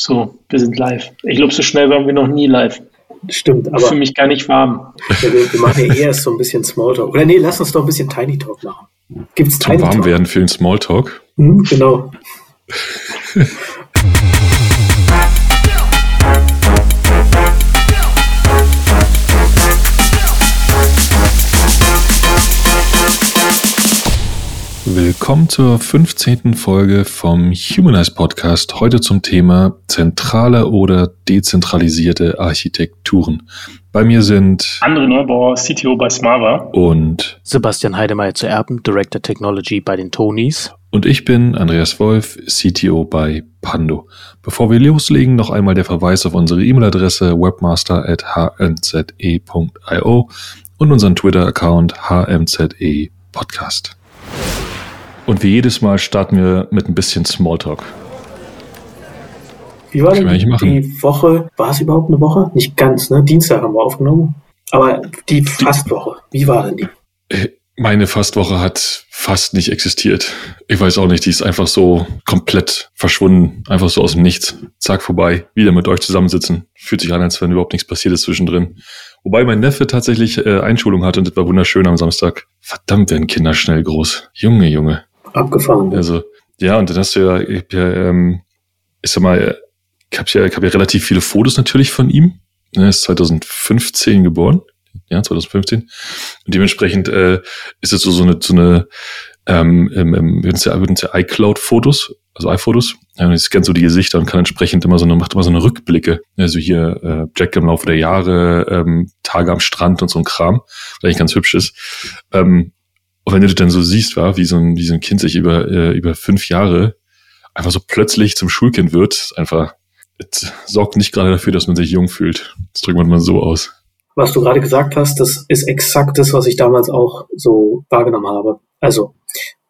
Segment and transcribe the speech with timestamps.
[0.00, 1.10] So, wir sind live.
[1.24, 2.80] Ich glaube, so schnell waren wir noch nie live.
[3.28, 3.80] Stimmt, aber.
[3.80, 4.94] Für mich gar nicht warm.
[5.20, 7.10] Ja, wir, wir, machen ja eher so ein bisschen Smalltalk.
[7.10, 8.86] Oder nee, lass uns doch ein bisschen Tiny Talk machen.
[9.34, 9.96] Gibt's Tiny Talk?
[9.96, 11.20] warm werden für den Smalltalk.
[11.36, 12.10] Mhm, genau.
[24.92, 26.54] Willkommen zur 15.
[26.54, 28.80] Folge vom Humanize Podcast.
[28.80, 33.44] Heute zum Thema zentrale oder dezentralisierte Architekturen.
[33.92, 39.80] Bei mir sind André Neubauer, CTO bei Smava und Sebastian Heidemeyer zu Erben, Director Technology
[39.80, 40.72] bei den Tonys.
[40.90, 44.08] Und ich bin Andreas Wolf, CTO bei Pando.
[44.42, 50.28] Bevor wir loslegen, noch einmal der Verweis auf unsere E-Mail-Adresse webmaster.hmze.io
[50.78, 52.68] und unseren Twitter-Account hmze
[53.30, 53.96] Podcast.
[55.30, 57.84] Und wie jedes Mal starten wir mit ein bisschen Smalltalk.
[59.92, 61.48] Wie war denn die Woche?
[61.56, 62.50] War es überhaupt eine Woche?
[62.52, 63.22] Nicht ganz, ne?
[63.22, 64.34] Dienstag haben wir aufgenommen.
[64.72, 66.88] Aber die Fastwoche, wie war denn die?
[67.28, 70.34] Äh, meine Fastwoche hat fast nicht existiert.
[70.66, 73.62] Ich weiß auch nicht, die ist einfach so komplett verschwunden.
[73.68, 74.56] Einfach so aus dem Nichts.
[74.80, 75.46] Zack, vorbei.
[75.54, 76.66] Wieder mit euch zusammensitzen.
[76.74, 78.80] Fühlt sich an, als wenn überhaupt nichts passiert ist zwischendrin.
[79.22, 82.48] Wobei mein Neffe tatsächlich äh, Einschulung hatte und das war wunderschön am Samstag.
[82.60, 84.30] Verdammt werden Kinder schnell groß.
[84.34, 85.04] Junge, Junge.
[85.32, 85.94] Abgefahren.
[85.94, 86.22] Also,
[86.58, 88.42] ja, und dann hast du ja, ich ja, ähm,
[89.02, 89.58] ich sag mal,
[90.10, 92.40] ich habe ja, hab ja relativ viele Fotos natürlich von ihm.
[92.74, 94.62] Er ist 2015 geboren.
[95.08, 95.80] Ja, 2015.
[96.46, 97.40] Und dementsprechend äh,
[97.80, 98.88] ist es so, so eine, so eine
[99.46, 102.94] ähm, ähm, würden ja, würden ja iCloud-Fotos, also iPhotos.
[103.16, 105.42] Ja, und ich scannt so die Gesichter und kann entsprechend immer so eine, macht immer
[105.42, 106.20] so eine Rückblicke.
[106.36, 110.24] Also hier äh, Jack im Laufe der Jahre, ähm, Tage am Strand und so ein
[110.24, 111.74] Kram, was eigentlich ganz hübsch ist.
[112.32, 112.72] Ähm,
[113.30, 115.20] und wenn du das dann so siehst, war, wie so ein, wie so ein Kind
[115.20, 116.96] sich über, äh, über fünf Jahre
[117.54, 119.74] einfach so plötzlich zum Schulkind wird, einfach,
[120.18, 122.56] es sorgt nicht gerade dafür, dass man sich jung fühlt.
[122.72, 123.72] Das drückt man mal so aus.
[124.16, 128.26] Was du gerade gesagt hast, das ist exakt das, was ich damals auch so wahrgenommen
[128.26, 128.58] habe.
[128.80, 129.14] Also,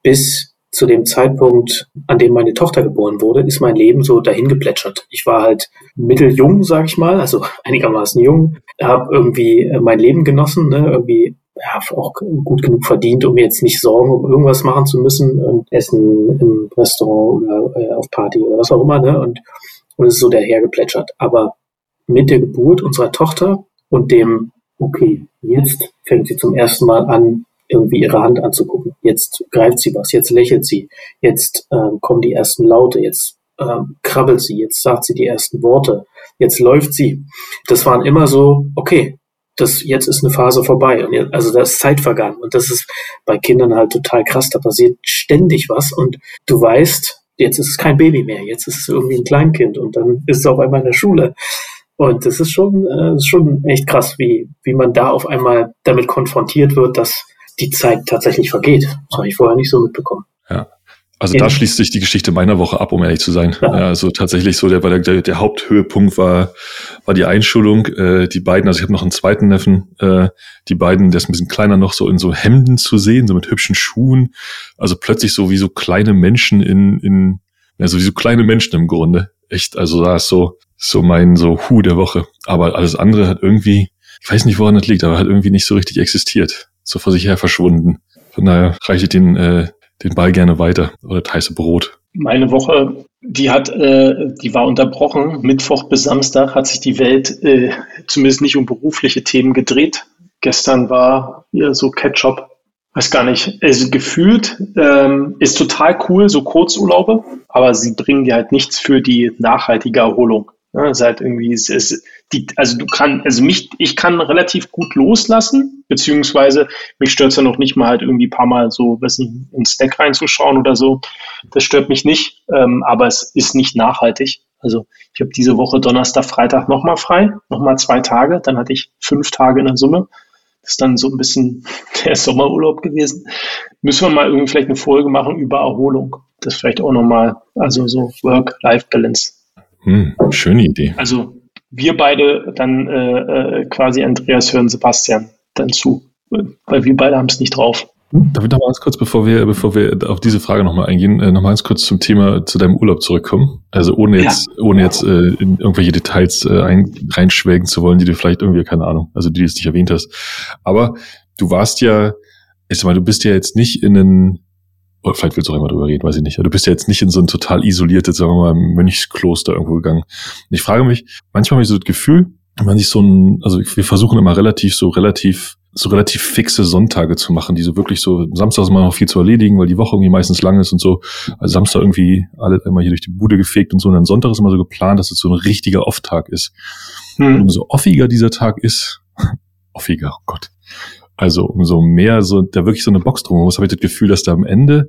[0.03, 4.49] bis zu dem Zeitpunkt, an dem meine Tochter geboren wurde, ist mein Leben so dahin
[4.49, 5.06] geplätschert.
[5.10, 10.25] Ich war halt mitteljung, sag ich mal, also einigermaßen jung, habe irgendwie äh, mein Leben
[10.25, 12.12] genossen, ne, irgendwie ja, auch
[12.44, 16.71] gut genug verdient, um jetzt nicht Sorgen um irgendwas machen zu müssen und essen im
[16.76, 19.21] Restaurant oder äh, auf Party oder was auch immer, ne?
[19.21, 19.41] Und,
[19.97, 21.10] und es ist so dahergeplätschert.
[21.19, 21.54] Aber
[22.06, 27.44] mit der Geburt unserer Tochter und dem, okay, jetzt fängt sie zum ersten Mal an,
[27.69, 28.94] irgendwie ihre Hand anzugucken.
[29.03, 30.88] Jetzt greift sie was, jetzt lächelt sie,
[31.20, 35.62] jetzt ähm, kommen die ersten Laute, jetzt ähm, krabbelt sie, jetzt sagt sie die ersten
[35.62, 36.04] Worte,
[36.38, 37.25] jetzt läuft sie.
[37.69, 39.19] Das waren immer so, okay,
[39.60, 42.71] das jetzt ist eine Phase vorbei und jetzt, also da ist Zeit vergangen und das
[42.71, 42.91] ist
[43.25, 44.50] bei Kindern halt total krass.
[44.50, 46.16] Da passiert ständig was und
[46.47, 49.97] du weißt, jetzt ist es kein Baby mehr, jetzt ist es irgendwie ein Kleinkind und
[49.97, 51.34] dann ist es auf einmal in der Schule.
[51.97, 56.06] Und das ist schon, äh, schon echt krass, wie, wie man da auf einmal damit
[56.06, 57.26] konfrontiert wird, dass
[57.60, 58.84] die Zeit tatsächlich vergeht.
[58.84, 60.25] Das habe ich vorher nicht so mitbekommen.
[60.49, 60.66] Ja.
[61.20, 63.54] Also da schließt sich die Geschichte meiner Woche ab, um ehrlich zu sein.
[63.60, 63.69] Ja.
[63.69, 66.54] also tatsächlich so, der, der, der Haupthöhepunkt war,
[67.04, 67.84] war die Einschulung.
[67.86, 70.31] Äh, die beiden, also ich habe noch einen zweiten Neffen, äh,
[70.69, 73.34] die beiden, der ist ein bisschen kleiner noch, so in so Hemden zu sehen, so
[73.34, 74.34] mit hübschen Schuhen.
[74.78, 77.41] Also plötzlich so wie so kleine Menschen in, in
[77.78, 79.31] also wie so kleine Menschen im Grunde.
[79.50, 82.26] Echt, also da ist so, so mein so Hu der Woche.
[82.47, 83.91] Aber alles andere hat irgendwie,
[84.22, 86.70] ich weiß nicht, woran das liegt, aber hat irgendwie nicht so richtig existiert.
[86.82, 87.98] So vor sich her verschwunden.
[88.31, 89.69] Von daher reiche ich den, äh,
[90.03, 91.99] den Ball gerne weiter oder das heiße Brot.
[92.12, 95.43] Meine Woche, die hat, äh, die war unterbrochen.
[95.43, 97.71] Mittwoch bis Samstag hat sich die Welt äh,
[98.06, 100.06] zumindest nicht um berufliche Themen gedreht.
[100.41, 102.49] Gestern war hier so Ketchup,
[102.94, 108.34] weiß gar nicht, also gefühlt ähm, ist total cool, so Kurzurlaube, aber sie bringen dir
[108.34, 110.50] halt nichts für die nachhaltige Erholung.
[110.72, 114.20] Ja, es ist halt irgendwie, es ist die, also du kannst, also mich, ich kann
[114.20, 116.69] relativ gut loslassen, beziehungsweise
[117.00, 119.32] mich stört es ja noch nicht mal halt irgendwie ein paar Mal so, weiß nicht,
[119.53, 121.00] ins Stack reinzuschauen oder so.
[121.50, 124.42] Das stört mich nicht, ähm, aber es ist nicht nachhaltig.
[124.60, 128.93] Also ich habe diese Woche Donnerstag, Freitag nochmal frei, nochmal zwei Tage, dann hatte ich
[129.00, 130.06] fünf Tage in der Summe.
[130.62, 131.64] Das ist dann so ein bisschen
[132.05, 133.26] der Sommerurlaub gewesen.
[133.82, 136.14] Müssen wir mal irgendwie vielleicht eine Folge machen über Erholung.
[136.43, 139.39] Das vielleicht auch nochmal, also so Work-Life-Balance
[139.82, 140.94] hm, schöne Idee.
[140.97, 141.37] Also
[141.71, 147.27] wir beide dann äh, äh, quasi Andreas hören Sebastian dann zu, weil wir beide haben
[147.29, 147.87] es nicht drauf.
[148.12, 151.21] Darf ich noch mal ganz kurz, bevor wir, bevor wir auf diese Frage nochmal eingehen,
[151.21, 153.62] äh, noch mal ganz kurz zum Thema zu deinem Urlaub zurückkommen.
[153.71, 154.65] Also ohne jetzt, ja.
[154.65, 158.65] ohne jetzt äh, in irgendwelche Details äh, ein, reinschwelgen zu wollen, die du vielleicht irgendwie,
[158.65, 160.12] keine Ahnung, also die du jetzt nicht erwähnt hast.
[160.65, 160.94] Aber
[161.38, 162.15] du warst ja,
[162.69, 164.41] ich sag mal, du bist ja jetzt nicht in einen
[165.02, 166.38] Oder vielleicht willst du auch immer drüber reden, weiß ich nicht.
[166.38, 169.76] Du bist ja jetzt nicht in so ein total isoliertes, sagen wir mal, Mönchskloster irgendwo
[169.76, 170.02] gegangen.
[170.02, 172.26] Und ich frage mich, manchmal habe ich so das Gefühl,
[172.56, 176.64] wenn man sich so ein, also wir versuchen immer relativ, so relativ, so relativ fixe
[176.64, 179.69] Sonntage zu machen, die so wirklich so, Samstag ist immer noch viel zu erledigen, weil
[179.69, 181.00] die Woche irgendwie meistens lang ist und so.
[181.38, 183.88] Also Samstag irgendwie alle immer hier durch die Bude gefegt und so.
[183.88, 186.52] Und dann Sonntag ist immer so geplant, dass es so ein richtiger Off-Tag ist.
[187.17, 187.43] Hm.
[187.43, 189.00] Umso offiger dieser Tag ist,
[189.73, 190.50] offiger, oh Gott,
[191.20, 194.08] also umso mehr so, da wirklich so eine Box drum muss, habe ich das Gefühl,
[194.08, 194.88] dass da am Ende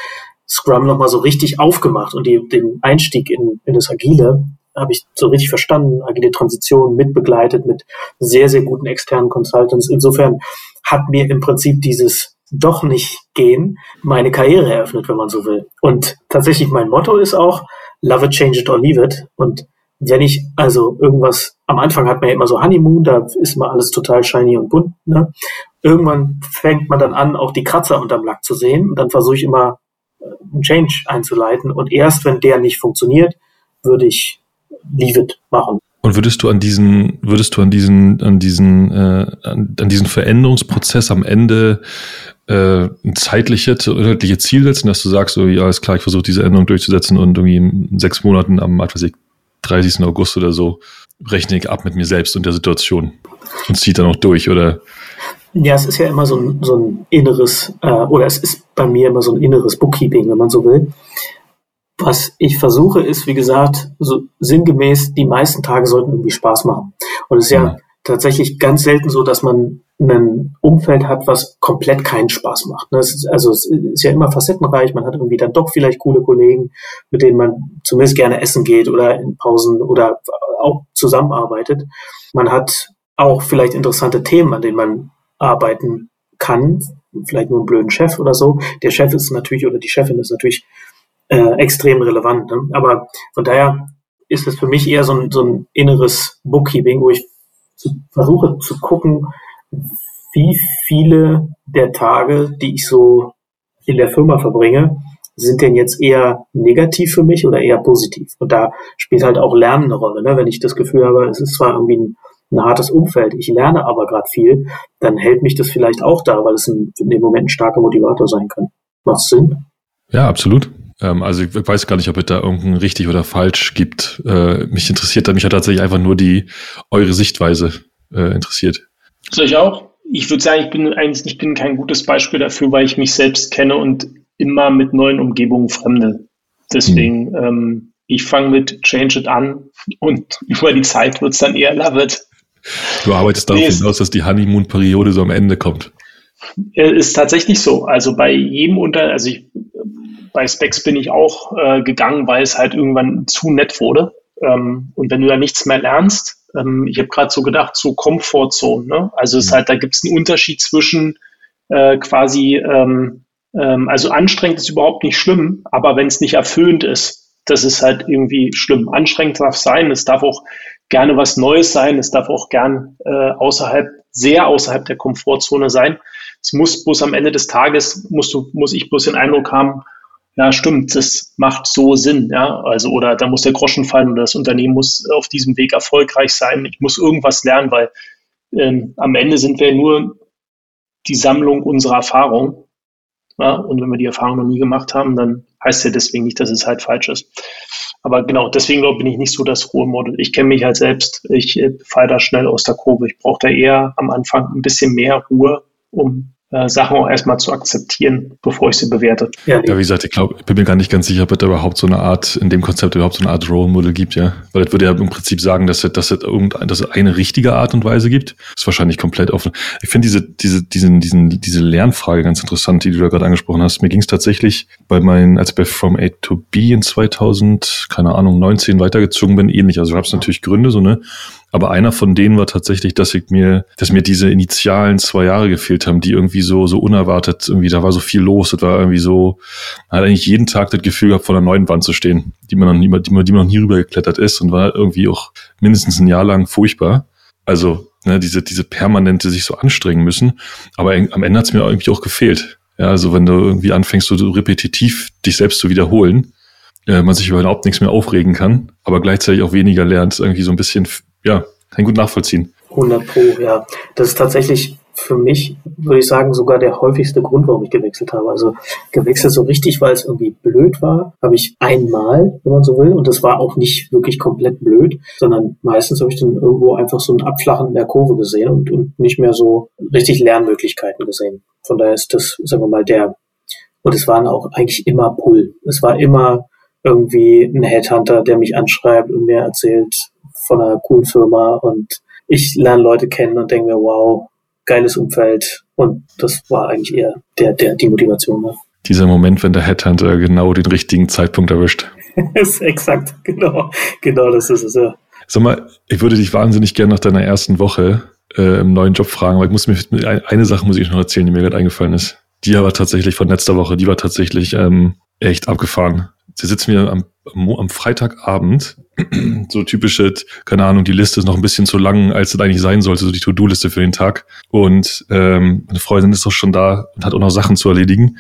[0.48, 4.44] Scrum nochmal so richtig aufgemacht und die, den Einstieg in, in das Agile
[4.76, 7.84] habe ich so richtig verstanden, agile Transition mitbegleitet mit
[8.20, 9.90] sehr, sehr guten externen Consultants.
[9.90, 10.40] Insofern
[10.84, 15.68] hat mir im Prinzip dieses doch nicht gehen meine Karriere eröffnet, wenn man so will.
[15.82, 17.64] Und tatsächlich mein Motto ist auch,
[18.02, 19.28] love it, change it or leave it.
[19.36, 19.66] Und
[20.00, 23.72] wenn ich also irgendwas, am Anfang hat man ja immer so Honeymoon, da ist immer
[23.72, 24.94] alles total shiny und bunt.
[25.06, 25.32] Ne?
[25.82, 28.90] Irgendwann fängt man dann an, auch die Kratzer unterm Lack zu sehen.
[28.90, 29.80] Und dann versuche ich immer,
[30.20, 31.72] äh, einen Change einzuleiten.
[31.72, 33.36] Und erst wenn der nicht funktioniert,
[33.84, 34.42] würde ich
[34.98, 35.80] Leave It machen.
[36.02, 40.06] Und würdest du an diesen, würdest du an diesen, an diesen, äh, an, an diesen
[40.06, 41.82] Veränderungsprozess am Ende
[42.48, 46.04] äh, ein zeitliches oder örtliche Ziel setzen, dass du sagst, so, ja, ist klar, ich
[46.04, 49.14] versuche diese Änderung durchzusetzen und irgendwie in sechs Monaten am, was weiß ich,
[49.64, 50.04] 30.
[50.04, 50.80] August oder so
[51.32, 53.14] rechne ich ab mit mir selbst und der Situation
[53.68, 54.82] und zieht dann auch durch, oder?
[55.54, 58.86] Ja, es ist ja immer so ein, so ein inneres, äh, oder es ist bei
[58.86, 60.92] mir immer so ein inneres Bookkeeping, wenn man so will.
[61.98, 66.94] Was ich versuche, ist, wie gesagt, so sinngemäß, die meisten Tage sollten irgendwie Spaß machen.
[67.30, 71.58] Und es ist ja, ja tatsächlich ganz selten so, dass man ein Umfeld hat, was
[71.60, 72.88] komplett keinen Spaß macht.
[72.92, 74.94] Das ist, also es ist ja immer facettenreich.
[74.94, 76.72] Man hat irgendwie dann doch vielleicht coole Kollegen,
[77.12, 80.20] mit denen man zumindest gerne essen geht oder in Pausen oder
[80.60, 81.84] auch zusammenarbeitet.
[82.34, 86.80] Man hat auch vielleicht interessante Themen, an denen man arbeiten kann.
[87.28, 88.60] Vielleicht nur einen blöden Chef oder so.
[88.84, 90.66] Der Chef ist natürlich oder die Chefin ist natürlich
[91.28, 92.50] äh, extrem relevant.
[92.50, 92.70] Ne?
[92.74, 93.88] Aber von daher
[94.28, 97.26] ist es für mich eher so ein, so ein inneres Bookkeeping, wo ich
[97.76, 99.28] zu, versuche zu gucken,
[100.34, 103.34] wie viele der Tage, die ich so
[103.86, 104.98] in der Firma verbringe,
[105.36, 108.34] sind denn jetzt eher negativ für mich oder eher positiv?
[108.40, 110.24] Und da spielt halt auch Lernen eine Rolle.
[110.24, 110.38] Ne?
[110.38, 112.16] Wenn ich das Gefühl habe, es ist zwar irgendwie ein,
[112.52, 114.68] ein hartes Umfeld, ich lerne aber gerade viel,
[115.00, 117.82] dann hält mich das vielleicht auch da, weil es in, in dem Moment ein starker
[117.82, 118.68] Motivator sein kann.
[119.04, 119.66] Macht Sinn?
[120.10, 120.70] Ja, absolut.
[121.02, 124.22] Ähm, also ich weiß gar nicht, ob es da irgendein richtig oder falsch gibt.
[124.26, 126.46] Äh, mich interessiert, mich hat tatsächlich einfach nur die
[126.92, 127.74] eure Sichtweise
[128.14, 128.88] äh, interessiert.
[129.32, 129.90] Soll ich auch?
[130.12, 133.14] Ich würde sagen, ich bin eigentlich, ich bin kein gutes Beispiel dafür, weil ich mich
[133.14, 136.28] selbst kenne und immer mit neuen Umgebungen fremde.
[136.74, 137.44] Deswegen, hm.
[137.44, 141.74] ähm, ich fange mit Change It an und über die Zeit wird es dann eher
[141.74, 142.22] Love It.
[143.04, 145.92] Du arbeitest darauf nee, hinaus, dass die Honeymoon-Periode so am Ende kommt.
[146.74, 147.86] Ist tatsächlich so.
[147.86, 149.46] Also bei jedem unter, also ich
[150.36, 154.14] bei Specs bin ich auch äh, gegangen, weil es halt irgendwann zu nett wurde.
[154.42, 157.96] Ähm, und wenn du da nichts mehr lernst, ähm, ich habe gerade so gedacht, so
[157.96, 158.86] Comfortzone.
[158.86, 159.12] Ne?
[159.16, 159.56] Also es ist mhm.
[159.56, 161.18] halt, da gibt es einen Unterschied zwischen
[161.70, 163.26] äh, quasi, ähm,
[163.58, 167.82] ähm, also anstrengend ist überhaupt nicht schlimm, aber wenn es nicht erfüllend ist, das ist
[167.82, 168.90] halt irgendwie schlimm.
[168.90, 170.44] Anstrengend darf sein, es darf auch
[170.90, 175.98] gerne was Neues sein, es darf auch gern äh, außerhalb, sehr außerhalb der Komfortzone sein.
[176.42, 179.84] Es muss bloß am Ende des Tages, musst du, muss ich bloß den Eindruck haben,
[180.38, 182.60] ja, stimmt, das macht so Sinn, ja.
[182.62, 186.34] Also, oder da muss der Groschen fallen oder das Unternehmen muss auf diesem Weg erfolgreich
[186.34, 186.66] sein.
[186.66, 187.90] Ich muss irgendwas lernen, weil
[188.52, 190.18] ähm, am Ende sind wir nur
[191.08, 192.68] die Sammlung unserer Erfahrung.
[193.38, 193.56] Ja?
[193.56, 196.50] Und wenn wir die Erfahrung noch nie gemacht haben, dann heißt ja deswegen nicht, dass
[196.50, 197.32] es halt falsch ist.
[198.04, 200.16] Aber genau, deswegen glaube ich nicht so das Ruhemodell.
[200.20, 203.08] Ich kenne mich halt selbst, ich äh, falle da schnell aus der Kurve.
[203.08, 207.38] Ich brauche da eher am Anfang ein bisschen mehr Ruhe, um äh, Sachen auch erstmal
[207.38, 209.32] zu akzeptieren, bevor ich sie bewerte.
[209.48, 211.40] Ja, ja wie gesagt, ich glaube, ich bin mir gar nicht ganz sicher, ob es
[211.40, 214.14] da überhaupt so eine Art, in dem Konzept überhaupt so eine Art Role Model gibt,
[214.14, 214.34] ja.
[214.54, 217.18] Weil das würde ja im Prinzip sagen, dass es, dass es irgendein, dass es eine
[217.18, 218.36] richtige Art und Weise gibt.
[218.38, 219.52] Das ist wahrscheinlich komplett offen.
[219.82, 223.64] Ich finde diese, diese, diesen, diesen, diese Lernfrage ganz interessant, die du da gerade angesprochen
[223.64, 223.82] hast.
[223.82, 227.88] Mir ging es tatsächlich bei meinen, als ich bei From A to B in 2000,
[227.90, 229.80] keine Ahnung, 19 weitergezogen bin, ähnlich.
[229.80, 231.02] Also gab es natürlich Gründe, so, ne?
[231.56, 235.48] Aber einer von denen war tatsächlich, dass ich mir, dass mir diese initialen zwei Jahre
[235.48, 238.78] gefehlt haben, die irgendwie so, so unerwartet, irgendwie, da war so viel los, das war
[238.78, 239.40] irgendwie so,
[239.90, 242.58] man hat eigentlich jeden Tag das Gefühl gehabt, vor einer neuen Wand zu stehen, die
[242.58, 245.32] man noch nie, die man, die man noch nie rübergeklettert ist und war irgendwie auch
[245.62, 247.08] mindestens ein Jahr lang furchtbar.
[247.46, 250.42] Also, ne, diese, diese permanente sich so anstrengen müssen.
[250.76, 252.60] Aber am Ende hat es mir irgendwie auch gefehlt.
[252.78, 256.34] Ja, also wenn du irgendwie anfängst, so repetitiv dich selbst zu wiederholen,
[256.86, 260.52] äh, man sich überhaupt nichts mehr aufregen kann, aber gleichzeitig auch weniger lernt, irgendwie so
[260.52, 260.86] ein bisschen
[261.26, 262.54] ja, kann gut nachvollziehen.
[262.70, 263.66] 100 Pro, ja.
[263.96, 268.14] Das ist tatsächlich für mich, würde ich sagen, sogar der häufigste Grund, warum ich gewechselt
[268.14, 268.30] habe.
[268.30, 268.56] Also
[268.92, 272.94] gewechselt so richtig, weil es irgendwie blöd war, habe ich einmal, wenn man so will,
[272.94, 277.00] und das war auch nicht wirklich komplett blöd, sondern meistens habe ich dann irgendwo einfach
[277.00, 281.44] so ein Abflachen der Kurve gesehen und, und nicht mehr so richtig Lernmöglichkeiten gesehen.
[281.66, 283.16] Von daher ist das, sagen wir mal, der,
[283.82, 285.56] und es waren auch eigentlich immer Pull.
[285.66, 286.48] Es war immer
[286.84, 289.94] irgendwie ein Headhunter, der mich anschreibt und mir erzählt,
[290.46, 294.30] von einer coolen Firma und ich lerne Leute kennen und denke mir, wow,
[294.66, 295.64] geiles Umfeld.
[295.76, 298.42] Und das war eigentlich eher der, der, die Motivation.
[298.42, 298.54] Ne?
[298.86, 301.90] Dieser Moment, wenn der Headhunter genau den richtigen Zeitpunkt erwischt.
[302.34, 303.70] ist exakt, genau,
[304.02, 304.96] genau das ist es, ja.
[305.28, 308.04] Sag mal, ich würde dich wahnsinnig gerne nach deiner ersten Woche
[308.38, 311.26] äh, im neuen Job fragen, aber ich muss mir eine Sache muss ich noch erzählen,
[311.26, 312.18] die mir gerade eingefallen ist.
[312.44, 316.10] Die aber tatsächlich von letzter Woche, die war tatsächlich ähm, echt abgefahren.
[316.36, 318.78] Sie sitzen wir am, am Freitagabend
[319.50, 320.14] so typische,
[320.46, 323.06] keine Ahnung, die Liste ist noch ein bisschen zu lang, als es eigentlich sein sollte,
[323.06, 324.26] so die To-Do-Liste für den Tag.
[324.50, 328.18] Und ähm, meine Freundin ist doch schon da und hat auch noch Sachen zu erledigen.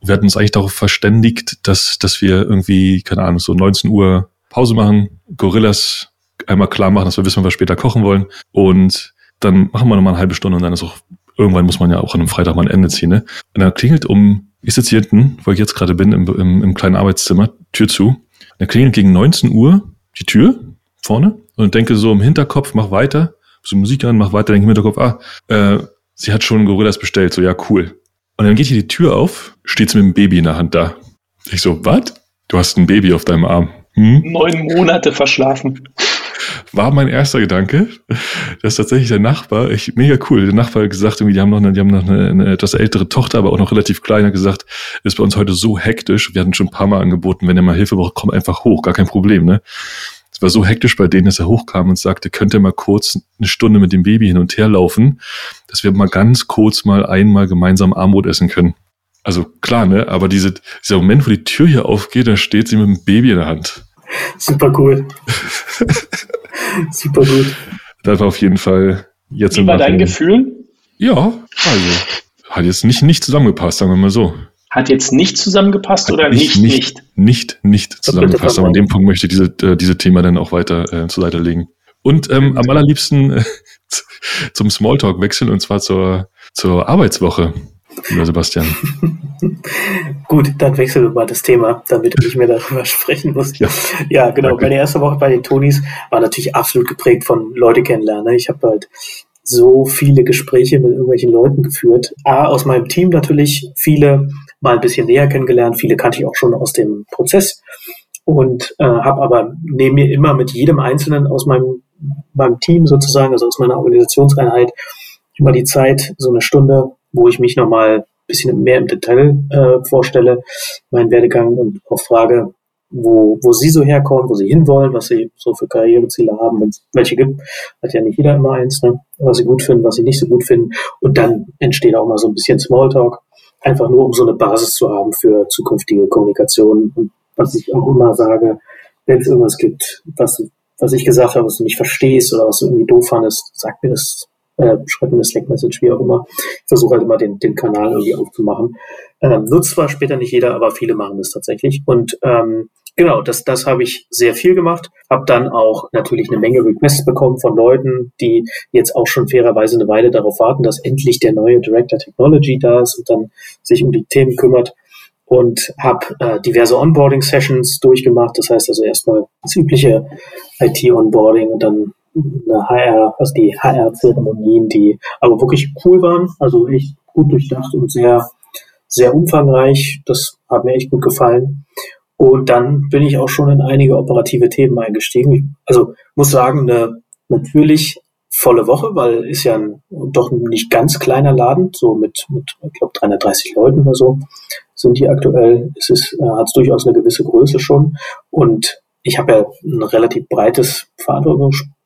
[0.00, 3.90] Und wir hatten uns eigentlich darauf verständigt, dass, dass wir irgendwie, keine Ahnung, so 19
[3.90, 6.08] Uhr Pause machen, Gorillas
[6.46, 8.26] einmal klar machen, dass wir wissen, was wir später kochen wollen.
[8.52, 10.96] Und dann machen wir nochmal eine halbe Stunde und dann ist auch,
[11.36, 13.10] irgendwann muss man ja auch an einem Freitag mal ein Ende ziehen.
[13.10, 13.24] Ne?
[13.54, 16.62] Und dann klingelt um, ich sitze hier hinten, wo ich jetzt gerade bin, im, im,
[16.62, 18.25] im kleinen Arbeitszimmer, Tür zu.
[18.58, 20.58] Dann klingelt gegen 19 Uhr die Tür
[21.02, 24.74] vorne und denke so im Hinterkopf, mach weiter, so Musik an, mach weiter, denke im
[24.74, 25.78] Hinterkopf, ah, äh,
[26.14, 28.00] sie hat schon Gorillas bestellt, so ja, cool.
[28.36, 30.74] Und dann geht hier die Tür auf, steht sie mit dem Baby in der Hand
[30.74, 30.96] da.
[31.50, 32.14] Ich so, was?
[32.48, 33.70] Du hast ein Baby auf deinem Arm.
[33.92, 34.22] Hm?
[34.24, 35.88] Neun Monate verschlafen.
[36.72, 37.88] War mein erster Gedanke.
[38.62, 39.70] Das ist tatsächlich der Nachbar.
[39.70, 40.46] Ich, mega cool.
[40.46, 42.74] Der Nachbar hat gesagt, irgendwie, die haben noch eine, die haben noch eine, eine etwas
[42.74, 44.66] ältere Tochter, aber auch noch relativ klein, hat gesagt,
[45.04, 46.34] ist bei uns heute so hektisch.
[46.34, 48.82] Wir hatten schon ein paar Mal angeboten, wenn ihr mal Hilfe braucht, komm einfach hoch,
[48.82, 49.62] gar kein Problem, ne?
[50.36, 53.18] Es war so hektisch bei denen, dass er hochkam und sagte, könnt ihr mal kurz
[53.38, 55.22] eine Stunde mit dem Baby hin und her laufen,
[55.66, 58.74] dass wir mal ganz kurz mal einmal gemeinsam Armut essen können.
[59.22, 60.08] Also klar, ne?
[60.08, 63.30] Aber diese, dieser Moment, wo die Tür hier aufgeht, da steht sie mit dem Baby
[63.30, 63.86] in der Hand.
[64.38, 65.06] Super cool.
[66.90, 67.56] Super gut.
[68.02, 70.64] Das war auf jeden Fall jetzt Wie war dein Gefühl?
[70.98, 72.16] Ja, also
[72.50, 74.34] hat jetzt nicht, nicht zusammengepasst, sagen wir mal so.
[74.70, 77.02] Hat jetzt nicht zusammengepasst hat oder nicht, nicht?
[77.14, 78.58] Nicht, nicht, nicht zusammengepasst.
[78.58, 81.24] Aber an dem Punkt möchte ich diese, äh, diese Thema dann auch weiter äh, zur
[81.24, 81.68] Seite legen.
[82.02, 83.44] Und ähm, am allerliebsten äh,
[84.52, 87.54] zum Smalltalk wechseln und zwar zur, zur Arbeitswoche
[88.08, 88.66] lieber Sebastian.
[90.28, 93.58] Gut, dann wechseln wir mal das Thema, damit ich nicht mehr darüber sprechen muss.
[93.58, 93.68] Ja,
[94.08, 94.50] ja genau.
[94.50, 94.64] Danke.
[94.64, 98.24] Meine erste Woche bei den Tonis war natürlich absolut geprägt von Leute kennenlernen.
[98.24, 98.36] Ne?
[98.36, 98.88] Ich habe halt
[99.42, 102.12] so viele Gespräche mit irgendwelchen Leuten geführt.
[102.24, 104.28] A, aus meinem Team natürlich, viele
[104.60, 107.62] mal ein bisschen näher kennengelernt, viele kannte ich auch schon aus dem Prozess
[108.24, 111.82] und äh, habe aber neben mir immer mit jedem Einzelnen aus meinem,
[112.34, 114.72] meinem Team sozusagen, also aus meiner Organisationseinheit,
[115.38, 119.38] immer die Zeit, so eine Stunde wo ich mich nochmal ein bisschen mehr im Detail
[119.50, 120.42] äh, vorstelle,
[120.90, 122.54] meinen Werdegang und auch frage,
[122.90, 126.68] wo, wo sie so herkommen, wo sie hinwollen, was sie so für Karriereziele haben, wenn
[126.68, 127.40] es welche gibt.
[127.82, 129.00] Hat ja nicht jeder immer eins, ne?
[129.18, 130.70] was sie gut finden, was sie nicht so gut finden.
[131.00, 133.18] Und dann entsteht auch mal so ein bisschen Smalltalk,
[133.60, 136.92] einfach nur um so eine Basis zu haben für zukünftige Kommunikation.
[136.94, 138.58] Und was ich auch immer sage,
[139.06, 140.42] wenn es irgendwas gibt, was,
[140.78, 143.82] was ich gesagt habe, was du nicht verstehst oder was du irgendwie doof fandest, sag
[143.82, 146.26] mir das äh, schreibe eine Slack-Message, wie auch immer.
[146.28, 148.76] Ich versuche halt immer den, den Kanal irgendwie aufzumachen.
[149.20, 151.82] Ähm, nutzt zwar später nicht jeder, aber viele machen das tatsächlich.
[151.86, 154.90] Und ähm, genau, das, das habe ich sehr viel gemacht.
[155.10, 159.76] Habe dann auch natürlich eine Menge Requests bekommen von Leuten, die jetzt auch schon fairerweise
[159.76, 163.30] eine Weile darauf warten, dass endlich der neue Director Technology da ist und dann
[163.62, 164.74] sich um die Themen kümmert
[165.26, 168.38] und habe äh, diverse Onboarding-Sessions durchgemacht.
[168.38, 170.06] Das heißt also erstmal das übliche
[170.60, 176.96] IT-Onboarding und dann eine HR, also die HR-Zeremonien, die aber wirklich cool waren, also echt
[177.06, 178.28] gut durchdacht und sehr,
[178.88, 180.02] sehr umfangreich.
[180.06, 181.66] Das hat mir echt gut gefallen.
[182.16, 185.56] Und dann bin ich auch schon in einige operative Themen eingestiegen.
[185.66, 188.00] Also muss sagen, eine natürlich
[188.30, 192.72] volle Woche, weil ist ja ein doch nicht ganz kleiner Laden, so mit, mit ich
[192.78, 194.18] glaube 330 Leuten oder so
[194.74, 195.72] sind die aktuell.
[195.76, 197.96] Es ist, äh, hat durchaus eine gewisse Größe schon
[198.30, 200.88] und ich habe ja ein relativ breites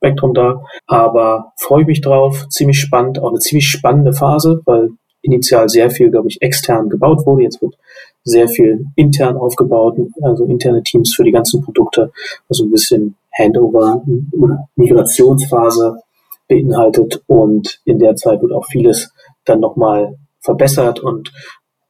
[0.01, 4.91] Verantwortungsspektrum da, aber freue mich drauf, ziemlich spannend, auch eine ziemlich spannende Phase, weil
[5.23, 7.43] initial sehr viel, glaube ich, extern gebaut wurde.
[7.43, 7.77] Jetzt wird
[8.25, 12.13] sehr viel intern aufgebaut, also interne Teams für die ganzen Produkte,
[12.49, 14.03] also ein bisschen Handover
[14.77, 16.01] Migrationsphase
[16.49, 19.13] beinhaltet und in der Zeit wird auch vieles
[19.45, 21.33] dann nochmal verbessert und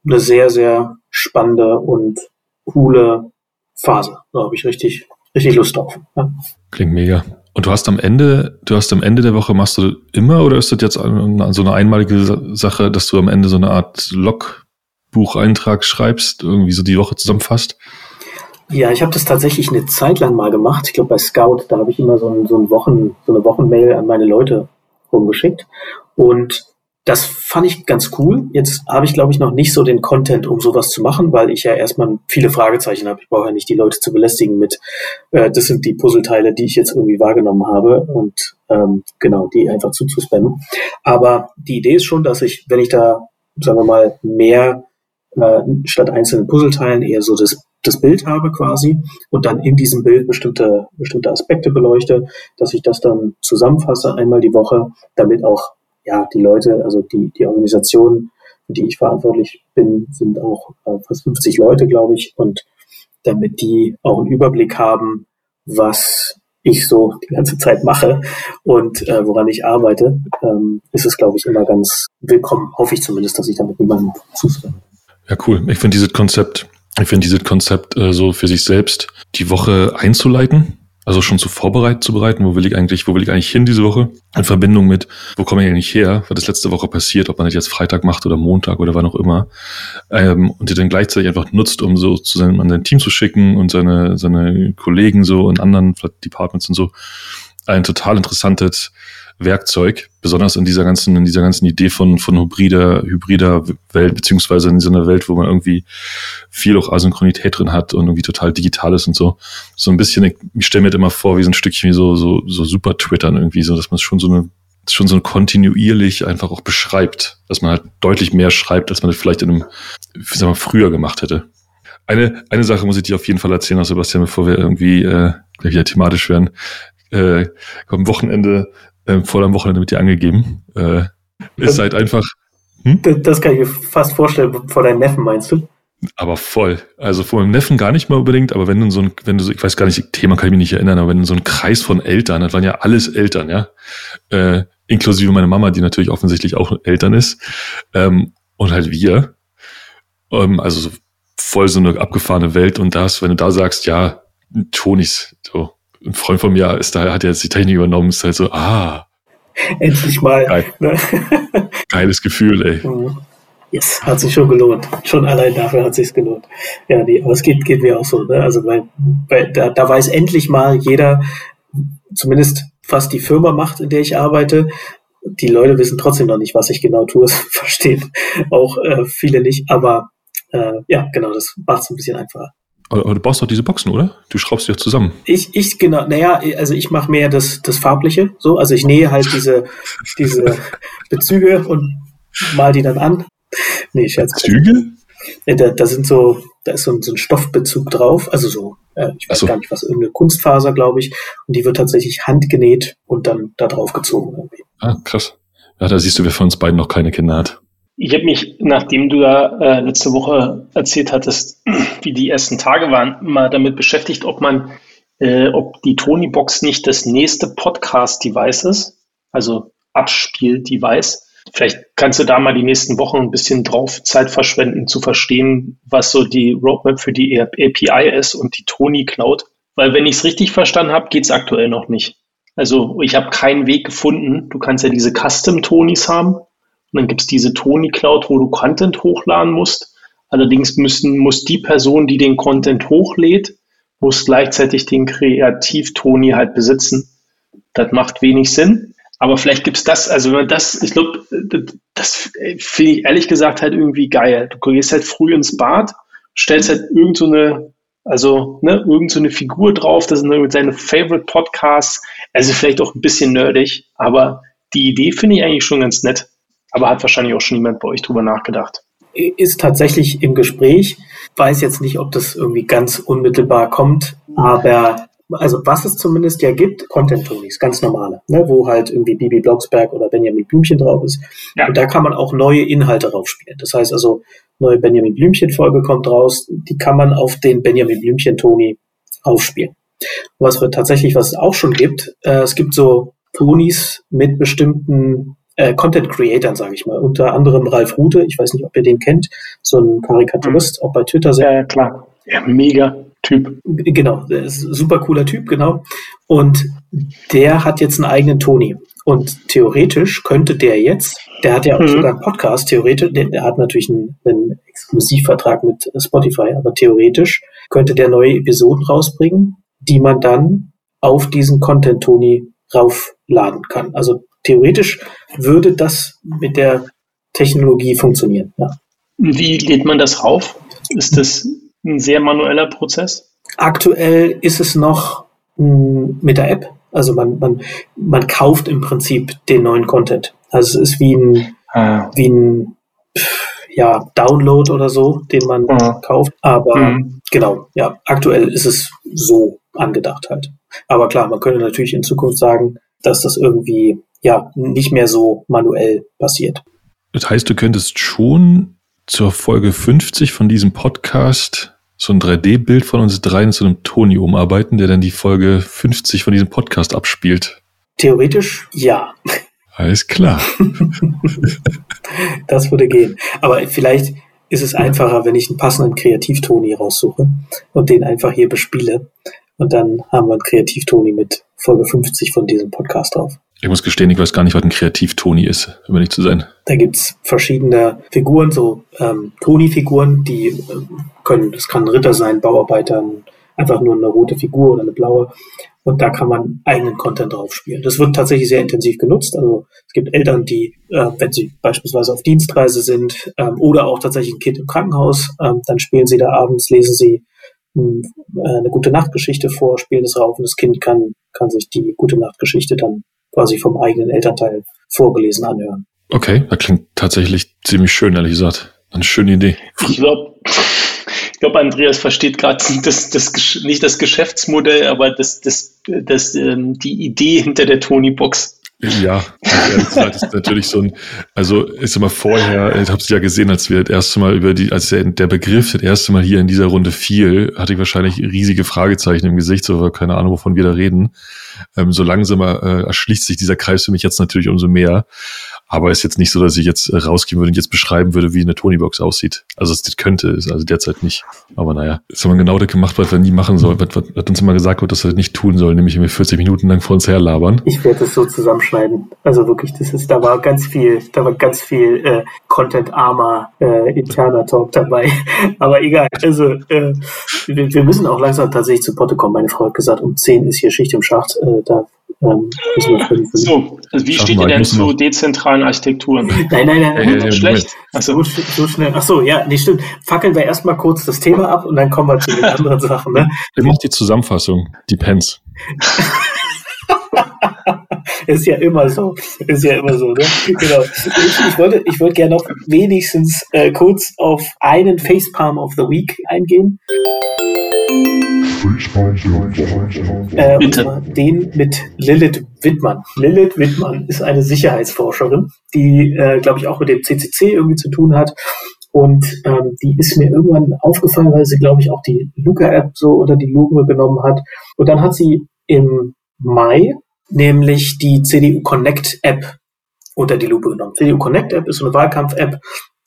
[0.05, 2.21] eine sehr, sehr spannende und
[2.65, 3.31] coole
[3.75, 4.19] Phase.
[4.33, 5.99] Da habe ich richtig richtig Lust drauf.
[6.17, 6.31] Ja.
[6.71, 7.25] Klingt mega.
[7.61, 10.57] Und du hast am Ende, du hast am Ende der Woche, machst du immer oder
[10.57, 15.85] ist das jetzt so eine einmalige Sache, dass du am Ende so eine Art Logbucheintrag
[15.85, 17.77] schreibst, irgendwie so die Woche zusammenfasst?
[18.71, 20.87] Ja, ich habe das tatsächlich eine Zeit lang mal gemacht.
[20.87, 23.45] Ich glaube bei Scout, da habe ich immer so, ein, so, ein Wochen, so eine
[23.45, 24.67] Wochenmail an meine Leute
[25.13, 25.67] rumgeschickt.
[26.17, 26.65] Und
[27.05, 28.49] das fand ich ganz cool.
[28.53, 31.51] Jetzt habe ich, glaube ich, noch nicht so den Content, um sowas zu machen, weil
[31.51, 33.21] ich ja erstmal viele Fragezeichen habe.
[33.23, 34.79] Ich brauche ja nicht die Leute zu belästigen mit,
[35.31, 39.69] äh, das sind die Puzzleteile, die ich jetzt irgendwie wahrgenommen habe und ähm, genau, die
[39.71, 40.61] einfach zuzuspammen.
[41.03, 43.21] Aber die Idee ist schon, dass ich, wenn ich da,
[43.57, 44.85] sagen wir mal, mehr
[45.37, 48.99] äh, statt einzelnen Puzzleteilen eher so das, das Bild habe quasi
[49.31, 52.27] und dann in diesem Bild bestimmte, bestimmte Aspekte beleuchte,
[52.59, 55.73] dass ich das dann zusammenfasse einmal die Woche, damit auch
[56.05, 58.31] ja, die Leute, also die, die Organisation,
[58.67, 62.33] für die ich verantwortlich bin, sind auch äh, fast 50 Leute, glaube ich.
[62.37, 62.65] Und
[63.25, 65.27] damit die auch einen Überblick haben,
[65.67, 68.21] was ich so die ganze Zeit mache
[68.65, 72.71] und äh, woran ich arbeite, ähm, ist es, glaube ich, immer ganz willkommen.
[72.77, 74.75] Hoffe ich zumindest, dass ich damit niemandem zustimme.
[75.29, 75.63] Ja, cool.
[75.69, 76.69] Ich finde dieses Konzept,
[77.01, 80.80] ich finde dieses Konzept äh, so für sich selbst die Woche einzuleiten
[81.11, 83.67] also schon zu vorbereitet zu bereiten, wo will ich eigentlich, wo will ich eigentlich hin
[83.67, 84.11] diese Woche?
[84.37, 87.49] In Verbindung mit, wo komme ich eigentlich her, was ist letzte Woche passiert, ob man
[87.49, 89.49] das jetzt Freitag macht oder Montag oder wann auch immer.
[90.09, 93.11] Ähm, und die dann gleichzeitig einfach nutzt, um so zu seinem, an sein Team zu
[93.11, 96.93] schicken und seine, seine Kollegen so und anderen Departments und so
[97.67, 98.93] ein total interessantes
[99.41, 104.69] Werkzeug, besonders in dieser ganzen, in dieser ganzen Idee von, von hybrider, hybrider Welt, beziehungsweise
[104.69, 105.85] in so einer Welt, wo man irgendwie
[106.51, 109.39] viel auch Asynchronität drin hat und irgendwie total digital ist und so.
[109.77, 112.17] So ein bisschen, ich, stelle mir das immer vor, wie so ein Stückchen wie so,
[112.17, 114.49] so, so super Twittern irgendwie, so, dass man schon so eine,
[114.89, 119.19] schon so kontinuierlich einfach auch beschreibt, dass man halt deutlich mehr schreibt, als man das
[119.19, 119.65] vielleicht in einem,
[120.23, 121.49] sagen wir, früher gemacht hätte.
[122.07, 125.33] Eine, eine Sache muss ich dir auf jeden Fall erzählen, Sebastian, bevor wir irgendwie äh,
[125.63, 126.51] wieder thematisch werden.
[127.11, 127.47] Äh,
[127.89, 128.73] am Wochenende
[129.11, 130.63] äh, vor dem Wochenende mit dir angegeben.
[130.75, 131.05] Äh,
[131.57, 132.25] ist halt einfach.
[132.85, 133.01] Hm?
[133.23, 135.69] Das kann ich mir fast vorstellen, vor deinem Neffen meinst du?
[136.17, 136.79] Aber voll.
[136.97, 139.45] Also vor meinem Neffen gar nicht mal unbedingt, aber wenn du so ein, wenn du
[139.45, 141.35] so, ich weiß gar nicht, Thema kann ich mich nicht erinnern, aber wenn du so
[141.35, 143.69] ein Kreis von Eltern, das waren ja alles Eltern, ja,
[144.31, 147.43] äh, inklusive meine Mama, die natürlich offensichtlich auch Eltern ist,
[147.93, 149.35] ähm, und halt wir,
[150.33, 150.91] ähm, also so
[151.37, 154.23] voll so eine abgefahrene Welt und das, wenn du da sagst, ja,
[154.73, 158.35] Tonis, so, ein Freund von mir ist da, hat jetzt die Technik übernommen, ist halt
[158.35, 159.07] so, ah.
[159.79, 160.47] Endlich mal.
[160.47, 160.65] Geil.
[160.79, 160.97] Ne?
[161.89, 162.87] Geiles Gefühl, ey.
[162.87, 163.19] Mhm.
[163.73, 164.89] Yes, hat sich schon gelohnt.
[165.05, 166.45] Schon allein dafür hat sich's gelohnt.
[166.89, 168.25] Ja, nee, aber es geht, geht mir auch so.
[168.25, 168.43] Ne?
[168.43, 168.85] Also weil,
[169.29, 171.23] weil da, da weiß endlich mal jeder,
[172.13, 174.69] zumindest was die Firma macht, in der ich arbeite.
[175.23, 177.23] Die Leute wissen trotzdem noch nicht, was ich genau tue.
[177.27, 178.11] Das verstehen
[178.51, 179.71] auch äh, viele nicht.
[179.71, 180.11] Aber
[180.53, 182.53] äh, ja, genau, das macht es ein bisschen einfacher.
[182.91, 184.17] Aber du baust doch diese Boxen, oder?
[184.31, 185.13] Du schraubst die doch zusammen.
[185.25, 189.13] Ich, ich genau, naja, also ich mache mehr das, das Farbliche, so, also ich nähe
[189.13, 189.65] halt diese,
[190.19, 190.59] diese
[191.09, 192.03] Bezüge und
[192.57, 193.25] mal die dann an.
[193.93, 194.33] Nee, Scherz.
[194.35, 194.87] Bezüge?
[195.47, 198.77] Ja, da, da sind so, da ist so ein, so ein Stoffbezug drauf, also so,
[198.97, 199.47] äh, ich weiß so.
[199.47, 201.15] gar nicht was, irgendeine Kunstfaser, glaube ich,
[201.47, 204.65] und die wird tatsächlich handgenäht und dann da drauf gezogen irgendwie.
[204.81, 205.35] Ah, krass.
[205.79, 207.61] Ja, da siehst du, wer von uns beiden noch keine Kinder hat.
[208.03, 211.63] Ich habe mich, nachdem du da äh, letzte Woche erzählt hattest,
[212.03, 214.71] wie die ersten Tage waren, mal damit beschäftigt, ob man,
[215.19, 218.99] äh, ob die Tony-Box nicht das nächste Podcast-Device ist.
[219.33, 221.29] Also Abspiel-Device.
[221.53, 225.79] Vielleicht kannst du da mal die nächsten Wochen ein bisschen drauf Zeit verschwenden, zu verstehen,
[225.85, 229.45] was so die Roadmap für die API ist und die Tony Cloud.
[229.75, 232.17] Weil wenn ich es richtig verstanden habe, geht es aktuell noch nicht.
[232.57, 234.49] Also ich habe keinen Weg gefunden.
[234.49, 236.37] Du kannst ja diese Custom-Tonys haben.
[236.93, 239.95] Und dann gibt es diese Tony Cloud, wo du Content hochladen musst.
[240.29, 243.57] Allerdings müssen, muss die Person, die den Content hochlädt,
[244.01, 247.09] muss gleichzeitig den Kreativ-Toni halt besitzen.
[247.73, 248.95] Das macht wenig Sinn.
[249.19, 251.27] Aber vielleicht gibt's das, also wenn man das, ich glaube,
[251.95, 254.49] das finde ich ehrlich gesagt halt irgendwie geil.
[254.51, 255.93] Du gehst halt früh ins Bad,
[256.37, 260.53] stellst halt irgend so eine, also ne, irgend so eine Figur drauf, das sind mit
[260.53, 265.65] seine Favorite Podcasts, also vielleicht auch ein bisschen nerdig, aber die Idee finde ich eigentlich
[265.65, 266.30] schon ganz nett.
[266.73, 270.97] Aber hat wahrscheinlich auch schon niemand bei euch drüber nachgedacht ist tatsächlich im Gespräch.
[271.37, 276.53] Weiß jetzt nicht, ob das irgendwie ganz unmittelbar kommt, aber also was es zumindest ja
[276.53, 281.21] gibt, Content-Tonys, ganz normale, ne, wo halt irgendwie Bibi Blocksberg oder Benjamin Blümchen drauf ist.
[281.57, 281.69] Ja.
[281.69, 283.57] Und da kann man auch neue Inhalte raufspielen.
[283.59, 284.23] Das heißt also,
[284.59, 288.79] neue Benjamin Blümchen-Folge kommt raus, die kann man auf den Benjamin Blümchen-Toni
[289.23, 289.77] aufspielen.
[290.39, 295.37] was wir tatsächlich, was es auch schon gibt, äh, es gibt so Tonis mit bestimmten
[295.61, 296.99] äh, Content Creatern, sage ich mal.
[296.99, 299.29] Unter anderem Ralf Rute, ich weiß nicht, ob ihr den kennt,
[299.63, 300.89] so ein Karikaturist, mhm.
[300.89, 301.53] auch bei Twitter sehr.
[301.53, 302.07] Ja, klar.
[302.27, 303.61] Ja, mega Typ.
[303.65, 305.83] Genau, super cooler Typ, genau.
[306.27, 306.65] Und
[307.33, 308.77] der hat jetzt einen eigenen Toni.
[309.05, 311.89] Und theoretisch könnte der jetzt, der hat ja auch mhm.
[311.89, 317.43] sogar einen Podcast, theoretisch, der, der hat natürlich einen, einen, Exklusivvertrag mit Spotify, aber theoretisch
[317.69, 322.45] könnte der neue Episoden rausbringen, die man dann auf diesen Content-Toni
[322.75, 323.95] raufladen kann.
[323.95, 325.01] Also theoretisch
[325.37, 326.87] würde das mit der
[327.33, 328.53] Technologie funktionieren.
[328.57, 328.71] Ja.
[329.19, 330.59] Wie lädt man das rauf?
[330.91, 331.47] Ist das
[331.85, 333.31] ein sehr manueller Prozess?
[333.57, 335.27] Aktuell ist es noch
[335.57, 336.71] mit der App.
[336.93, 337.61] Also man, man,
[337.97, 340.35] man kauft im Prinzip den neuen Content.
[340.51, 342.11] Also es ist wie ein, ah.
[342.15, 342.77] wie ein
[343.73, 346.01] ja, Download oder so, den man ah.
[346.05, 346.33] kauft.
[346.41, 347.21] Aber mhm.
[347.31, 350.51] genau, ja, aktuell ist es so angedacht halt.
[350.89, 355.45] Aber klar, man könnte natürlich in Zukunft sagen, dass das irgendwie ja nicht mehr so
[355.49, 356.63] manuell passiert.
[357.13, 363.01] Das heißt, du könntest schon zur Folge 50 von diesem Podcast so ein 3D-Bild von
[363.01, 367.63] uns dreien zu einem Toni umarbeiten, der dann die Folge 50 von diesem Podcast abspielt.
[367.99, 369.13] Theoretisch ja.
[369.75, 370.41] Alles klar.
[372.47, 373.17] das würde gehen.
[373.43, 374.15] Aber vielleicht
[374.49, 377.29] ist es einfacher, wenn ich einen passenden Kreativ-Toni raussuche
[377.73, 379.11] und den einfach hier bespiele.
[379.59, 383.39] Und dann haben wir einen Kreativ-Toni mit Folge 50 von diesem Podcast drauf.
[383.63, 386.45] Ich muss gestehen, ich weiß gar nicht, was ein Kreativ-Toni ist, um nicht zu sein.
[386.65, 390.55] Da gibt's verschiedene Figuren, so ähm, Toni-Figuren, die äh,
[391.25, 393.05] können, das kann ein Ritter sein, Bauarbeiter,
[393.57, 395.31] einfach nur eine rote Figur oder eine blaue.
[395.83, 397.83] Und da kann man eigenen Content drauf spielen.
[397.83, 399.37] Das wird tatsächlich sehr intensiv genutzt.
[399.37, 403.99] Also es gibt Eltern, die, äh, wenn sie beispielsweise auf Dienstreise sind ähm, oder auch
[403.99, 407.25] tatsächlich ein Kind im Krankenhaus, ähm, dann spielen sie da abends, lesen sie
[407.77, 408.03] ähm,
[408.37, 411.95] äh, eine gute Nachtgeschichte vor, spielen es rauf und das Kind kann, kann sich die
[411.97, 415.87] gute Nachtgeschichte dann quasi vom eigenen Elternteil vorgelesen anhören.
[416.11, 418.75] Okay, das klingt tatsächlich ziemlich schön, ehrlich gesagt.
[418.91, 419.57] Eine schöne Idee.
[419.89, 425.81] Ich glaube, ich glaube, Andreas versteht gerade das, das, nicht das Geschäftsmodell, aber das, das,
[425.87, 428.60] das, ähm, die Idee hinter der Tony-Box.
[428.83, 430.93] Ja, das ist natürlich so ein,
[431.35, 434.55] also ist immer vorher, ich habe es ja gesehen, als wir das erste Mal über
[434.55, 437.79] die, als der, der Begriff das erste Mal hier in dieser Runde fiel, hatte ich
[437.79, 441.11] wahrscheinlich riesige Fragezeichen im Gesicht, so keine Ahnung, wovon wir da reden.
[441.77, 445.07] Ähm, so langsam äh, erschließt sich dieser Kreis für mich jetzt natürlich umso mehr.
[445.73, 448.35] Aber ist jetzt nicht so, dass ich jetzt äh, rausgehen würde und jetzt beschreiben würde,
[448.35, 449.45] wie eine Tonybox aussieht.
[449.57, 451.25] Also es könnte, ist also derzeit nicht.
[451.55, 454.25] Aber naja, ist aber genau das gemacht, was wir nie machen sollen, was, was, was
[454.29, 456.81] uns immer gesagt wird, dass wir das nicht tun sollen, nämlich irgendwie 40 Minuten lang
[456.81, 457.63] vor uns herlabern.
[457.67, 459.11] Ich werde das so zusammenschneiden.
[459.23, 463.97] Also wirklich, das ist, da war ganz viel, da war ganz viel äh, Content-armer äh,
[463.97, 465.09] interner Talk dabei.
[465.61, 466.95] Aber egal, also äh,
[467.47, 469.35] wir, wir müssen auch langsam tatsächlich zu Potte kommen.
[469.35, 471.37] Meine Frau hat gesagt, um 10 ist hier Schicht im Schacht.
[471.41, 471.87] Äh, da
[472.23, 472.51] ähm,
[473.33, 476.27] so, also wie steht ihr denn zu dezentralen Architekturen?
[476.27, 477.71] Nein, nein, nein, nein, nein schlecht.
[477.99, 478.93] So, so schnell.
[478.95, 479.83] Ach so, ja, nee, stimmt.
[480.05, 483.15] Fackeln wir erstmal kurz das Thema ab und dann kommen wir zu den anderen Sachen.
[483.15, 483.29] Ne?
[483.57, 485.41] Ich mach die Zusammenfassung, die Pens.
[488.27, 489.15] ist ja immer so.
[489.47, 490.25] Ist ja immer so, ne?
[490.47, 490.83] Genau.
[490.83, 495.83] Ich, ich wollte, ich wollte gerne noch wenigstens äh, kurz auf einen Facepalm of the
[495.83, 496.79] Week eingehen.
[500.37, 503.03] Äh, und zwar den mit Lilith Wittmann.
[503.17, 507.91] Lilith Wittmann ist eine Sicherheitsforscherin, die, äh, glaube ich, auch mit dem CCC irgendwie zu
[507.91, 508.33] tun hat.
[508.93, 513.13] Und ähm, die ist mir irgendwann aufgefallen, weil sie, glaube ich, auch die Luca-App so
[513.13, 514.41] unter die Lupe genommen hat.
[514.77, 516.95] Und dann hat sie im Mai
[517.31, 519.57] nämlich die CDU Connect App
[520.15, 520.95] unter die Lupe genommen.
[520.95, 522.61] CDU Connect App ist eine Wahlkampf-App,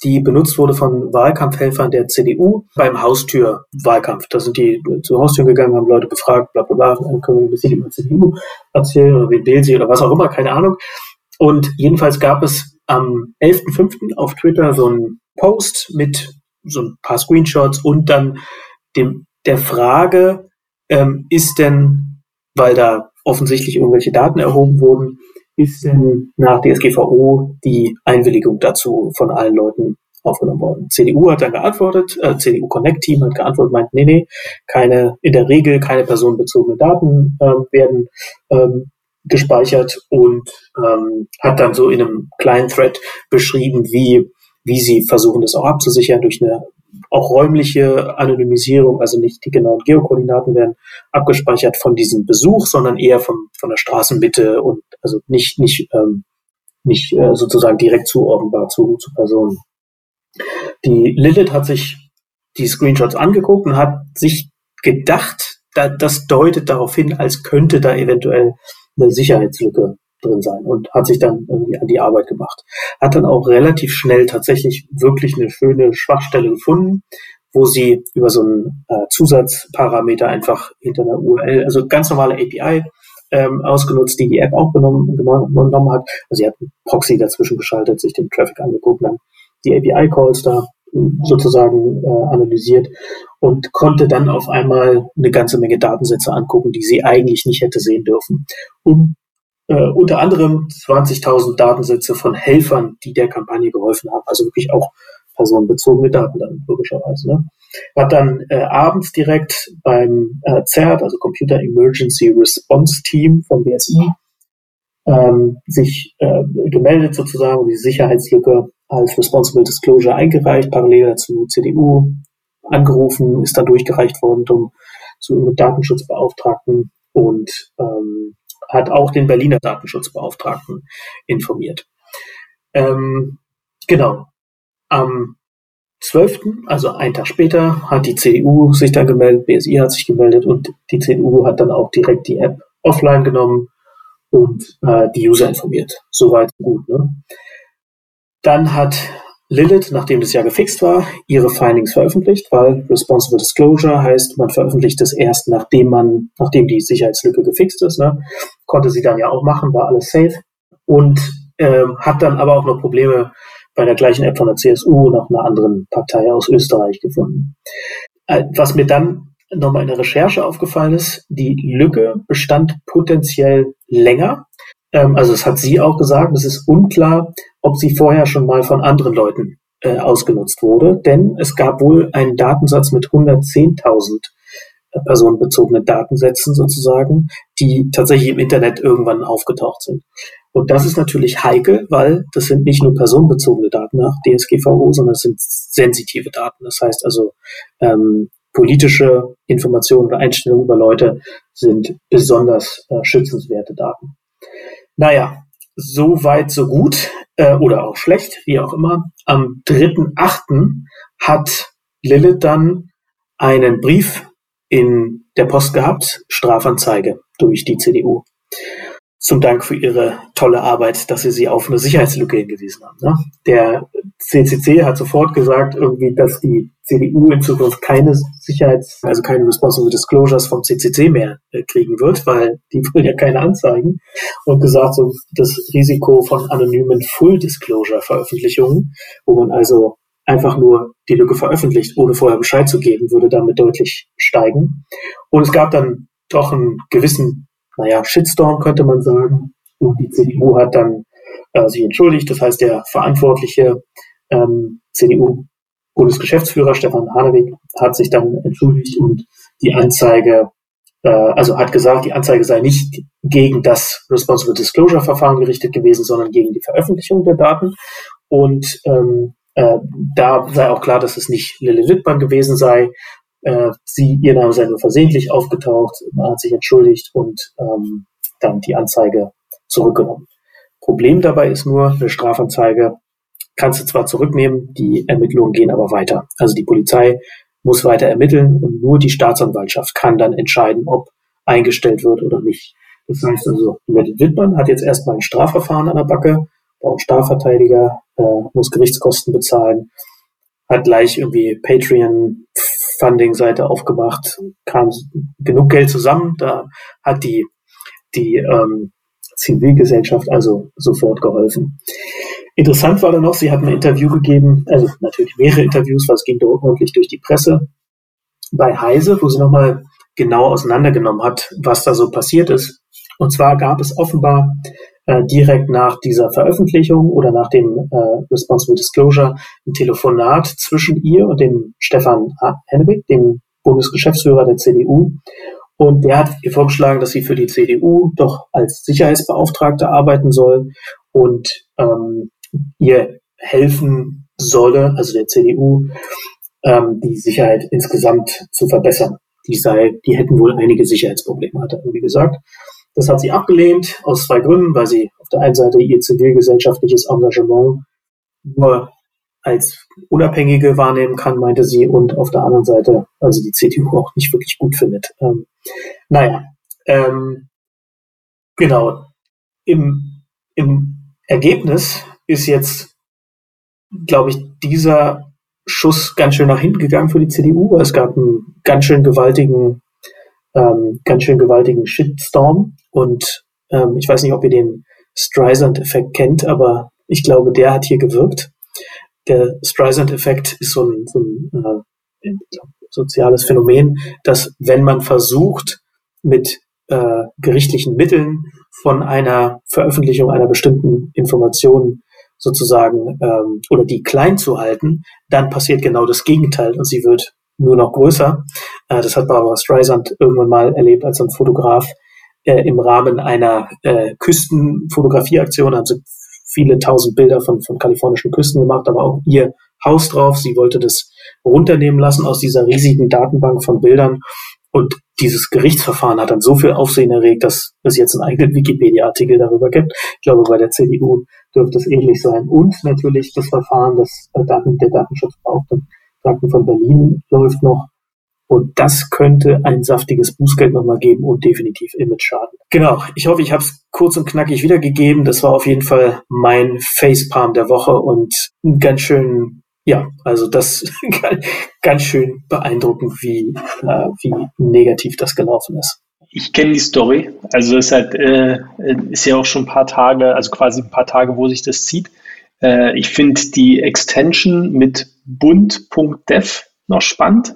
[0.04, 4.28] die benutzt wurde von Wahlkampfhelfern der CDU beim Haustür-Wahlkampf.
[4.30, 7.48] Da sind die zu Haustüren gegangen, haben Leute befragt, bla bla bla, dann können wir
[7.48, 8.34] ein bisschen über CDU
[8.74, 10.76] erzählen oder wen wählen sie oder was auch immer, keine Ahnung.
[11.39, 14.15] Und jedenfalls gab es am 11.05.
[14.17, 18.39] auf Twitter so einen Post mit so ein paar Screenshots und dann
[18.96, 20.50] dem, der Frage,
[20.89, 22.22] ähm, ist denn,
[22.56, 25.20] weil da offensichtlich irgendwelche Daten erhoben wurden,
[25.56, 30.90] ist denn nach DSGVO die Einwilligung dazu von allen Leuten aufgenommen worden.
[30.90, 34.28] CDU hat dann geantwortet, äh, CDU Connect Team hat geantwortet, meint, nee, nee,
[34.68, 38.08] keine, in der Regel keine personenbezogenen Daten ähm, werden
[38.50, 38.92] ähm,
[39.26, 44.30] gespeichert und ähm, hat dann so in einem kleinen Thread beschrieben, wie,
[44.64, 46.62] wie sie versuchen, das auch abzusichern durch eine
[47.10, 50.75] auch räumliche Anonymisierung, also nicht die genauen Geokoordinaten werden
[51.12, 56.23] abgespeichert von diesem Besuch, sondern eher vom, von der Straßenmitte und also nicht, nicht, ähm,
[56.84, 59.58] nicht äh, sozusagen direkt zuordnenbar zu, zu Personen.
[60.86, 61.97] Die Lilith hat sich
[62.58, 64.49] die Screenshots angeguckt und hat sich
[64.82, 68.53] gedacht, da, das deutet darauf hin, als könnte da eventuell
[68.99, 72.64] eine Sicherheitslücke drin sein und hat sich dann irgendwie an die Arbeit gemacht.
[73.00, 77.04] Hat dann auch relativ schnell tatsächlich wirklich eine schöne Schwachstelle gefunden,
[77.54, 82.84] wo sie über so einen äh, Zusatzparameter einfach hinter einer URL, also ganz normale API,
[83.32, 86.08] ähm, ausgenutzt, die die App auch genommen, genommen hat.
[86.30, 89.18] Also sie hat einen Proxy dazwischen geschaltet, sich den Traffic angeguckt, dann
[89.66, 92.88] die API-Calls da ähm, sozusagen äh, analysiert
[93.40, 97.80] und konnte dann auf einmal eine ganze Menge Datensätze angucken, die sie eigentlich nicht hätte
[97.80, 98.46] sehen dürfen,
[98.84, 99.16] um
[99.74, 104.92] äh, unter anderem 20.000 Datensätze von Helfern, die der Kampagne geholfen haben, also wirklich auch
[105.36, 107.28] personenbezogene Daten dann logischerweise.
[107.28, 107.46] Ne?
[107.98, 114.12] Hat dann äh, abends direkt beim äh, CERT, also Computer Emergency Response Team vom BSI,
[115.08, 122.14] ähm, sich äh, gemeldet sozusagen und die Sicherheitslücke als Responsible Disclosure eingereicht, parallel dazu CDU
[122.64, 124.72] angerufen, ist dann durchgereicht worden zum,
[125.20, 128.36] zum Datenschutzbeauftragten und ähm,
[128.74, 130.88] hat auch den Berliner Datenschutzbeauftragten
[131.28, 131.86] informiert.
[132.74, 133.38] Ähm,
[133.88, 134.28] genau.
[134.90, 135.38] Am
[136.02, 140.46] 12., also einen Tag später, hat die CDU sich dann gemeldet, BSI hat sich gemeldet
[140.46, 143.70] und die CDU hat dann auch direkt die App offline genommen
[144.30, 145.94] und äh, die User informiert.
[146.12, 146.88] Soweit gut.
[146.90, 147.16] Ne?
[148.42, 148.98] Dann hat
[149.49, 154.99] Lilith, nachdem das ja gefixt war, ihre Findings veröffentlicht, weil Responsible Disclosure heißt, man veröffentlicht
[155.01, 157.99] es erst, nachdem man, nachdem die Sicherheitslücke gefixt ist.
[157.99, 158.17] Ne?
[158.65, 160.34] Konnte sie dann ja auch machen, war alles safe.
[160.86, 161.19] Und
[161.60, 163.32] ähm, hat dann aber auch noch Probleme
[163.75, 167.56] bei der gleichen App von der CSU und auch einer anderen Partei aus Österreich gefunden.
[168.27, 174.47] Äh, was mir dann nochmal in der Recherche aufgefallen ist, die Lücke bestand potenziell länger
[174.99, 178.82] also es hat sie auch gesagt, es ist unklar, ob sie vorher schon mal von
[178.82, 184.19] anderen Leuten äh, ausgenutzt wurde, denn es gab wohl einen Datensatz mit 110.000
[184.91, 187.27] äh, personenbezogene Datensätzen sozusagen,
[187.60, 190.03] die tatsächlich im Internet irgendwann aufgetaucht sind.
[190.51, 195.13] Und das ist natürlich heikel, weil das sind nicht nur personenbezogene Daten nach DSGVO, sondern
[195.13, 196.63] es sind sensitive Daten.
[196.63, 197.34] Das heißt also,
[197.82, 201.19] ähm, politische Informationen oder Einstellungen über Leute
[201.53, 204.15] sind besonders äh, schützenswerte Daten.
[204.95, 205.43] Naja,
[205.75, 209.06] so weit, so gut äh, oder auch schlecht, wie auch immer.
[209.25, 210.84] Am 3.8.
[211.19, 212.89] hat Lilith dann
[213.38, 214.27] einen Brief
[214.69, 218.23] in der Post gehabt, Strafanzeige durch die CDU
[219.24, 222.98] zum Dank für ihre tolle Arbeit, dass sie sie auf eine Sicherheitslücke hingewiesen haben.
[223.02, 223.16] Ne?
[223.48, 229.48] Der CCC hat sofort gesagt, irgendwie, dass die CDU in Zukunft keine Sicherheits-, also keine
[229.48, 234.00] Responsible Disclosures vom CCC mehr äh, kriegen wird, weil die wollen ja keine anzeigen.
[234.46, 238.92] Und gesagt, so das Risiko von anonymen Full Disclosure Veröffentlichungen,
[239.26, 243.58] wo man also einfach nur die Lücke veröffentlicht, ohne vorher Bescheid zu geben, würde damit
[243.58, 244.84] deutlich steigen.
[245.30, 249.54] Und es gab dann doch einen gewissen naja, Shitstorm könnte man sagen.
[249.80, 251.04] Und die CDU hat dann
[251.54, 252.30] äh, sich entschuldigt.
[252.30, 253.82] Das heißt, der verantwortliche
[254.30, 259.26] ähm, CDU-Bundesgeschäftsführer Stefan Haneweg hat sich dann entschuldigt und
[259.62, 260.50] die Anzeige,
[261.04, 266.04] äh, also hat gesagt, die Anzeige sei nicht gegen das Responsible Disclosure Verfahren gerichtet gewesen,
[266.04, 267.74] sondern gegen die Veröffentlichung der Daten.
[268.30, 269.78] Und ähm, äh,
[270.15, 272.90] da sei auch klar, dass es nicht Lille Wittmann gewesen sei,
[273.44, 278.06] äh, sie, ihr Name sei nur versehentlich aufgetaucht, man hat sich entschuldigt und ähm,
[278.39, 279.31] dann die Anzeige
[279.67, 280.27] zurückgenommen.
[280.81, 282.98] Problem dabei ist nur, eine Strafanzeige
[283.56, 286.27] kannst du zwar zurücknehmen, die Ermittlungen gehen aber weiter.
[286.37, 287.19] Also die Polizei
[287.63, 291.10] muss weiter ermitteln und nur die Staatsanwaltschaft kann dann entscheiden, ob
[291.46, 292.75] eingestellt wird oder nicht.
[293.08, 296.48] Das heißt also, Metal Wittmann hat jetzt erstmal ein Strafverfahren an der Backe
[296.83, 298.23] auch Strafverteidiger, äh,
[298.54, 299.89] muss Gerichtskosten bezahlen,
[300.69, 301.60] hat gleich irgendwie
[303.04, 304.89] Patreon-Funding-Seite aufgemacht, kam
[305.39, 306.65] genug Geld zusammen, da
[307.04, 307.45] hat die,
[308.15, 308.91] die ähm,
[309.35, 311.79] Zivilgesellschaft also sofort geholfen.
[312.56, 316.23] Interessant war dann noch, sie hat ein Interview gegeben, also natürlich mehrere Interviews, weil es
[316.23, 317.67] ging ordentlich durch die Presse,
[318.51, 319.83] bei Heise, wo sie nochmal
[320.15, 322.81] genau auseinandergenommen hat, was da so passiert ist.
[323.17, 324.54] Und zwar gab es offenbar
[325.06, 329.35] äh, direkt nach dieser Veröffentlichung oder nach dem äh, Responsible Disclosure
[329.67, 332.29] ein Telefonat zwischen ihr und dem Stefan
[332.67, 335.12] Hennewig, dem Bundesgeschäftsführer der CDU.
[335.77, 340.69] Und der hat ihr vorgeschlagen, dass sie für die CDU doch als Sicherheitsbeauftragte arbeiten soll
[341.12, 342.29] und ähm,
[342.79, 345.87] ihr helfen solle, also der CDU,
[346.63, 349.17] ähm, die Sicherheit insgesamt zu verbessern.
[349.47, 352.37] Die sei, die hätten wohl einige Sicherheitsprobleme, hat er irgendwie gesagt.
[352.96, 357.08] Das hat sie abgelehnt aus zwei Gründen, weil sie auf der einen Seite ihr zivilgesellschaftliches
[357.10, 357.81] Engagement
[358.44, 358.91] nur
[359.41, 364.15] als Unabhängige wahrnehmen kann, meinte sie, und auf der anderen Seite, also die CDU auch
[364.15, 365.13] nicht wirklich gut findet.
[365.19, 365.46] Ähm,
[366.10, 366.46] naja,
[366.85, 367.50] ähm,
[368.56, 369.06] genau.
[369.65, 370.23] Im,
[370.56, 372.96] Im Ergebnis ist jetzt,
[374.06, 375.33] glaube ich, dieser
[375.65, 377.77] Schuss ganz schön nach hinten gegangen für die CDU.
[377.79, 379.81] Es gab einen ganz schön gewaltigen,
[380.56, 382.75] ähm, ganz schön gewaltigen Shitstorm.
[382.94, 384.83] Und ähm, ich weiß nicht, ob ihr den
[385.15, 388.52] Streisand-Effekt kennt, aber ich glaube, der hat hier gewirkt.
[389.27, 391.83] Der Streisand-Effekt ist so ein, so ein
[392.23, 392.31] äh,
[392.89, 395.79] soziales Phänomen, dass wenn man versucht,
[396.21, 398.44] mit äh, gerichtlichen Mitteln
[398.81, 402.02] von einer Veröffentlichung einer bestimmten Information
[402.37, 407.33] sozusagen ähm, oder die klein zu halten, dann passiert genau das Gegenteil und sie wird
[407.58, 408.44] nur noch größer.
[408.89, 411.85] Äh, das hat Barbara Streisand irgendwann mal erlebt als ein Fotograf
[412.44, 415.75] äh, im Rahmen einer äh, Küstenfotografieaktion.
[415.75, 416.02] Haben sie
[416.46, 420.37] viele tausend Bilder von, von kalifornischen Küsten gemacht, aber auch ihr Haus drauf.
[420.37, 421.10] Sie wollte das
[421.46, 424.19] runternehmen lassen aus dieser riesigen Datenbank von Bildern
[424.75, 429.37] und dieses Gerichtsverfahren hat dann so viel Aufsehen erregt, dass es jetzt einen eigenen Wikipedia-Artikel
[429.37, 429.94] darüber gibt.
[430.15, 431.25] Ich glaube, bei der CDU
[431.56, 432.48] dürfte es ähnlich sein.
[432.50, 437.85] Und natürlich das Verfahren des äh, Daten, der Datenschutzbeauftragten von Berlin läuft noch.
[438.48, 442.58] Und das könnte ein saftiges Bußgeld nochmal geben und definitiv Image-Schaden.
[442.69, 445.23] Genau, ich hoffe, ich habe es kurz und knackig wiedergegeben.
[445.23, 448.33] Das war auf jeden Fall mein Facepalm der Woche und
[448.79, 450.85] ganz schön ja, also das
[451.81, 456.00] ganz schön beeindruckend, wie, äh, wie negativ das gelaufen ist.
[456.29, 457.29] Ich kenne die Story.
[457.52, 458.60] Also es ist halt, äh,
[459.12, 461.85] ist ja auch schon ein paar Tage, also quasi ein paar Tage, wo sich das
[461.85, 462.10] zieht.
[462.62, 467.54] Äh, ich finde die Extension mit bund.dev noch spannend.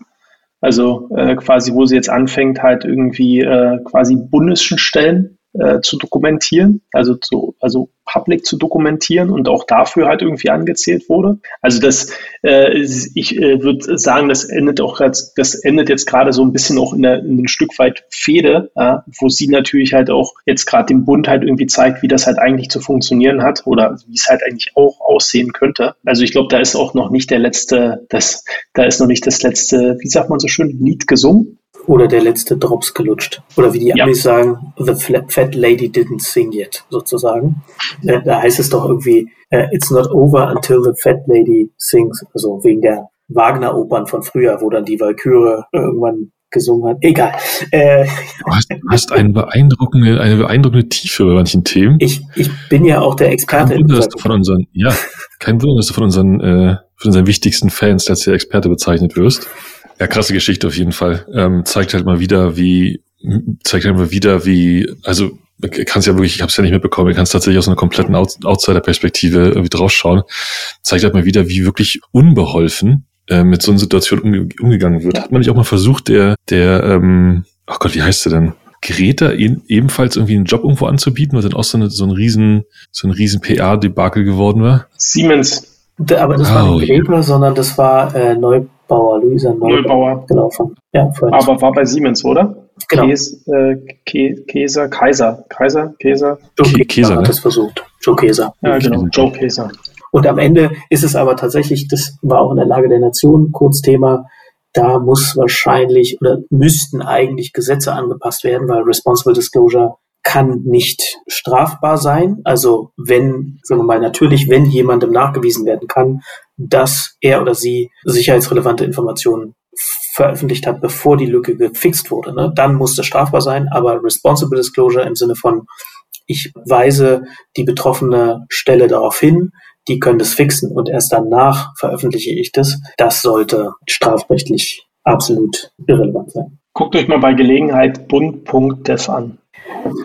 [0.61, 5.97] Also äh, quasi, wo sie jetzt anfängt, halt irgendwie äh, quasi bundischen Stellen äh, zu
[5.97, 11.39] dokumentieren, also zu, also public zu dokumentieren und auch dafür halt irgendwie angezählt wurde.
[11.61, 12.11] Also das,
[12.43, 16.53] äh, ich äh, würde sagen, das endet auch jetzt, das endet jetzt gerade so ein
[16.53, 20.33] bisschen auch in, der, in ein Stück weit Fehde, äh, wo sie natürlich halt auch
[20.45, 23.97] jetzt gerade dem Bund halt irgendwie zeigt, wie das halt eigentlich zu funktionieren hat oder
[24.07, 25.95] wie es halt eigentlich auch aussehen könnte.
[26.05, 28.43] Also ich glaube, da ist auch noch nicht der letzte, das,
[28.73, 31.56] da ist noch nicht das letzte, wie sagt man so schön, Lied gesungen
[31.87, 33.41] oder der letzte Drops gelutscht.
[33.55, 34.03] Oder wie die ja.
[34.03, 34.93] Amis sagen, the
[35.29, 37.63] fat lady didn't sing yet, sozusagen.
[38.03, 42.23] Da, da heißt es doch irgendwie, uh, it's not over until the fat lady sings.
[42.33, 46.97] Also wegen der Wagner-Opern von früher, wo dann die Walküre irgendwann gesungen hat.
[47.01, 47.33] Egal.
[47.71, 51.97] Äh, du hast, du hast eine, beeindruckende, eine beeindruckende Tiefe bei manchen Themen.
[51.99, 53.73] Ich, ich bin ja auch der Experte.
[53.73, 54.93] Kein Wunder, dass du von unseren, ja,
[55.39, 59.17] kein Wunder, dass du von unseren, äh, von unseren wichtigsten Fans als der Experte bezeichnet
[59.17, 59.47] wirst.
[59.99, 61.25] Ja, krasse Geschichte auf jeden Fall.
[61.33, 63.01] Ähm, zeigt halt mal wieder, wie,
[63.63, 65.37] zeigt halt mal wieder, wie, also
[65.85, 68.15] kannst ja wirklich, ich habe es ja nicht mitbekommen, du kannst tatsächlich aus einer kompletten
[68.15, 70.21] Outsider-Perspektive irgendwie draufschauen.
[70.83, 75.19] Zeigt halt mal wieder, wie wirklich unbeholfen äh, mit so einer Situation umge umgegangen wird.
[75.19, 78.53] Hat man nicht auch mal versucht, der, der, ähm, oh Gott, wie heißt der denn?
[78.83, 82.11] Greta e ebenfalls irgendwie einen Job irgendwo anzubieten, was dann auch so, eine, so ein
[82.11, 84.85] riesen, so ein riesen PR-Debakel geworden war?
[84.95, 85.73] Siemens.
[85.97, 90.25] Aber das oh, war nicht Greta, sondern das war äh, Neu Neubauer, Luisa Neubauer.
[90.27, 92.55] Genau, von, ja, Aber war bei Siemens, oder?
[92.89, 93.05] Genau.
[93.05, 93.75] Käs, äh,
[94.05, 96.37] Käser, Kaiser, Kaiser, Käser.
[96.57, 97.27] Joe Käser hat ne?
[97.27, 97.83] das versucht.
[98.01, 98.53] Joe Käser.
[98.61, 99.71] Ja, genau, Joe Käser.
[100.11, 103.51] Und am Ende ist es aber tatsächlich, das war auch in der Lage der Nation
[103.51, 104.25] kurz Thema,
[104.73, 111.97] da muss wahrscheinlich oder müssten eigentlich Gesetze angepasst werden, weil Responsible Disclosure kann nicht strafbar
[111.97, 112.41] sein.
[112.43, 116.21] Also wenn, sagen wir mal, natürlich, wenn jemandem nachgewiesen werden kann,
[116.57, 119.55] dass er oder sie sicherheitsrelevante Informationen
[120.13, 122.51] veröffentlicht hat, bevor die Lücke gefixt wurde, ne?
[122.55, 123.67] dann muss das strafbar sein.
[123.71, 125.67] Aber Responsible Disclosure im Sinne von
[126.25, 127.23] ich weise
[127.55, 129.51] die betroffene Stelle darauf hin,
[129.87, 132.79] die können das fixen und erst danach veröffentliche ich das.
[132.97, 136.59] Das sollte strafrechtlich absolut irrelevant sein.
[136.73, 139.37] Guckt euch mal bei Gelegenheit bund.dev an.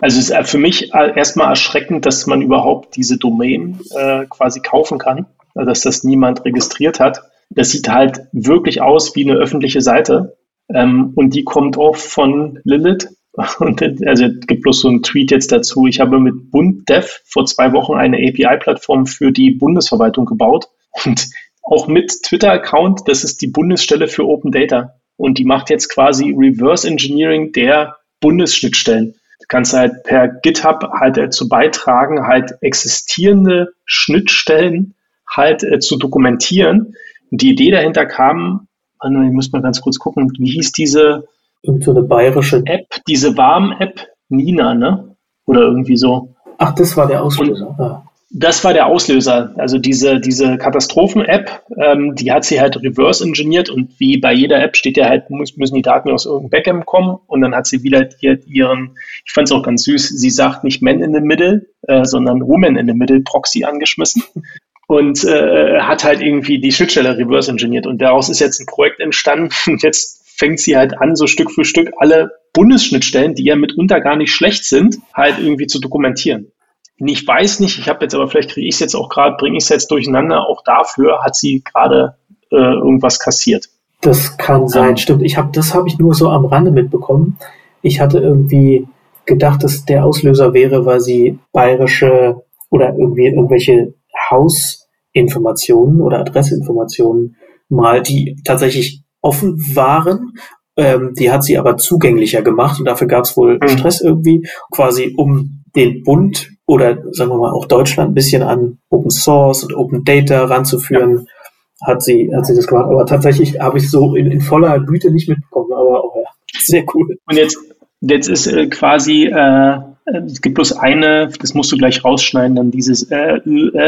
[0.01, 4.97] Also es ist für mich erstmal erschreckend, dass man überhaupt diese Domain äh, quasi kaufen
[4.97, 7.21] kann, dass das niemand registriert hat.
[7.49, 10.37] Das sieht halt wirklich aus wie eine öffentliche Seite.
[10.73, 13.09] Ähm, und die kommt auch von Lilith.
[13.59, 15.87] Und also es gibt bloß so einen Tweet jetzt dazu.
[15.87, 20.67] Ich habe mit BundDev vor zwei Wochen eine API-Plattform für die Bundesverwaltung gebaut
[21.03, 21.29] und
[21.63, 23.01] auch mit Twitter-Account.
[23.07, 24.93] Das ist die Bundesstelle für Open Data.
[25.17, 29.15] Und die macht jetzt quasi Reverse Engineering der Bundesschnittstellen.
[29.39, 34.95] Du kannst halt per GitHub halt dazu beitragen, halt existierende Schnittstellen
[35.35, 36.95] halt äh, zu dokumentieren.
[37.31, 38.67] Und die Idee dahinter kam,
[39.03, 41.27] ich muss mal ganz kurz gucken, wie hieß diese
[41.63, 45.15] und so eine bayerische App, diese Warm-App Nina, ne?
[45.45, 46.35] Oder irgendwie so.
[46.57, 47.75] Ach, das war der Auslöser.
[47.77, 48.03] Und,
[48.35, 49.53] das war der Auslöser.
[49.57, 54.61] Also diese, diese Katastrophen-App, ähm, die hat sie halt reverse engineert und wie bei jeder
[54.61, 57.67] App steht ja halt, muss, müssen die Daten aus irgendeinem Backend kommen und dann hat
[57.67, 61.13] sie wieder hier ihren, ich fand es auch ganz süß, sie sagt nicht Man in
[61.13, 64.23] the Middle, äh, sondern Woman in the Middle Proxy angeschmissen
[64.93, 68.99] und äh, hat halt irgendwie die Schnittstelle reverse engineert und daraus ist jetzt ein Projekt
[68.99, 73.55] entstanden und jetzt fängt sie halt an, so Stück für Stück alle Bundesschnittstellen, die ja
[73.55, 76.51] mitunter gar nicht schlecht sind, halt irgendwie zu dokumentieren.
[76.97, 79.57] Ich weiß nicht, ich habe jetzt aber vielleicht kriege ich es jetzt auch gerade, bringe
[79.57, 80.47] ich es jetzt durcheinander.
[80.47, 82.15] Auch dafür hat sie gerade
[82.51, 83.65] äh, irgendwas kassiert.
[84.01, 84.97] Das kann sein, ja.
[84.97, 85.23] stimmt.
[85.23, 87.39] Ich habe das habe ich nur so am Rande mitbekommen.
[87.81, 88.87] Ich hatte irgendwie
[89.25, 93.93] gedacht, dass der Auslöser wäre, weil sie bayerische oder irgendwie irgendwelche
[95.15, 97.35] Hausinformationen oder Adressinformationen
[97.69, 100.33] mal, die tatsächlich offen waren.
[100.75, 103.67] Ähm, die hat sie aber zugänglicher gemacht und dafür gab es wohl mhm.
[103.69, 108.79] Stress irgendwie, quasi um den Bund oder sagen wir mal auch Deutschland ein bisschen an
[108.89, 111.27] Open Source und Open Data ranzuführen,
[111.81, 111.87] ja.
[111.87, 112.89] hat sie hat sie das gemacht.
[112.89, 115.73] Aber tatsächlich habe ich so in, in voller Güte nicht mitbekommen.
[115.73, 117.17] Aber auch ja, sehr cool.
[117.27, 117.57] Und jetzt
[118.01, 122.71] jetzt ist äh, quasi äh, es gibt bloß eine, das musst du gleich rausschneiden, dann
[122.71, 123.83] dieses äh, äh, äh,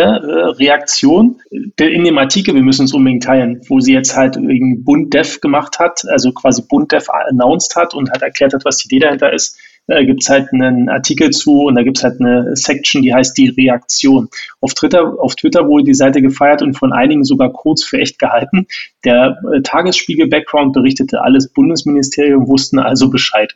[0.57, 1.41] Reaktion.
[1.49, 5.39] In dem Artikel, wir müssen es unbedingt teilen, wo sie jetzt halt wegen Bund Dev
[5.41, 8.99] gemacht hat, also quasi Bund Dev announced hat und hat erklärt hat, was die Idee
[8.99, 9.57] dahinter ist
[9.88, 13.13] äh, gibt es halt einen Artikel zu und da gibt es halt eine Section, die
[13.13, 14.29] heißt die Reaktion.
[14.61, 18.19] Auf Twitter, auf Twitter wurde die Seite gefeiert und von einigen sogar kurz für echt
[18.19, 18.67] gehalten.
[19.03, 23.55] Der äh, Tagesspiegel-Background berichtete, alles Bundesministerium wussten also Bescheid.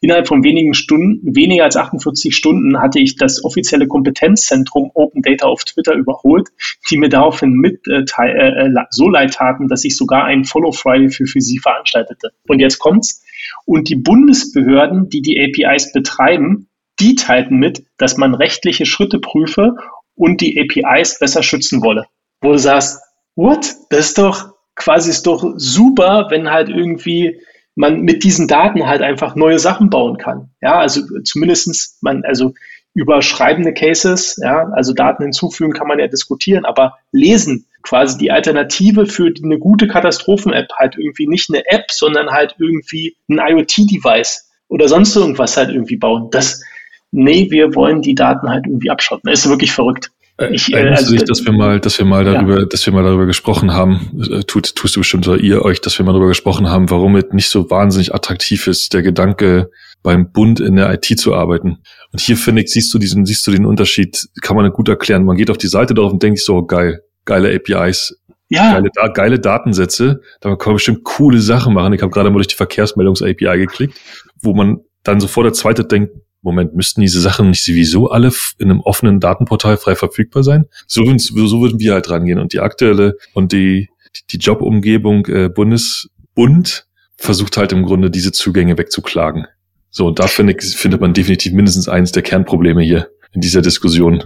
[0.00, 5.46] Innerhalb von wenigen Stunden, weniger als 48 Stunden, hatte ich das offizielle Kompetenzzentrum Open Data
[5.46, 6.48] auf Twitter überholt,
[6.90, 10.72] die mir daraufhin mit äh, äh, äh so leid taten, dass ich sogar einen Follow
[10.72, 12.30] Friday für, für sie veranstaltete.
[12.46, 13.24] Und jetzt kommt's.
[13.64, 19.76] Und die Bundesbehörden, die die APIs betreiben, die teilten mit, dass man rechtliche Schritte prüfe
[20.14, 22.06] und die APIs besser schützen wolle.
[22.42, 23.00] Wo du sagst,
[23.36, 23.74] what?
[23.90, 27.40] Das ist doch quasi ist doch super, wenn halt irgendwie
[27.74, 30.50] man mit diesen Daten halt einfach neue Sachen bauen kann.
[30.60, 32.54] Ja, also zumindestens man, also
[32.94, 39.06] überschreibende Cases, ja, also Daten hinzufügen kann man ja diskutieren, aber lesen, quasi die Alternative
[39.06, 44.88] für eine gute Katastrophen-App, halt irgendwie nicht eine App, sondern halt irgendwie ein IoT-Device oder
[44.88, 46.28] sonst irgendwas halt irgendwie bauen.
[46.30, 46.62] Das,
[47.10, 49.30] nee, wir wollen die Daten halt irgendwie abschotten.
[49.30, 50.10] Das ist wirklich verrückt.
[50.40, 52.64] Äh, ich, äh, also, sich, dass wir mal, dass wir mal darüber, ja.
[52.64, 55.98] dass wir mal darüber gesprochen haben, äh, tut, tust du bestimmt oder ihr euch, dass
[55.98, 59.70] wir mal darüber gesprochen haben, warum es nicht so wahnsinnig attraktiv ist, der Gedanke,
[60.02, 61.78] beim Bund in der IT zu arbeiten.
[62.12, 65.24] Und hier finde ich, siehst du diesen, siehst du den Unterschied, kann man gut erklären.
[65.24, 68.72] Man geht auf die Seite drauf und denkt so, geil, geile APIs, ja.
[68.72, 71.92] geile, geile Datensätze, da kann man bestimmt coole Sachen machen.
[71.92, 74.00] Ich habe gerade mal durch die Verkehrsmeldungs-API geklickt,
[74.42, 76.12] wo man dann sofort der zweite denkt,
[76.42, 80.64] Moment, müssten diese Sachen nicht sowieso alle in einem offenen Datenportal frei verfügbar sein?
[80.86, 82.38] So, so würden wir halt rangehen.
[82.38, 83.90] Und die aktuelle und die,
[84.30, 89.46] die Jobumgebung äh, Bundesbund versucht halt im Grunde diese Zugänge wegzuklagen.
[89.90, 93.60] So, und da finde ich, findet man definitiv mindestens eins der Kernprobleme hier in dieser
[93.60, 94.24] Diskussion.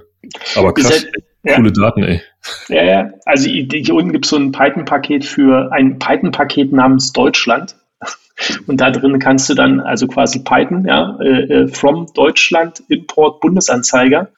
[0.56, 1.06] Aber krass,
[1.42, 1.56] ja.
[1.56, 2.22] coole Daten, ey.
[2.68, 3.10] Ja, ja.
[3.24, 7.76] Also hier unten gibt es so ein Python-Paket für ein Python-Paket namens Deutschland.
[8.66, 13.40] Und da drin kannst du dann also quasi Python, ja, äh, äh from Deutschland, Import
[13.40, 14.28] Bundesanzeiger.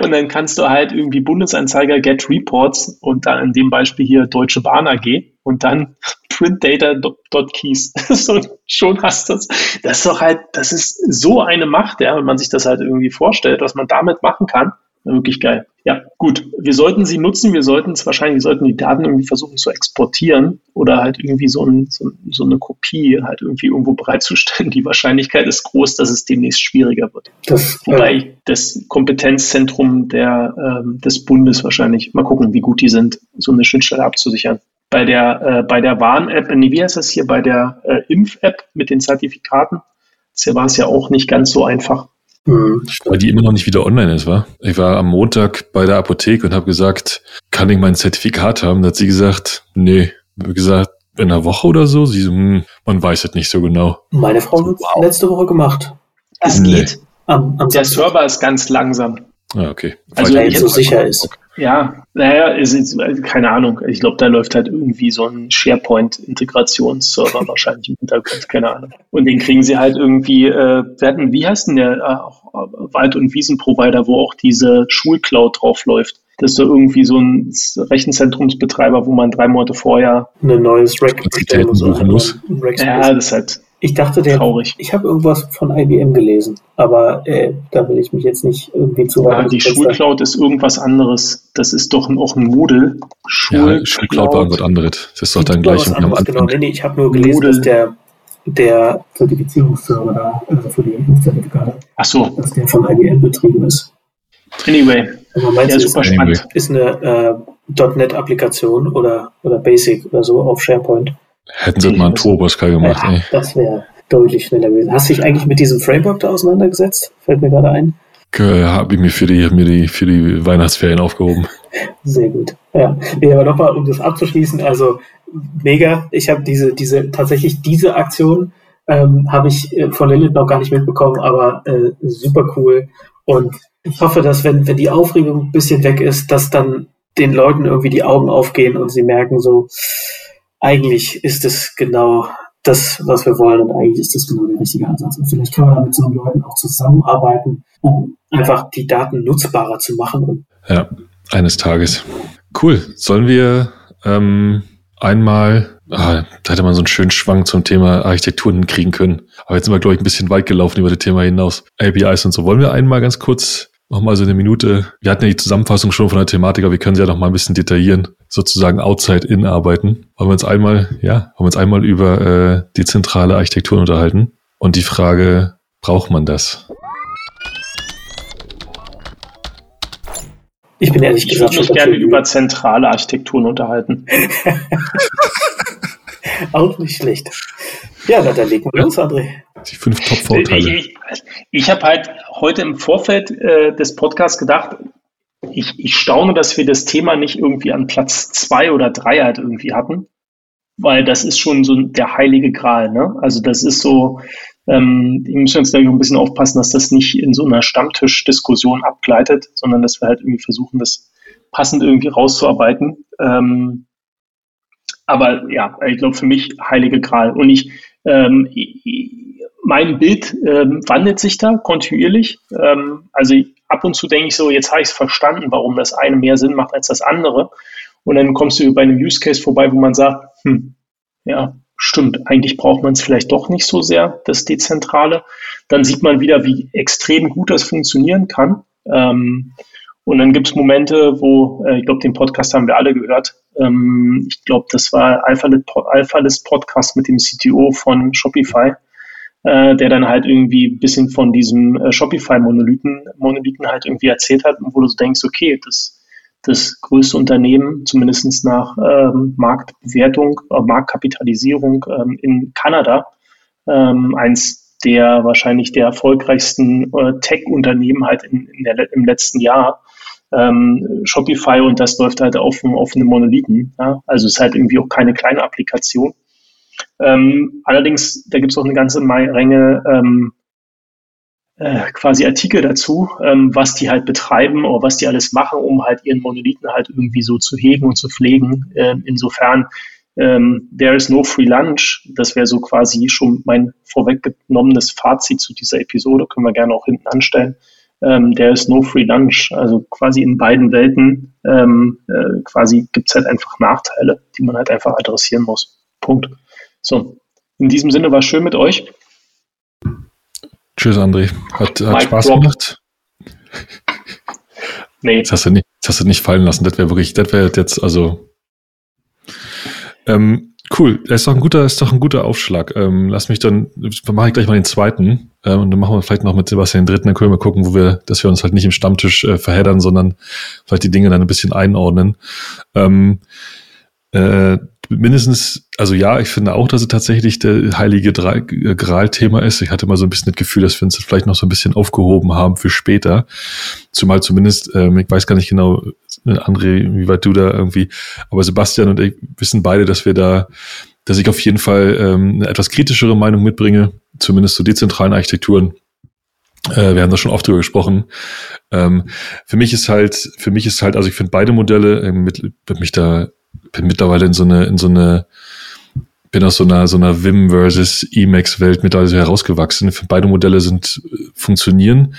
[0.00, 4.26] Und dann kannst du halt irgendwie Bundesanzeiger get reports und dann in dem Beispiel hier
[4.26, 5.96] Deutsche Bahn AG und dann
[6.30, 7.92] printdata.keys.
[8.08, 9.48] so, schon hast du das.
[9.82, 12.80] Das ist doch halt, das ist so eine Macht, ja, wenn man sich das halt
[12.80, 14.72] irgendwie vorstellt, was man damit machen kann.
[15.04, 15.66] Wirklich geil.
[15.84, 16.46] Ja, gut.
[16.58, 17.52] Wir sollten sie nutzen.
[17.52, 21.46] Wir sollten es wahrscheinlich, wir sollten die Daten irgendwie versuchen zu exportieren oder halt irgendwie
[21.46, 24.70] so, ein, so, so, eine Kopie halt irgendwie irgendwo bereitzustellen.
[24.70, 27.30] Die Wahrscheinlichkeit ist groß, dass es demnächst schwieriger wird.
[27.46, 32.88] Das, Wobei äh, das Kompetenzzentrum der, ähm, des Bundes wahrscheinlich, mal gucken, wie gut die
[32.88, 34.60] sind, so eine Schnittstelle abzusichern.
[34.88, 38.64] Bei der, äh, bei der Warn-App, nee, wie heißt das hier, bei der äh, Impf-App
[38.72, 39.82] mit den Zertifikaten,
[40.34, 42.08] das war es ja auch nicht ganz so einfach.
[42.46, 42.82] Mhm.
[43.04, 44.46] Weil die immer noch nicht wieder online ist, war?
[44.60, 48.82] Ich war am Montag bei der Apotheke und habe gesagt, kann ich mein Zertifikat haben?
[48.82, 50.12] Da hat sie gesagt, nee.
[50.36, 52.06] Wie gesagt, in einer Woche oder so.
[52.06, 53.98] Sie so, hm, man weiß es nicht so genau.
[54.10, 55.02] Meine Frau hat wow.
[55.02, 55.94] letzte Woche gemacht.
[56.40, 56.74] Das nee.
[56.74, 56.98] geht.
[57.26, 59.20] Am, am der Server ist ganz langsam.
[59.54, 59.94] Ah, okay.
[60.14, 61.28] Also, es so sicher ist.
[61.56, 63.80] Ja, naja, ist, ist, keine Ahnung.
[63.86, 68.90] Ich glaube, da läuft halt irgendwie so ein SharePoint-Integrationsserver wahrscheinlich im Hintergrund, keine Ahnung.
[69.10, 72.56] Und den kriegen sie halt irgendwie, äh, werden, wie heißt denn der äh,
[72.92, 76.20] Wald- und Wiesenprovider, wo auch diese Schulcloud drauf läuft?
[76.38, 81.22] Das ist so irgendwie so ein Rechenzentrumsbetreiber, wo man drei Monate vorher ein neues Rack
[81.30, 82.36] bestellen muss.
[82.78, 84.74] Ja, das ist halt ich dachte, der, Traurig.
[84.78, 89.06] ich habe irgendwas von IBM gelesen, aber äh, da will ich mich jetzt nicht irgendwie
[89.06, 89.42] zu weit.
[89.42, 91.50] Ja, die Schulcloud ist irgendwas anderes.
[91.52, 92.96] Das ist doch auch ein Moodle.
[93.26, 95.10] Schul ja, Schulcloud war irgendwas anderes.
[95.12, 96.24] Das ist doch dann gleich am Anfang.
[96.24, 97.50] Genau, nee, nee, ich habe nur gelesen, Moodle.
[97.50, 97.96] dass der,
[98.46, 102.30] der Zertifizierungsserver da, also für die Zertifikate, Ach so.
[102.38, 103.92] dass der von IBM betrieben ist.
[104.66, 106.46] Anyway, also meinst ja, super ist, spannend.
[106.54, 107.36] Ist eine
[107.68, 111.12] äh, .NET-Applikation oder, oder Basic oder so auf SharePoint.
[111.52, 113.22] Hätten sie mal einen Turbo-Pascal gemacht, ja, ey.
[113.30, 114.92] Das wäre deutlich schneller gewesen.
[114.92, 117.12] Hast du dich eigentlich mit diesem Framework da auseinandergesetzt?
[117.20, 117.94] Fällt mir gerade ein.
[118.36, 121.46] Habe ich mir für die, mir die, für die Weihnachtsferien aufgehoben.
[122.02, 122.56] Sehr gut.
[122.72, 122.96] Ja.
[123.20, 124.98] Nee, aber nochmal, um das abzuschließen, also
[125.62, 126.08] mega.
[126.10, 128.52] Ich habe diese, diese, tatsächlich diese Aktion
[128.88, 132.88] ähm, habe ich äh, von Lilith noch gar nicht mitbekommen, aber äh, super cool.
[133.24, 137.32] Und ich hoffe, dass wenn, wenn die Aufregung ein bisschen weg ist, dass dann den
[137.32, 139.68] Leuten irgendwie die Augen aufgehen und sie merken so,
[140.64, 142.26] eigentlich ist es genau
[142.62, 145.18] das, was wir wollen und eigentlich ist das genau der richtige Ansatz.
[145.18, 149.78] Und vielleicht können wir da mit so Leuten auch zusammenarbeiten, um einfach die Daten nutzbarer
[149.78, 150.46] zu machen.
[150.66, 150.88] Ja,
[151.30, 152.02] eines Tages.
[152.60, 152.80] Cool.
[152.96, 153.74] Sollen wir
[154.06, 154.62] ähm,
[154.98, 159.22] einmal, ah, da hätte man so einen schönen Schwang zum Thema Architekturen kriegen können.
[159.44, 161.64] Aber jetzt sind wir, glaube ich, ein bisschen weit gelaufen über das Thema hinaus.
[161.78, 162.44] APIs und so.
[162.44, 164.92] Wollen wir einmal ganz kurz nochmal so eine Minute.
[165.00, 167.16] Wir hatten ja die Zusammenfassung schon von der Thematik, aber wir können sie ja noch
[167.16, 170.06] mal ein bisschen detaillieren, sozusagen outside-in arbeiten.
[170.16, 174.32] Wollen wir uns einmal, ja, wollen wir uns einmal über äh, die zentrale Architektur unterhalten
[174.58, 176.68] und die Frage, braucht man das?
[180.80, 181.52] Ich bin ehrlich gesagt.
[181.52, 184.06] Ich würde mich gerne über zentrale Architekturen unterhalten.
[186.52, 187.30] Auch nicht schlecht.
[188.08, 189.44] Ja, na, dann legen wir los, André.
[189.70, 190.76] Die fünf Top-Vorteile.
[190.76, 194.76] Ich, ich, ich habe halt heute im Vorfeld äh, des Podcasts gedacht,
[195.52, 199.38] ich, ich staune, dass wir das Thema nicht irgendwie an Platz zwei oder drei halt
[199.38, 200.06] irgendwie hatten,
[200.76, 202.90] weil das ist schon so der heilige Gral.
[202.90, 203.14] Ne?
[203.20, 204.20] Also das ist so,
[204.66, 208.82] ähm, wir müssen uns da ein bisschen aufpassen, dass das nicht in so einer Stammtischdiskussion
[208.84, 211.12] abgleitet, sondern dass wir halt irgendwie versuchen, das
[211.52, 213.04] passend irgendwie rauszuarbeiten.
[213.20, 213.86] Ähm,
[215.06, 217.32] aber ja, ich glaube für mich heilige Gral.
[217.32, 217.70] Und ich,
[218.06, 218.48] ähm,
[219.64, 222.38] mein Bild ähm, wandelt sich da kontinuierlich.
[222.52, 223.34] Ähm, also
[223.68, 226.36] ab und zu denke ich so, jetzt habe ich es verstanden, warum das eine mehr
[226.36, 227.50] Sinn macht als das andere.
[228.04, 230.74] Und dann kommst du bei einem Use Case vorbei, wo man sagt, hm,
[231.24, 235.24] ja, stimmt, eigentlich braucht man es vielleicht doch nicht so sehr, das Dezentrale.
[235.68, 238.64] Dann sieht man wieder, wie extrem gut das funktionieren kann.
[238.84, 239.52] Ähm,
[240.04, 243.34] und dann gibt es Momente, wo, äh, ich glaube, den Podcast haben wir alle gehört.
[243.58, 248.74] Ähm, ich glaube, das war Alphalist Podcast mit dem CTO von Shopify
[249.44, 254.44] äh, der dann halt irgendwie ein bisschen von diesem äh, Shopify-Monolithen Monolithen halt irgendwie erzählt
[254.44, 256.02] hat, wo du so denkst, okay, das,
[256.42, 263.06] das größte Unternehmen, zumindest nach ähm, Marktbewertung, äh, Marktkapitalisierung ähm, in Kanada,
[263.68, 269.82] ähm, eins der wahrscheinlich der erfolgreichsten äh, Tech-Unternehmen halt in, in der, im letzten Jahr.
[270.32, 273.74] Ähm, Shopify und das läuft halt auf, auf einem Monolithen.
[273.78, 274.00] Ja?
[274.06, 276.14] Also ist halt irgendwie auch keine kleine Applikation.
[277.00, 280.32] Ähm, allerdings, da gibt es auch eine ganze Menge ähm,
[281.56, 285.84] äh, quasi Artikel dazu, ähm, was die halt betreiben oder was die alles machen, um
[285.84, 288.72] halt ihren Monolithen halt irgendwie so zu hegen und zu pflegen.
[288.74, 289.66] Ähm, insofern,
[290.16, 292.08] ähm, there is no free lunch.
[292.14, 296.26] Das wäre so quasi schon mein vorweggenommenes Fazit zu dieser Episode.
[296.26, 297.56] Können wir gerne auch hinten anstellen.
[298.02, 299.50] Ähm, there is no free lunch.
[299.52, 304.56] Also quasi in beiden Welten ähm, äh, quasi gibt es halt einfach Nachteile, die man
[304.56, 305.80] halt einfach adressieren muss.
[306.00, 306.28] Punkt.
[306.84, 307.16] So,
[307.58, 308.84] in diesem Sinne war es schön mit euch.
[310.76, 311.32] Tschüss, André.
[311.52, 312.40] Hat, hat Spaß drop.
[312.42, 312.78] gemacht.
[315.02, 315.22] nee.
[315.22, 316.62] Das hast, du nicht, das hast du nicht fallen lassen.
[316.64, 318.28] Das wäre wirklich, das wäre jetzt, also.
[320.06, 322.74] Ähm, Cool, das ist doch ein guter, ist doch ein guter Aufschlag.
[322.74, 323.70] Ähm, lass mich dann,
[324.10, 326.84] mache ich gleich mal den zweiten ähm, und dann machen wir vielleicht noch mit Sebastian
[326.84, 328.70] den dritten, dann können wir mal gucken, wo wir, dass wir uns halt nicht im
[328.70, 330.14] Stammtisch äh, verheddern, sondern
[330.64, 332.16] vielleicht die Dinge dann ein bisschen einordnen.
[332.74, 333.20] Ähm,
[334.12, 334.58] äh,
[334.96, 339.62] mindestens, also ja, ich finde auch, dass es tatsächlich der heilige äh, Gral-Thema ist.
[339.62, 341.46] Ich hatte mal so ein bisschen das Gefühl, dass wir uns das vielleicht noch so
[341.46, 343.26] ein bisschen aufgehoben haben für später.
[343.92, 345.82] Zumal zumindest, ähm, ich weiß gar nicht genau,
[346.26, 347.88] André, wie weit du da irgendwie,
[348.30, 350.48] aber Sebastian und ich wissen beide, dass wir da,
[351.04, 355.74] dass ich auf jeden Fall ähm, eine etwas kritischere Meinung mitbringe, zumindest zu dezentralen Architekturen.
[356.70, 358.04] Äh, wir haben da schon oft drüber gesprochen.
[358.70, 359.04] Ähm,
[359.46, 362.42] für mich ist halt, für mich ist halt, also ich finde beide Modelle, äh, mit,
[362.80, 363.28] mich da
[363.72, 365.26] bin mittlerweile in so eine, in so eine,
[366.30, 369.92] bin aus so einer, so einer Vim versus Emacs Welt mittlerweile herausgewachsen.
[370.08, 372.14] Beide Modelle sind, äh, funktionieren.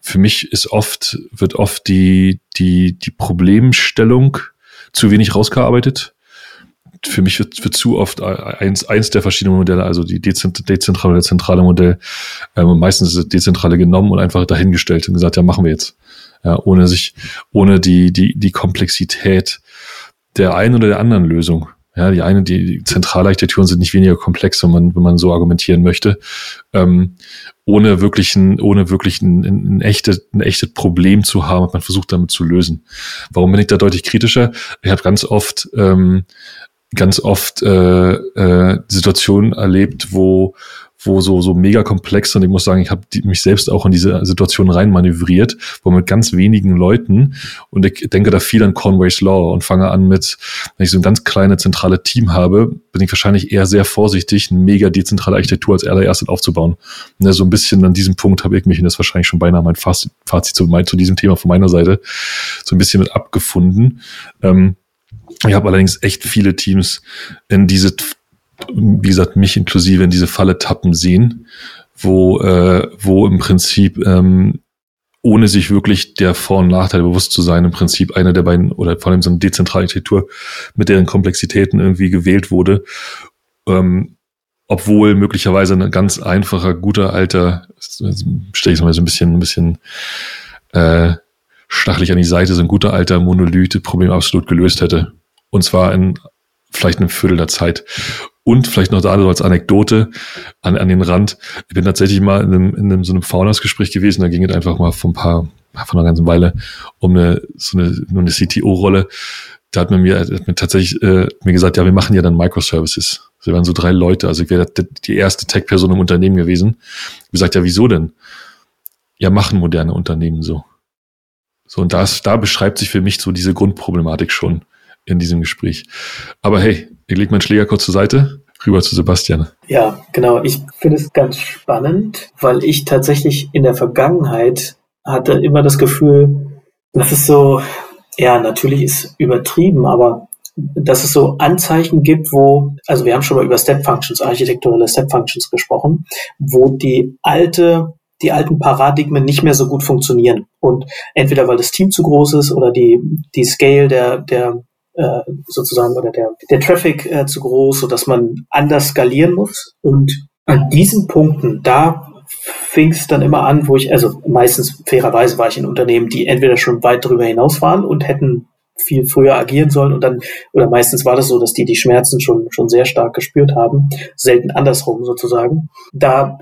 [0.00, 4.38] Für mich ist oft, wird oft die, die, die Problemstellung
[4.92, 6.14] zu wenig rausgearbeitet.
[7.04, 11.22] Für mich wird, wird zu oft eins, eins der verschiedenen Modelle, also die dezentrale oder
[11.22, 11.98] zentrale Modell,
[12.56, 15.96] ähm, meistens ist das dezentrale genommen und einfach dahingestellt und gesagt, ja, machen wir jetzt.
[16.44, 17.14] Ja, ohne sich,
[17.52, 19.60] ohne die, die, die Komplexität
[20.36, 21.68] der einen oder der anderen Lösung.
[21.96, 25.32] Ja, die eine, die, die Zentralarchitekturen sind nicht weniger komplex, wenn man, wenn man so
[25.32, 26.18] argumentieren möchte,
[26.74, 27.16] ähm,
[27.64, 31.80] ohne wirklich ein, ohne wirklich ein, ein, ein, echtes, ein echtes Problem zu haben, man
[31.80, 32.84] versucht damit zu lösen.
[33.30, 34.52] Warum bin ich da deutlich kritischer?
[34.82, 36.24] Ich habe ganz oft, ähm,
[36.94, 40.54] ganz oft äh, äh, Situationen erlebt, wo
[41.06, 43.92] wo so, so mega komplex und ich muss sagen, ich habe mich selbst auch in
[43.92, 47.34] diese Situation reinmanövriert, wo mit ganz wenigen Leuten
[47.70, 50.36] und ich denke da viel an Conway's Law und fange an mit,
[50.76, 54.50] wenn ich so ein ganz kleines zentrales Team habe, bin ich wahrscheinlich eher sehr vorsichtig,
[54.50, 56.76] eine mega dezentrale Architektur als allererstes aufzubauen.
[57.18, 59.38] Und so ein bisschen an diesem Punkt habe ich mich, und das ist wahrscheinlich schon
[59.38, 62.00] beinahe mein Fazit, Fazit zu, zu diesem Thema von meiner Seite,
[62.64, 64.00] so ein bisschen mit abgefunden.
[64.42, 64.76] Ähm,
[65.46, 67.02] ich habe allerdings echt viele Teams
[67.48, 67.94] in diese
[68.72, 71.46] wie gesagt, mich inklusive in diese Falle tappen sehen,
[71.96, 74.60] wo, äh, wo im Prinzip, ähm,
[75.22, 78.70] ohne sich wirklich der Vor- und Nachteile bewusst zu sein, im Prinzip einer der beiden,
[78.72, 80.28] oder vor allem so eine dezentrale Architektur,
[80.74, 82.84] mit deren Komplexitäten irgendwie gewählt wurde,
[83.66, 84.16] ähm,
[84.68, 89.40] obwohl möglicherweise ein ganz einfacher, guter alter, stelle ich es mal so ein bisschen, ein
[89.40, 89.78] bisschen
[90.72, 91.14] äh,
[91.68, 95.12] stachelig an die Seite, so ein guter alter Monolith-Problem absolut gelöst hätte.
[95.50, 96.18] Und zwar in
[96.70, 97.84] vielleicht einem Viertel der Zeit.
[98.46, 100.08] Und vielleicht noch da so als Anekdote
[100.62, 101.36] an, an den Rand.
[101.66, 104.54] Ich bin tatsächlich mal in einem, in einem so einem Founders-Gespräch gewesen, da ging es
[104.54, 105.48] einfach mal von ein paar,
[105.84, 106.54] von einer ganzen Weile
[107.00, 109.08] um eine, so eine, nur eine CTO-Rolle.
[109.72, 112.36] Da hat man mir, hat mir tatsächlich äh, mir gesagt, ja, wir machen ja dann
[112.36, 113.32] Microservices.
[113.42, 114.64] Wir waren so drei Leute, also ich wäre
[115.04, 116.76] die erste Tech-Person im Unternehmen gewesen.
[117.24, 118.12] Ich gesagt, ja, wieso denn?
[119.18, 120.64] Ja, machen moderne Unternehmen so.
[121.66, 124.62] So, und das, da beschreibt sich für mich so diese Grundproblematik schon
[125.06, 125.84] in diesem Gespräch.
[126.42, 129.48] Aber hey, ich lege meinen Schläger kurz zur Seite, rüber zu Sebastian.
[129.68, 130.42] Ja, genau.
[130.42, 136.62] Ich finde es ganz spannend, weil ich tatsächlich in der Vergangenheit hatte immer das Gefühl,
[136.92, 137.62] dass es so,
[138.18, 143.36] ja, natürlich ist übertrieben, aber dass es so Anzeichen gibt, wo, also wir haben schon
[143.36, 146.06] mal über Step Functions, architekturelle Step Functions gesprochen,
[146.38, 150.46] wo die alte die alten Paradigmen nicht mehr so gut funktionieren.
[150.60, 152.98] Und entweder weil das Team zu groß ist oder die,
[153.34, 154.62] die Scale der, der
[154.96, 159.74] äh, sozusagen oder der, der Traffic äh, zu groß, so dass man anders skalieren muss.
[159.82, 160.12] Und
[160.46, 165.48] an diesen Punkten, da fing es dann immer an, wo ich, also meistens fairerweise war
[165.48, 169.70] ich in Unternehmen, die entweder schon weit darüber hinaus waren und hätten viel früher agieren
[169.70, 169.92] sollen.
[169.92, 170.20] Und dann,
[170.52, 173.88] oder meistens war das so, dass die die Schmerzen schon, schon sehr stark gespürt haben,
[174.16, 175.68] selten andersrum sozusagen.
[175.92, 176.38] Da,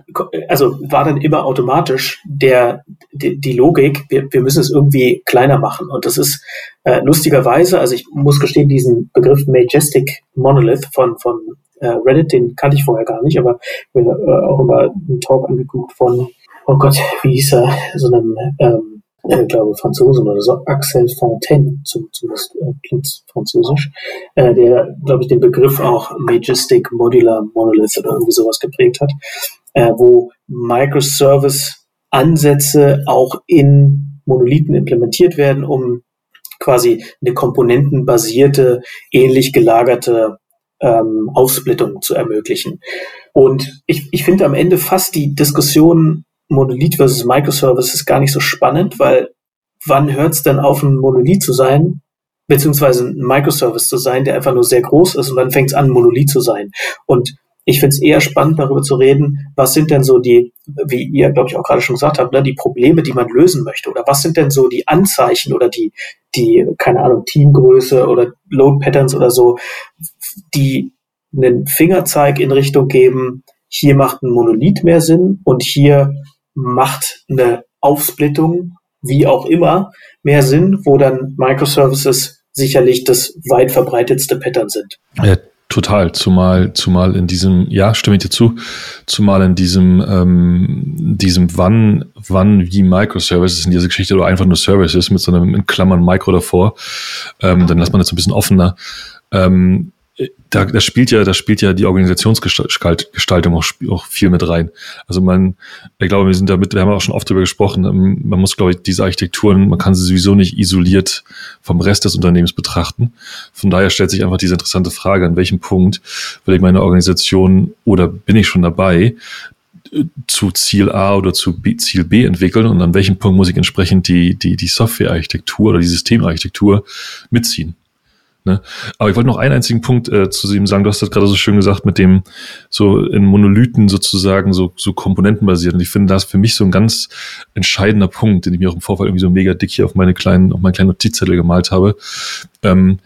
[0.49, 5.59] also war dann immer automatisch der, die, die Logik, wir, wir müssen es irgendwie kleiner
[5.59, 5.89] machen.
[5.91, 6.45] Und das ist
[6.85, 11.41] äh, lustigerweise, also ich muss gestehen, diesen Begriff Majestic Monolith von, von
[11.81, 13.59] äh, Reddit, den kannte ich vorher gar nicht, aber
[13.93, 16.29] mir äh, auch immer einen Talk angeguckt von,
[16.67, 18.94] oh Gott, wie hieß er, so einem, ähm,
[19.29, 23.91] äh, glaube Franzosen oder so, Axel Fontaine, zumindest äh, klingt französisch,
[24.35, 29.11] äh, der, glaube ich, den Begriff auch Majestic Modular Monolith oder irgendwie sowas geprägt hat,
[29.75, 36.03] äh, wo Microservice-Ansätze auch in Monolithen implementiert werden, um
[36.61, 38.81] quasi eine komponentenbasierte,
[39.13, 40.39] ähnlich gelagerte
[40.81, 42.81] ähm, Aufsplittung zu ermöglichen.
[43.33, 48.33] Und ich, ich finde am Ende fast die Diskussion Monolith versus Microservice ist gar nicht
[48.33, 49.31] so spannend, weil
[49.87, 52.03] wann hört es denn auf, ein Monolith zu sein,
[52.47, 55.75] beziehungsweise ein Microservice zu sein, der einfach nur sehr groß ist und dann fängt es
[55.75, 56.71] an, ein Monolith zu sein.
[57.07, 57.35] Und
[57.67, 61.31] ich finde es eher spannend, darüber zu reden, was sind denn so die, wie ihr,
[61.31, 63.91] glaube ich, auch gerade schon gesagt habt, ne, die Probleme, die man lösen möchte.
[63.91, 65.93] Oder was sind denn so die Anzeichen oder die,
[66.35, 69.57] die, keine Ahnung, Teamgröße oder Load Patterns oder so,
[70.55, 70.93] die
[71.35, 76.13] einen Fingerzeig in Richtung geben, hier macht ein Monolith mehr Sinn und hier
[76.55, 79.93] macht eine Aufsplittung, wie auch immer,
[80.23, 84.99] mehr Sinn, wo dann Microservices sicherlich das weit verbreitetste Pattern sind.
[85.23, 85.37] Ja,
[85.69, 86.13] total.
[86.13, 88.57] Zumal, zumal in diesem, ja, stimme ich dir zu,
[89.07, 94.57] zumal in diesem, ähm, diesem wann, wann wie Microservices in dieser Geschichte oder einfach nur
[94.57, 96.77] Services mit so einem in Klammern Micro davor,
[97.41, 98.77] ähm, dann lässt man das ein bisschen offener.
[99.33, 99.93] Ähm,
[100.51, 104.71] da, da spielt ja, da spielt ja die Organisationsgestaltung auch, auch viel mit rein.
[105.09, 105.57] Also man,
[105.99, 108.57] ich glaube, wir sind damit, wir haben auch schon oft darüber gesprochen, ähm, man muss,
[108.57, 111.25] glaube ich, diese Architekturen, man kann sie sowieso nicht isoliert
[111.61, 113.13] vom Rest des Unternehmens betrachten.
[113.53, 116.01] Von daher stellt sich einfach diese interessante Frage, an welchem Punkt
[116.45, 119.17] will ich meine Organisation oder bin ich schon dabei,
[120.27, 123.57] zu Ziel A oder zu B, Ziel B entwickeln und an welchem Punkt muss ich
[123.57, 126.85] entsprechend die, die, die Softwarearchitektur oder die Systemarchitektur
[127.31, 127.75] mitziehen.
[128.47, 128.61] Ne?
[128.99, 130.85] Aber ich wollte noch einen einzigen Punkt äh, zu ihm sagen.
[130.85, 132.23] Du hast das gerade so schön gesagt mit dem
[132.69, 135.73] so in Monolithen sozusagen so, so komponentenbasiert.
[135.73, 137.09] Und ich finde, das ist für mich so ein ganz
[137.55, 140.13] entscheidender Punkt, den ich mir auch im Vorfall irgendwie so mega dick hier auf meine
[140.13, 141.97] kleinen, auf meinen kleinen Notizzettel gemalt habe.
[142.63, 142.99] Ähm,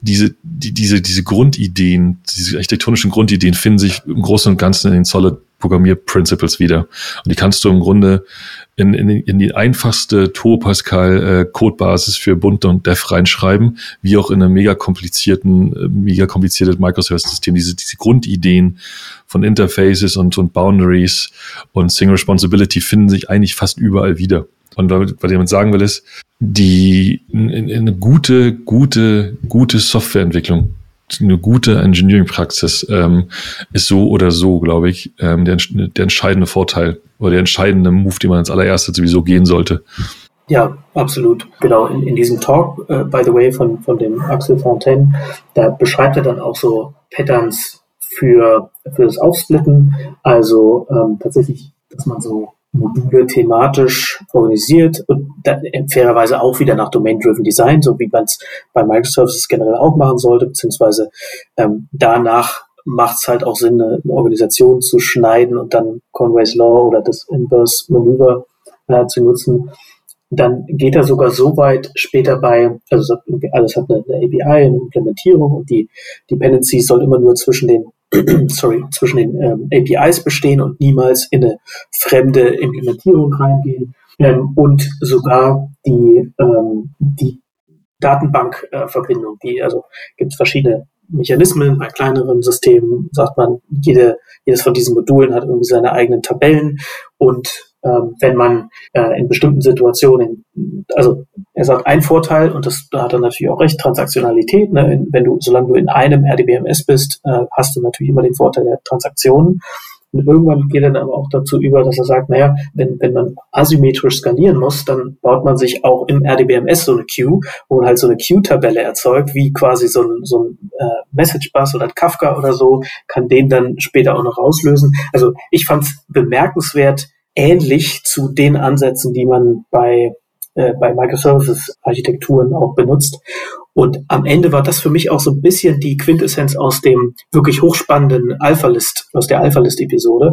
[0.00, 4.94] diese, die, diese, diese Grundideen, diese architektonischen Grundideen finden sich im Großen und Ganzen in
[4.94, 6.80] den Solid Programmierprinciples wieder.
[7.24, 8.26] Und die kannst du im Grunde
[8.76, 14.30] in, in, in die einfachste Turbo Pascal äh, für Bunte und Dev reinschreiben, wie auch
[14.30, 17.54] in einem mega komplizierten, äh, mega kompliziertes Microservice-System.
[17.54, 18.78] Diese, diese Grundideen
[19.26, 21.30] von Interfaces und, und Boundaries
[21.72, 24.46] und Single Responsibility finden sich eigentlich fast überall wieder.
[24.76, 26.04] Und was ich damit sagen will, ist,
[26.40, 30.74] die eine gute, gute, gute Softwareentwicklung
[31.20, 33.28] eine gute Engineering-Praxis ähm,
[33.72, 38.18] ist so oder so, glaube ich, ähm, der, der entscheidende Vorteil oder der entscheidende Move,
[38.18, 39.84] den man als allererstes sowieso gehen sollte.
[40.48, 41.46] Ja, absolut.
[41.60, 45.14] Genau, in, in diesem Talk, äh, by the way, von, von dem Axel Fontaine,
[45.54, 49.94] da beschreibt er dann auch so Patterns für, für das Aufsplitten.
[50.22, 56.90] Also ähm, tatsächlich, dass man so Module thematisch organisiert und dann fairerweise auch wieder nach
[56.90, 58.38] Domain-Driven Design, so wie man es
[58.72, 61.08] bei Microservices generell auch machen sollte, beziehungsweise
[61.56, 66.88] ähm, danach macht es halt auch Sinn, eine, Organisation zu schneiden und dann Conway's Law
[66.88, 68.44] oder das Inverse Manöver
[68.88, 69.70] äh, zu nutzen.
[70.30, 73.16] Dann geht er sogar so weit später bei, also
[73.52, 75.88] alles hat eine, eine API, eine Implementierung und die
[76.30, 77.84] Dependencies soll immer nur zwischen den
[78.48, 81.58] sorry, zwischen den ähm, APIs bestehen und niemals in eine
[81.92, 83.94] fremde Implementierung reingehen.
[84.18, 87.40] Ähm, und sogar die, ähm, die
[88.00, 89.84] Datenbankverbindung, äh, die, also
[90.16, 91.78] gibt es verschiedene Mechanismen.
[91.78, 96.78] Bei kleineren Systemen sagt man, jede, jedes von diesen Modulen hat irgendwie seine eigenen Tabellen
[97.18, 97.73] und
[98.20, 100.44] wenn man äh, in bestimmten Situationen,
[100.94, 105.04] also er sagt ein Vorteil, und das da hat er natürlich auch recht, Transaktionalität, ne,
[105.10, 108.64] wenn du, solange du in einem RDBMS bist, äh, hast du natürlich immer den Vorteil
[108.64, 109.60] der Transaktionen.
[110.14, 113.12] Und irgendwann geht er dann aber auch dazu über, dass er sagt, naja, wenn, wenn
[113.12, 117.78] man asymmetrisch skalieren muss, dann baut man sich auch im RDBMS so eine Queue, wo
[117.78, 121.86] man halt so eine Queue-Tabelle erzeugt, wie quasi so ein, so ein äh, Message-Bus oder
[121.86, 124.92] ein Kafka oder so, kann den dann später auch noch auslösen.
[125.12, 130.12] Also ich fand es bemerkenswert, ähnlich zu den Ansätzen, die man bei,
[130.54, 133.18] äh, bei Microservices-Architekturen auch benutzt.
[133.72, 137.14] Und am Ende war das für mich auch so ein bisschen die Quintessenz aus dem
[137.32, 140.32] wirklich hochspannenden Alpha-List, aus der Alpha-List-Episode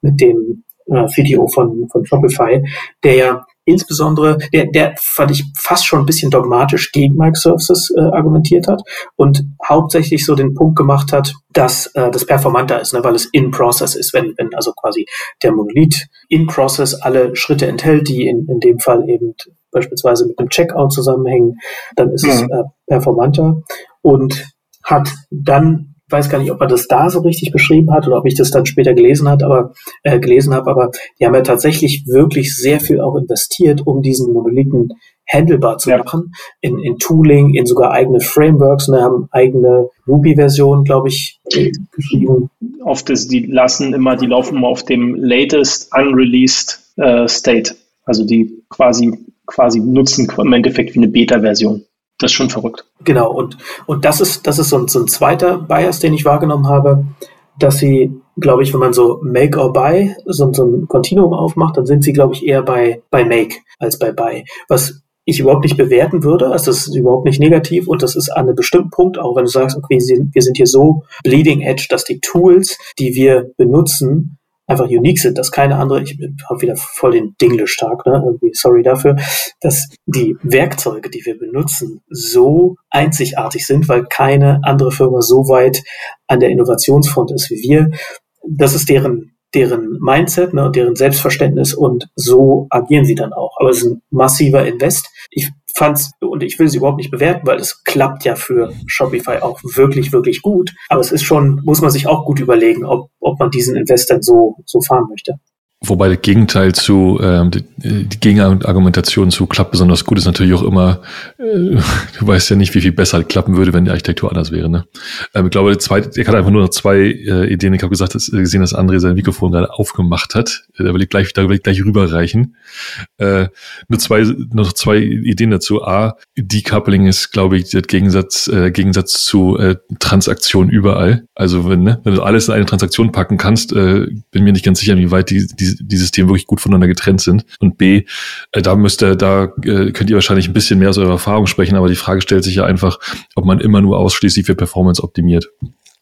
[0.00, 2.62] mit dem äh, Video von, von Shopify,
[3.04, 8.00] der ja insbesondere, der, der fand ich fast schon ein bisschen dogmatisch gegen Microservices äh,
[8.00, 8.82] argumentiert hat
[9.16, 13.28] und hauptsächlich so den Punkt gemacht hat, dass äh, das performanter ist, ne, weil es
[13.32, 15.06] in Process ist, wenn, wenn also quasi
[15.42, 19.34] der Monolith in Process alle Schritte enthält, die in, in dem Fall eben
[19.70, 21.58] beispielsweise mit einem Checkout zusammenhängen,
[21.96, 22.30] dann ist mhm.
[22.30, 23.62] es äh, performanter
[24.02, 24.46] und
[24.82, 28.26] hat dann weiß gar nicht, ob er das da so richtig beschrieben hat oder ob
[28.26, 32.06] ich das dann später gelesen hat, aber äh, gelesen habe, aber die haben ja tatsächlich
[32.06, 34.92] wirklich sehr viel auch investiert, um diesen Monolithen
[35.30, 35.98] handelbar zu ja.
[35.98, 41.40] machen, in, in Tooling, in sogar eigene Frameworks, ne, haben eigene Ruby-Versionen, glaube ich,
[41.92, 42.50] geschrieben.
[42.82, 47.74] Auf das, die lassen immer, die laufen immer auf dem latest unreleased äh, State.
[48.04, 51.84] Also die quasi, quasi nutzen im Endeffekt wie eine Beta-Version.
[52.18, 52.84] Das ist schon verrückt.
[53.04, 53.56] Genau, und,
[53.86, 57.04] und das ist, das ist so ein, so ein zweiter Bias, den ich wahrgenommen habe,
[57.58, 61.76] dass sie, glaube ich, wenn man so Make or Buy, so, so ein Kontinuum aufmacht,
[61.76, 64.44] dann sind sie, glaube ich, eher bei, bei Make als bei Buy.
[64.68, 68.30] Was ich überhaupt nicht bewerten würde, also das ist überhaupt nicht negativ und das ist
[68.30, 71.86] an einem bestimmten Punkt, auch wenn du sagst, okay, wir sind hier so bleeding edge,
[71.90, 74.38] dass die Tools, die wir benutzen,
[74.68, 78.22] einfach unique sind, dass keine andere, ich habe wieder voll den Dingle stark, ne?
[78.24, 79.16] irgendwie sorry dafür,
[79.60, 85.82] dass die Werkzeuge, die wir benutzen, so einzigartig sind, weil keine andere Firma so weit
[86.26, 87.90] an der Innovationsfront ist wie wir.
[88.46, 93.56] Das ist deren deren Mindset ne, und deren Selbstverständnis und so agieren sie dann auch.
[93.58, 95.08] Aber es ist ein massiver Invest.
[95.38, 99.38] Ich fand's, und ich will sie überhaupt nicht bewerten, weil es klappt ja für Shopify
[99.38, 100.74] auch wirklich, wirklich gut.
[100.88, 104.10] Aber es ist schon, muss man sich auch gut überlegen, ob, ob man diesen Invest
[104.10, 105.34] dann so, so fahren möchte.
[105.80, 110.64] Wobei der Gegenteil zu, ähm, die, die Gegenargumentation zu klappt besonders gut ist natürlich auch
[110.64, 111.02] immer,
[111.38, 111.44] äh,
[112.18, 114.68] du weißt ja nicht, wie viel besser klappen würde, wenn die Architektur anders wäre.
[114.68, 114.86] Ne?
[115.34, 117.74] Ähm, ich glaube, zwei, er hat einfach nur noch zwei äh, Ideen.
[117.74, 120.64] Ich habe gesagt, dass, äh, gesehen, dass André sein Mikrofon gerade aufgemacht hat.
[120.76, 122.56] Äh, da will ich gleich, da will ich gleich rüberreichen.
[123.18, 123.46] Äh,
[123.86, 125.84] nur zwei, noch zwei Ideen dazu.
[125.84, 131.24] A, Decoupling ist, glaube ich, der Gegensatz, äh, Gegensatz zu äh, Transaktionen überall.
[131.36, 134.64] Also wenn, ne, wenn du alles in eine Transaktion packen kannst, äh, bin mir nicht
[134.64, 137.44] ganz sicher, wie weit die, die die, die Systeme wirklich gut voneinander getrennt sind.
[137.60, 138.04] Und B,
[138.52, 141.76] äh, da müsste, da äh, könnt ihr wahrscheinlich ein bisschen mehr aus eurer Erfahrung sprechen,
[141.76, 142.98] aber die Frage stellt sich ja einfach,
[143.34, 145.48] ob man immer nur ausschließlich für Performance optimiert.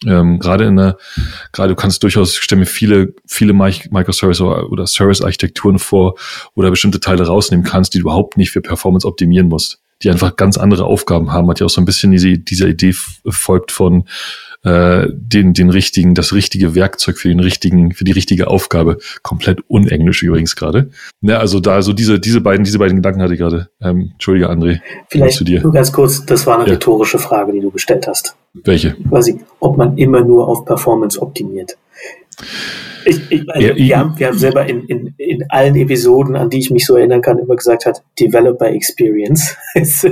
[0.04, 0.98] Ähm, gerade in der,
[1.52, 6.16] gerade du kannst durchaus, ich stelle mir viele, viele Microservice oder, Service-Architekturen vor,
[6.54, 10.36] oder bestimmte Teile rausnehmen kannst, die du überhaupt nicht für Performance optimieren musst, die einfach
[10.36, 12.94] ganz andere Aufgaben haben, hat ja auch so ein bisschen diese, dieser Idee
[13.28, 14.04] folgt von
[14.62, 18.98] äh, den, den richtigen, das richtige Werkzeug für den richtigen, für die richtige Aufgabe.
[19.22, 20.90] Komplett unenglisch übrigens gerade.
[21.22, 23.68] Ja, also da, also diese, diese beiden, diese beiden Gedanken hatte ich gerade.
[23.80, 24.80] Ähm, Entschuldige, André.
[25.08, 25.62] Vielleicht zu dir.
[25.62, 26.74] nur ganz kurz, das war eine ja.
[26.74, 28.36] rhetorische Frage, die du gestellt hast.
[28.54, 28.96] Welche?
[29.08, 31.76] Quasi, ob man immer nur auf Performance optimiert.
[33.06, 36.50] Ich, ich, also ja, wir, haben, wir haben selber in, in, in allen Episoden, an
[36.50, 40.04] die ich mich so erinnern kann, immer gesagt hat, Developer Experience ist,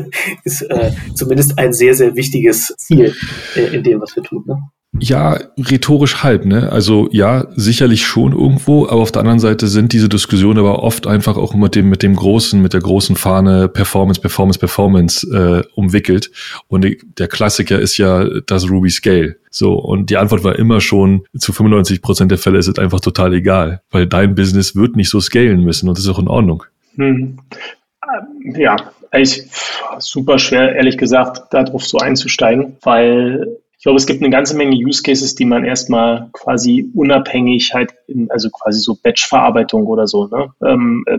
[0.45, 3.13] ist äh, zumindest ein sehr, sehr wichtiges Ziel
[3.57, 4.45] äh, in dem, was wir tun.
[4.47, 4.59] Ne?
[5.01, 6.71] Ja, rhetorisch halb, ne?
[6.71, 11.09] Also ja, sicherlich schon irgendwo, aber auf der anderen Seite sind diese Diskussionen aber oft
[11.09, 15.65] einfach auch mit dem, mit dem großen, mit der großen Fahne Performance, Performance, Performance äh,
[15.75, 16.31] umwickelt.
[16.69, 16.87] Und
[17.19, 19.37] der Klassiker ist ja das Ruby Scale.
[19.51, 23.01] So, und die Antwort war immer schon, zu 95 Prozent der Fälle ist es einfach
[23.01, 26.29] total egal, weil dein Business wird nicht so scalen müssen und das ist auch in
[26.29, 26.63] Ordnung.
[26.95, 27.39] Hm.
[28.57, 28.77] Ja,
[29.13, 29.45] ich,
[29.99, 34.77] super schwer, ehrlich gesagt, darauf so einzusteigen, weil ich glaube, es gibt eine ganze Menge
[34.77, 40.27] Use Cases, die man erstmal quasi unabhängig halt, in, also quasi so Batch-Verarbeitung oder so,
[40.27, 41.19] ne, ähm, äh,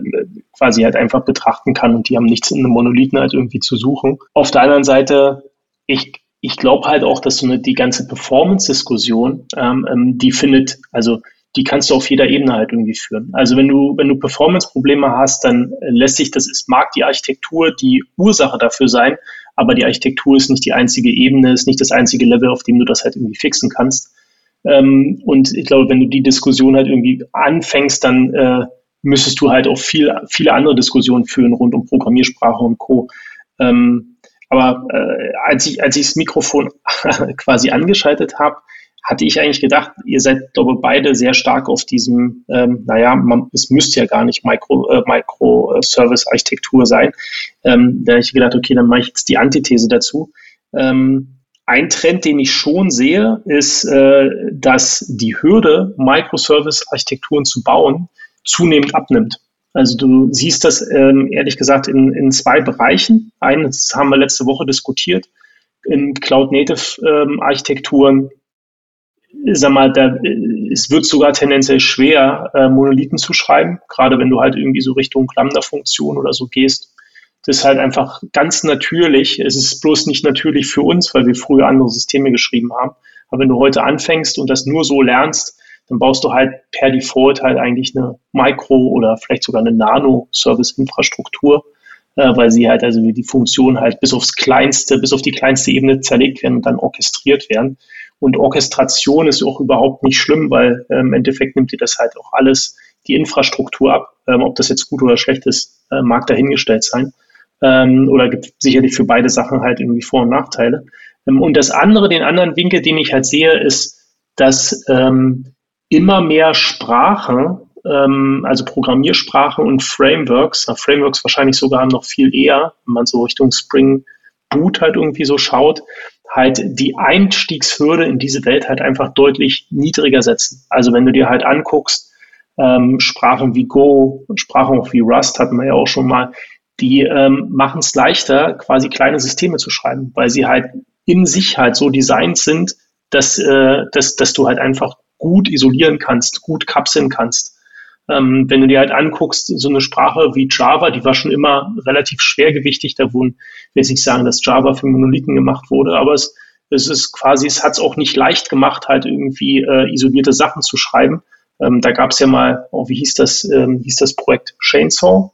[0.58, 3.76] quasi halt einfach betrachten kann und die haben nichts in einem Monolithen halt irgendwie zu
[3.76, 4.18] suchen.
[4.34, 5.44] Auf der anderen Seite,
[5.86, 10.78] ich, ich glaube halt auch, dass so eine, die ganze Performance-Diskussion, ähm, ähm, die findet,
[10.90, 11.20] also
[11.54, 13.30] die kannst du auf jeder Ebene halt irgendwie führen.
[13.32, 17.76] Also wenn du, wenn du Performance-Probleme hast, dann lässt sich das, es mag die Architektur
[17.76, 19.18] die Ursache dafür sein,
[19.56, 22.78] aber die Architektur ist nicht die einzige Ebene, ist nicht das einzige Level, auf dem
[22.78, 24.14] du das halt irgendwie fixen kannst.
[24.64, 28.66] Ähm, und ich glaube, wenn du die Diskussion halt irgendwie anfängst, dann äh,
[29.02, 33.08] müsstest du halt auch viel, viele andere Diskussionen führen rund um Programmiersprache und Co.
[33.58, 36.70] Ähm, aber äh, als ich als ich das Mikrofon
[37.36, 38.56] quasi angeschaltet habe,
[39.06, 43.48] hatte ich eigentlich gedacht, ihr seid, glaube beide sehr stark auf diesem, ähm, naja, man,
[43.52, 47.12] es müsste ja gar nicht Micro, äh, Microservice-Architektur sein.
[47.62, 50.32] Ähm, da habe ich gedacht, okay, dann mache ich jetzt die Antithese dazu.
[50.74, 51.36] Ähm,
[51.66, 58.08] ein Trend, den ich schon sehe, ist, äh, dass die Hürde, Microservice-Architekturen zu bauen,
[58.44, 59.36] zunehmend abnimmt.
[59.72, 63.30] Also du siehst das ähm, ehrlich gesagt in, in zwei Bereichen.
[63.38, 65.26] Eines haben wir letzte Woche diskutiert.
[65.84, 68.30] In Cloud-Native-Architekturen
[69.52, 70.16] sag mal, da,
[70.70, 74.92] es wird sogar tendenziell schwer, äh, Monolithen zu schreiben, gerade wenn du halt irgendwie so
[74.92, 76.94] Richtung Lambda-Funktion oder so gehst.
[77.44, 79.38] Das ist halt einfach ganz natürlich.
[79.38, 82.92] Es ist bloß nicht natürlich für uns, weil wir früher andere Systeme geschrieben haben.
[83.28, 86.90] Aber wenn du heute anfängst und das nur so lernst, dann baust du halt per
[86.90, 91.64] Default halt eigentlich eine Micro- oder vielleicht sogar eine Nano-Service-Infrastruktur,
[92.16, 95.70] äh, weil sie halt also die Funktion halt bis aufs kleinste, bis auf die kleinste
[95.70, 97.78] Ebene zerlegt werden und dann orchestriert werden.
[98.18, 102.16] Und Orchestration ist auch überhaupt nicht schlimm, weil äh, im Endeffekt nimmt dir das halt
[102.16, 104.12] auch alles die Infrastruktur ab.
[104.26, 107.12] Ähm, ob das jetzt gut oder schlecht ist, äh, mag dahingestellt sein.
[107.62, 110.84] Ähm, oder gibt sicherlich für beide Sachen halt irgendwie Vor- und Nachteile.
[111.26, 113.96] Ähm, und das andere, den anderen Winkel, den ich halt sehe, ist,
[114.36, 115.54] dass ähm,
[115.88, 122.94] immer mehr Sprache, ähm, also Programmiersprache und Frameworks, Frameworks wahrscheinlich sogar noch viel eher, wenn
[122.94, 124.04] man so Richtung Spring
[124.50, 125.82] Boot halt irgendwie so schaut,
[126.28, 130.64] halt die Einstiegshürde in diese Welt halt einfach deutlich niedriger setzen.
[130.68, 132.12] Also wenn du dir halt anguckst,
[132.58, 136.32] ähm, Sprachen wie Go, Sprachen auch wie Rust hatten wir ja auch schon mal,
[136.80, 140.66] die ähm, machen es leichter, quasi kleine Systeme zu schreiben, weil sie halt
[141.06, 142.74] in sich halt so designt sind,
[143.10, 147.55] dass, äh, dass, dass du halt einfach gut isolieren kannst, gut kapseln kannst.
[148.08, 151.74] Ähm, wenn du dir halt anguckst, so eine Sprache wie Java, die war schon immer
[151.86, 152.94] relativ schwergewichtig.
[152.94, 156.34] Da wurden, ich will jetzt nicht sagen, dass Java für Monolithen gemacht wurde, aber es,
[156.70, 160.62] es ist quasi, es hat es auch nicht leicht gemacht, halt irgendwie äh, isolierte Sachen
[160.62, 161.22] zu schreiben.
[161.60, 165.32] Ähm, da gab es ja mal, oh, wie hieß das, ähm, hieß das Projekt Chainsaw,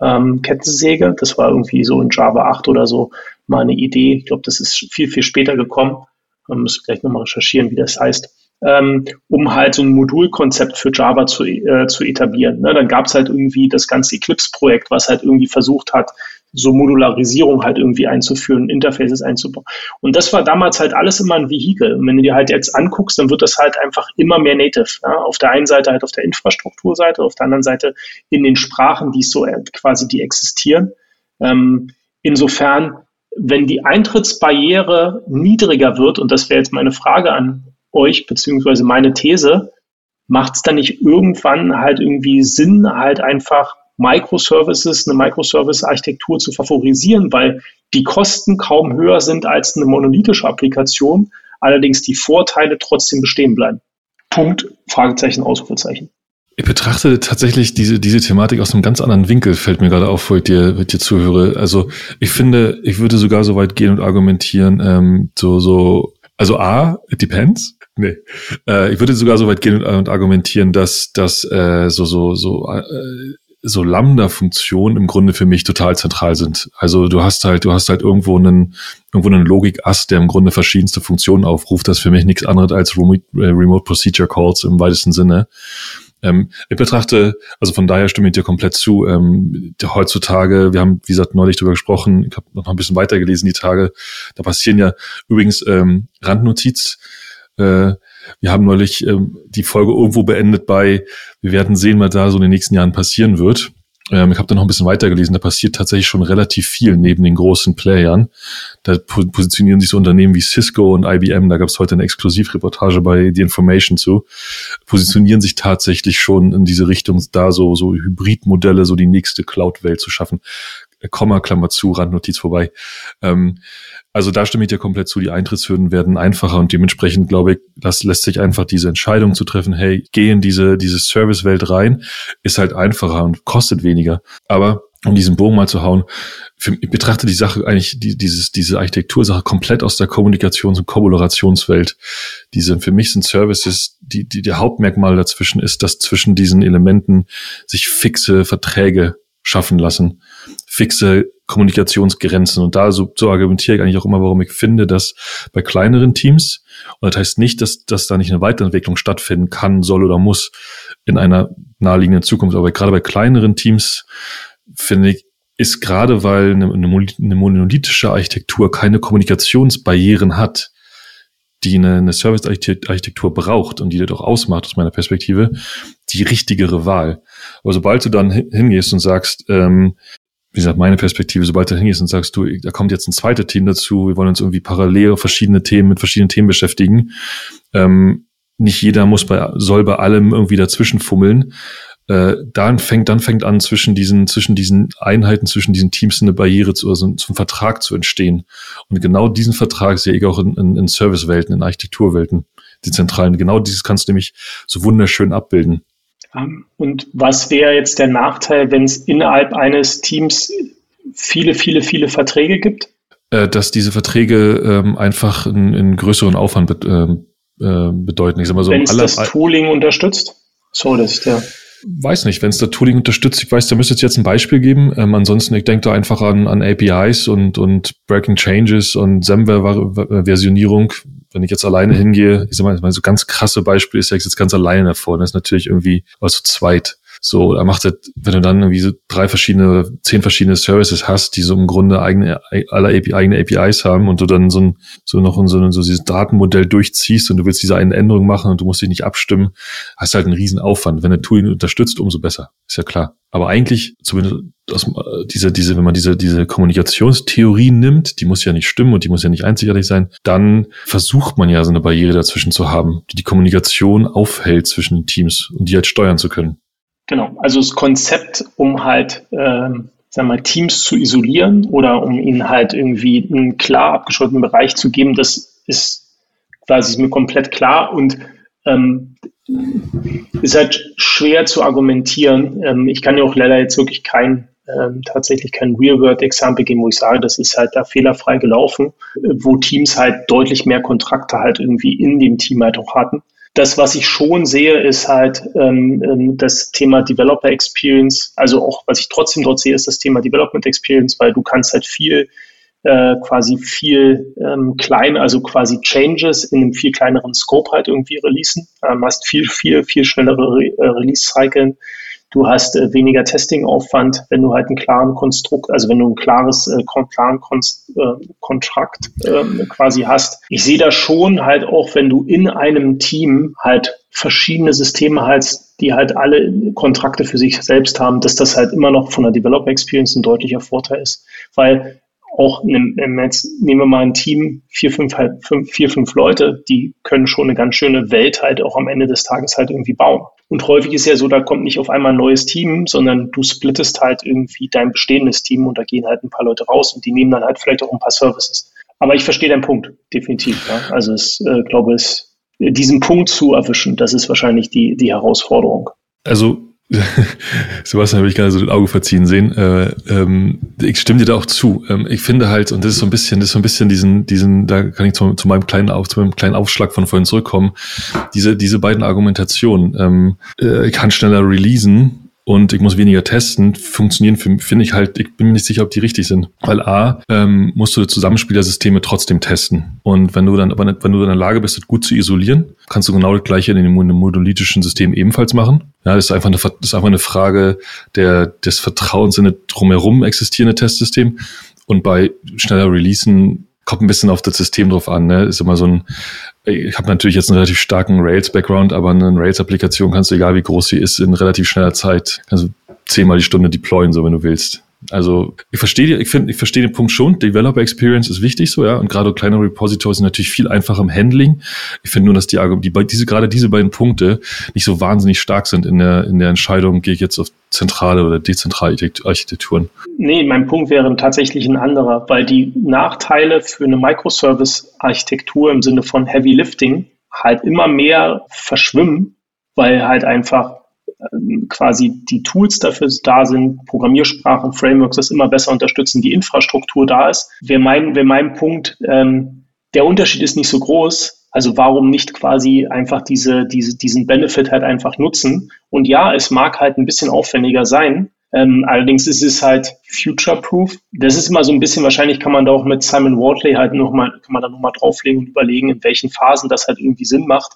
[0.00, 1.14] ähm, Kettensäge.
[1.18, 3.10] Das war irgendwie so in Java 8 oder so
[3.46, 4.14] mal eine Idee.
[4.14, 6.04] Ich glaube, das ist viel, viel später gekommen.
[6.48, 10.90] Man muss gleich nochmal recherchieren, wie das heißt ähm, um halt so ein Modulkonzept für
[10.92, 12.60] Java zu, äh, zu etablieren.
[12.60, 12.74] Ne?
[12.74, 16.10] Dann gab es halt irgendwie das ganze Eclipse-Projekt, was halt irgendwie versucht hat,
[16.52, 19.64] so Modularisierung halt irgendwie einzuführen, Interfaces einzubauen.
[20.00, 21.94] Und das war damals halt alles immer ein Vehikel.
[21.94, 24.98] Und wenn du dir halt jetzt anguckst, dann wird das halt einfach immer mehr native.
[25.02, 25.14] Ja?
[25.16, 27.94] Auf der einen Seite halt auf der Infrastrukturseite, auf der anderen Seite
[28.30, 30.92] in den Sprachen, die so äh, quasi die existieren.
[31.40, 31.90] Ähm,
[32.22, 32.98] insofern,
[33.36, 39.12] wenn die Eintrittsbarriere niedriger wird, und das wäre jetzt meine Frage an, euch, beziehungsweise meine
[39.14, 39.72] These,
[40.28, 47.32] macht es dann nicht irgendwann halt irgendwie Sinn, halt einfach Microservices, eine Microservice-Architektur zu favorisieren,
[47.32, 47.62] weil
[47.92, 51.30] die Kosten kaum höher sind als eine monolithische Applikation,
[51.60, 53.80] allerdings die Vorteile trotzdem bestehen bleiben.
[54.30, 56.10] Punkt, Fragezeichen, Ausrufezeichen.
[56.56, 60.30] Ich betrachte tatsächlich diese, diese Thematik aus einem ganz anderen Winkel, fällt mir gerade auf,
[60.30, 61.58] wo ich dir, wo ich dir zuhöre.
[61.58, 66.58] Also ich finde, ich würde sogar so weit gehen und argumentieren, ähm, so, so, also
[66.58, 67.78] A, it depends.
[67.96, 68.16] Nee.
[68.68, 72.34] Äh, ich würde sogar so weit gehen und, und argumentieren, dass, dass äh, so, so,
[72.34, 72.82] so, äh,
[73.62, 76.70] so Lambda-Funktionen im Grunde für mich total zentral sind.
[76.78, 78.74] Also du hast halt, du hast halt irgendwo einen,
[79.12, 81.88] irgendwo einen Logik-Ast, der im Grunde verschiedenste Funktionen aufruft.
[81.88, 85.46] Das ist für mich nichts anderes als Remote, äh, Remote Procedure Calls im weitesten Sinne.
[86.22, 89.06] Ähm, ich betrachte, also von daher stimme ich dir komplett zu.
[89.06, 93.46] Ähm, heutzutage, wir haben, wie gesagt, neulich darüber gesprochen, ich habe noch ein bisschen weitergelesen
[93.46, 93.92] die Tage,
[94.34, 94.92] da passieren ja
[95.28, 96.98] übrigens ähm, Randnotiz,
[97.60, 97.94] äh,
[98.40, 101.04] wir haben neulich ähm, die Folge irgendwo beendet bei,
[101.40, 103.72] wir werden sehen, was da so in den nächsten Jahren passieren wird.
[104.10, 107.22] Ähm, ich habe da noch ein bisschen weitergelesen, da passiert tatsächlich schon relativ viel neben
[107.22, 108.28] den großen Playern.
[108.82, 113.00] Da positionieren sich so Unternehmen wie Cisco und IBM, da gab es heute eine Exklusivreportage
[113.00, 114.26] bei The Information zu,
[114.86, 120.00] positionieren sich tatsächlich schon in diese Richtung, da so, so Hybridmodelle, so die nächste Cloud-Welt
[120.00, 120.40] zu schaffen.
[121.08, 122.72] Komma, Klammer zu, Randnotiz vorbei.
[123.22, 123.58] Ähm,
[124.12, 125.20] also da stimme ich dir komplett zu.
[125.20, 129.44] Die Eintrittshürden werden einfacher und dementsprechend glaube ich, das lässt sich einfach diese Entscheidung zu
[129.44, 132.02] treffen, hey, geh in diese, diese Servicewelt rein,
[132.42, 134.22] ist halt einfacher und kostet weniger.
[134.48, 136.04] Aber um diesen Bogen mal zu hauen,
[136.56, 140.86] für, ich betrachte die Sache eigentlich, die, dieses, diese Architektursache komplett aus der Kommunikations- und
[140.86, 141.96] Kollaborationswelt.
[142.52, 147.26] Diese, für mich sind Services, die, die, der Hauptmerkmal dazwischen ist, dass zwischen diesen Elementen
[147.66, 150.22] sich fixe Verträge schaffen lassen,
[150.66, 152.62] fixe Kommunikationsgrenzen.
[152.62, 155.14] Und da so, so argumentiere ich eigentlich auch immer, warum ich finde, dass
[155.52, 156.64] bei kleineren Teams,
[157.00, 160.52] und das heißt nicht, dass, dass da nicht eine Weiterentwicklung stattfinden kann, soll oder muss
[161.04, 164.06] in einer naheliegenden Zukunft, aber gerade bei kleineren Teams
[164.74, 165.24] finde ich,
[165.56, 170.70] ist gerade weil eine, eine monolithische Architektur keine Kommunikationsbarrieren hat,
[171.64, 175.50] die eine, eine Service-Architektur braucht und die das auch ausmacht aus meiner Perspektive,
[176.10, 177.22] die richtigere Wahl.
[177.62, 179.96] Aber sobald du dann hingehst und sagst, ähm,
[180.52, 183.46] wie gesagt, meine Perspektive, sobald du hingehst und sagst, du, da kommt jetzt ein zweites
[183.46, 187.12] Team dazu, wir wollen uns irgendwie parallel verschiedene Themen mit verschiedenen Themen beschäftigen.
[187.72, 188.26] Ähm,
[188.58, 191.54] nicht jeder muss bei, soll bei allem irgendwie dazwischen fummeln.
[192.08, 196.32] Äh, dann fängt, dann fängt an, zwischen diesen, zwischen diesen Einheiten, zwischen diesen Teams eine
[196.32, 198.44] Barriere zu, also zum Vertrag zu entstehen.
[198.88, 202.46] Und genau diesen Vertrag sehe ich auch in, in, in Servicewelten, in Architekturwelten,
[202.84, 203.38] die zentralen.
[203.38, 204.34] Genau dieses kannst du nämlich
[204.66, 205.82] so wunderschön abbilden.
[206.34, 210.52] Ähm, und was wäre jetzt der Nachteil, wenn es innerhalb eines Teams
[211.14, 212.88] viele, viele, viele Verträge gibt?
[213.30, 217.22] Äh, dass diese Verträge ähm, einfach einen, größeren Aufwand be
[217.60, 218.40] äh, äh bedeuten.
[218.40, 220.36] Ich sag mal so, wenn es das Tooling unterstützt?
[220.72, 221.42] So, das ist der.
[221.86, 224.60] Weiß nicht, wenn es da Tooling unterstützt, ich weiß, da müsste es jetzt ein Beispiel
[224.60, 224.92] geben.
[224.96, 230.92] Ähm, ansonsten, ich denke da einfach an, an APIs und, und Breaking Changes und SEMware-Versionierung
[231.32, 234.36] wenn ich jetzt alleine hingehe, ich sag mal, so ganz krasse Beispiel ist ja jetzt
[234.36, 235.18] ganz alleine davor.
[235.18, 236.96] Das ist natürlich irgendwie, also zweit.
[237.22, 241.36] So, da macht es, wenn du dann irgendwie so drei verschiedene, zehn verschiedene Services hast,
[241.36, 242.40] die so im Grunde eigene,
[242.70, 245.82] alle API, eigene APIs haben und du dann so ein, so noch so, ein, so
[245.82, 249.04] dieses Datenmodell durchziehst und du willst diese eine Änderung machen und du musst dich nicht
[249.04, 249.50] abstimmen,
[249.98, 251.02] hast halt einen riesen Aufwand.
[251.02, 252.52] Wenn der Tool ihn unterstützt, umso besser.
[252.66, 253.16] Ist ja klar.
[253.30, 254.36] Aber eigentlich, zumindest
[254.72, 258.94] aus, äh, diese, diese, wenn man diese, diese Kommunikationstheorie nimmt, die muss ja nicht stimmen
[258.94, 262.50] und die muss ja nicht einzigartig sein, dann versucht man ja so eine Barriere dazwischen
[262.50, 266.58] zu haben, die die Kommunikation aufhält zwischen den Teams und die halt steuern zu können.
[267.10, 272.16] Genau, also das Konzept, um halt, ähm, sagen wir mal, Teams zu isolieren oder um
[272.16, 276.06] ihnen halt irgendwie einen klar abgeschotteten Bereich zu geben, das ist
[276.68, 278.16] quasi mir komplett klar und
[278.64, 279.16] ähm,
[280.40, 282.62] ist halt schwer zu argumentieren.
[282.62, 286.88] Ähm, ich kann ja auch leider jetzt wirklich kein ähm, tatsächlich kein Real-World-Example geben, wo
[286.90, 291.58] ich sage, das ist halt da fehlerfrei gelaufen, wo Teams halt deutlich mehr Kontrakte halt
[291.58, 293.24] irgendwie in dem Team halt auch hatten.
[293.54, 298.32] Das, was ich schon sehe, ist halt ähm, ähm, das Thema Developer Experience.
[298.36, 301.72] Also auch, was ich trotzdem dort sehe, ist das Thema Development Experience, weil du kannst
[301.72, 302.28] halt viel
[302.82, 308.18] äh, quasi viel ähm, klein, also quasi Changes in einem viel kleineren Scope halt irgendwie
[308.18, 308.68] releasen.
[308.88, 311.76] Ähm, hast viel, viel, viel schnellere Re äh, Release-Cyclen.
[312.30, 316.14] Du hast äh, weniger Testing-Aufwand, wenn du halt einen klaren Konstrukt, also wenn du ein
[316.14, 316.82] klares, äh,
[317.12, 320.42] klaren Konst, äh, Kontrakt äh, quasi hast.
[320.48, 325.58] Ich sehe da schon halt auch, wenn du in einem Team halt verschiedene Systeme halt,
[325.80, 329.32] die halt alle Kontrakte für sich selbst haben, dass das halt immer noch von der
[329.32, 331.26] Developer Experience ein deutlicher Vorteil ist.
[331.54, 332.00] Weil
[332.36, 336.14] auch im, im jetzt nehmen wir mal ein Team, vier fünf, halt, fünf, vier, fünf
[336.14, 339.70] Leute, die können schon eine ganz schöne Welt halt auch am Ende des Tages halt
[339.70, 340.22] irgendwie bauen.
[340.50, 343.42] Und häufig ist ja so, da kommt nicht auf einmal ein neues Team, sondern du
[343.44, 347.06] splittest halt irgendwie dein bestehendes Team und da gehen halt ein paar Leute raus und
[347.06, 348.72] die nehmen dann halt vielleicht auch ein paar Services.
[348.98, 350.68] Aber ich verstehe deinen Punkt, definitiv.
[350.68, 350.92] Ja.
[350.92, 355.90] Also ich äh, glaube, es, diesen Punkt zu erwischen, das ist wahrscheinlich die, die Herausforderung.
[356.24, 356.58] Also
[357.84, 359.56] Sebastian habe ich gerade so den Auge verziehen sehen.
[359.56, 361.84] Äh, ähm, ich stimme dir da auch zu.
[361.88, 363.88] Ähm, ich finde halt, und das ist so ein bisschen, das ist so ein bisschen
[363.88, 367.06] diesen, diesen, da kann ich zu, zu meinem kleinen Auf, zu meinem kleinen Aufschlag von
[367.06, 367.72] vorhin zurückkommen.
[368.34, 369.96] Diese, diese beiden Argumentationen.
[369.98, 375.20] Ähm, äh, ich kann schneller releasen und ich muss weniger testen, funktionieren, finde ich halt,
[375.20, 376.48] ich bin mir nicht sicher, ob die richtig sind.
[376.62, 380.00] Weil A, ähm, musst du Zusammenspielersysteme trotzdem testen.
[380.02, 382.74] Und wenn du dann, aber wenn du in der Lage bist, das gut zu isolieren,
[382.88, 385.92] kannst du genau das gleiche in einem monolithischen System ebenfalls machen.
[386.04, 387.78] Ja, das ist einfach eine, das ist einfach eine Frage
[388.16, 391.38] der, des Vertrauens in das drumherum existierende Testsystem.
[391.86, 395.26] Und bei schneller Releasen kommt ein bisschen auf das System drauf an.
[395.26, 395.44] Ne?
[395.44, 396.02] Ist immer so ein,
[396.64, 400.62] ich habe natürlich jetzt einen relativ starken Rails-Background, aber eine Rails-Applikation kannst du, egal wie
[400.62, 402.68] groß sie ist, in relativ schneller Zeit, also
[403.06, 404.82] zehnmal die Stunde deployen, so wenn du willst.
[405.10, 407.38] Also ich verstehe, ich finde, ich verstehe den Punkt schon.
[407.38, 408.96] Developer Experience ist wichtig so, ja.
[408.96, 411.62] Und gerade kleinere Repositories sind natürlich viel einfacher im Handling.
[412.02, 414.40] Ich finde nur, dass die, die diese gerade diese beiden Punkte
[414.74, 418.26] nicht so wahnsinnig stark sind in der in der Entscheidung, gehe ich jetzt auf zentrale
[418.26, 419.88] oder dezentrale Architekturen.
[420.18, 426.02] Nee, mein Punkt wäre tatsächlich ein anderer, weil die Nachteile für eine Microservice-Architektur im Sinne
[426.02, 429.36] von Heavy Lifting halt immer mehr verschwimmen,
[429.76, 430.79] weil halt einfach
[431.68, 437.28] quasi die Tools dafür da sind, Programmiersprachen, Frameworks das immer besser unterstützen, die Infrastruktur da
[437.28, 437.50] ist.
[437.60, 439.64] Wäre mein, wäre mein Punkt, ähm,
[439.94, 441.48] der Unterschied ist nicht so groß.
[441.52, 445.70] Also warum nicht quasi einfach diese, diese, diesen Benefit halt einfach nutzen?
[445.90, 448.30] Und ja, es mag halt ein bisschen aufwendiger sein.
[448.52, 450.96] Ähm, allerdings ist es halt future-proof.
[451.12, 453.94] Das ist immer so ein bisschen, wahrscheinlich kann man da auch mit Simon Wardley halt
[453.94, 457.46] nochmal, kann man da nochmal drauflegen und überlegen, in welchen Phasen das halt irgendwie Sinn
[457.46, 457.72] macht.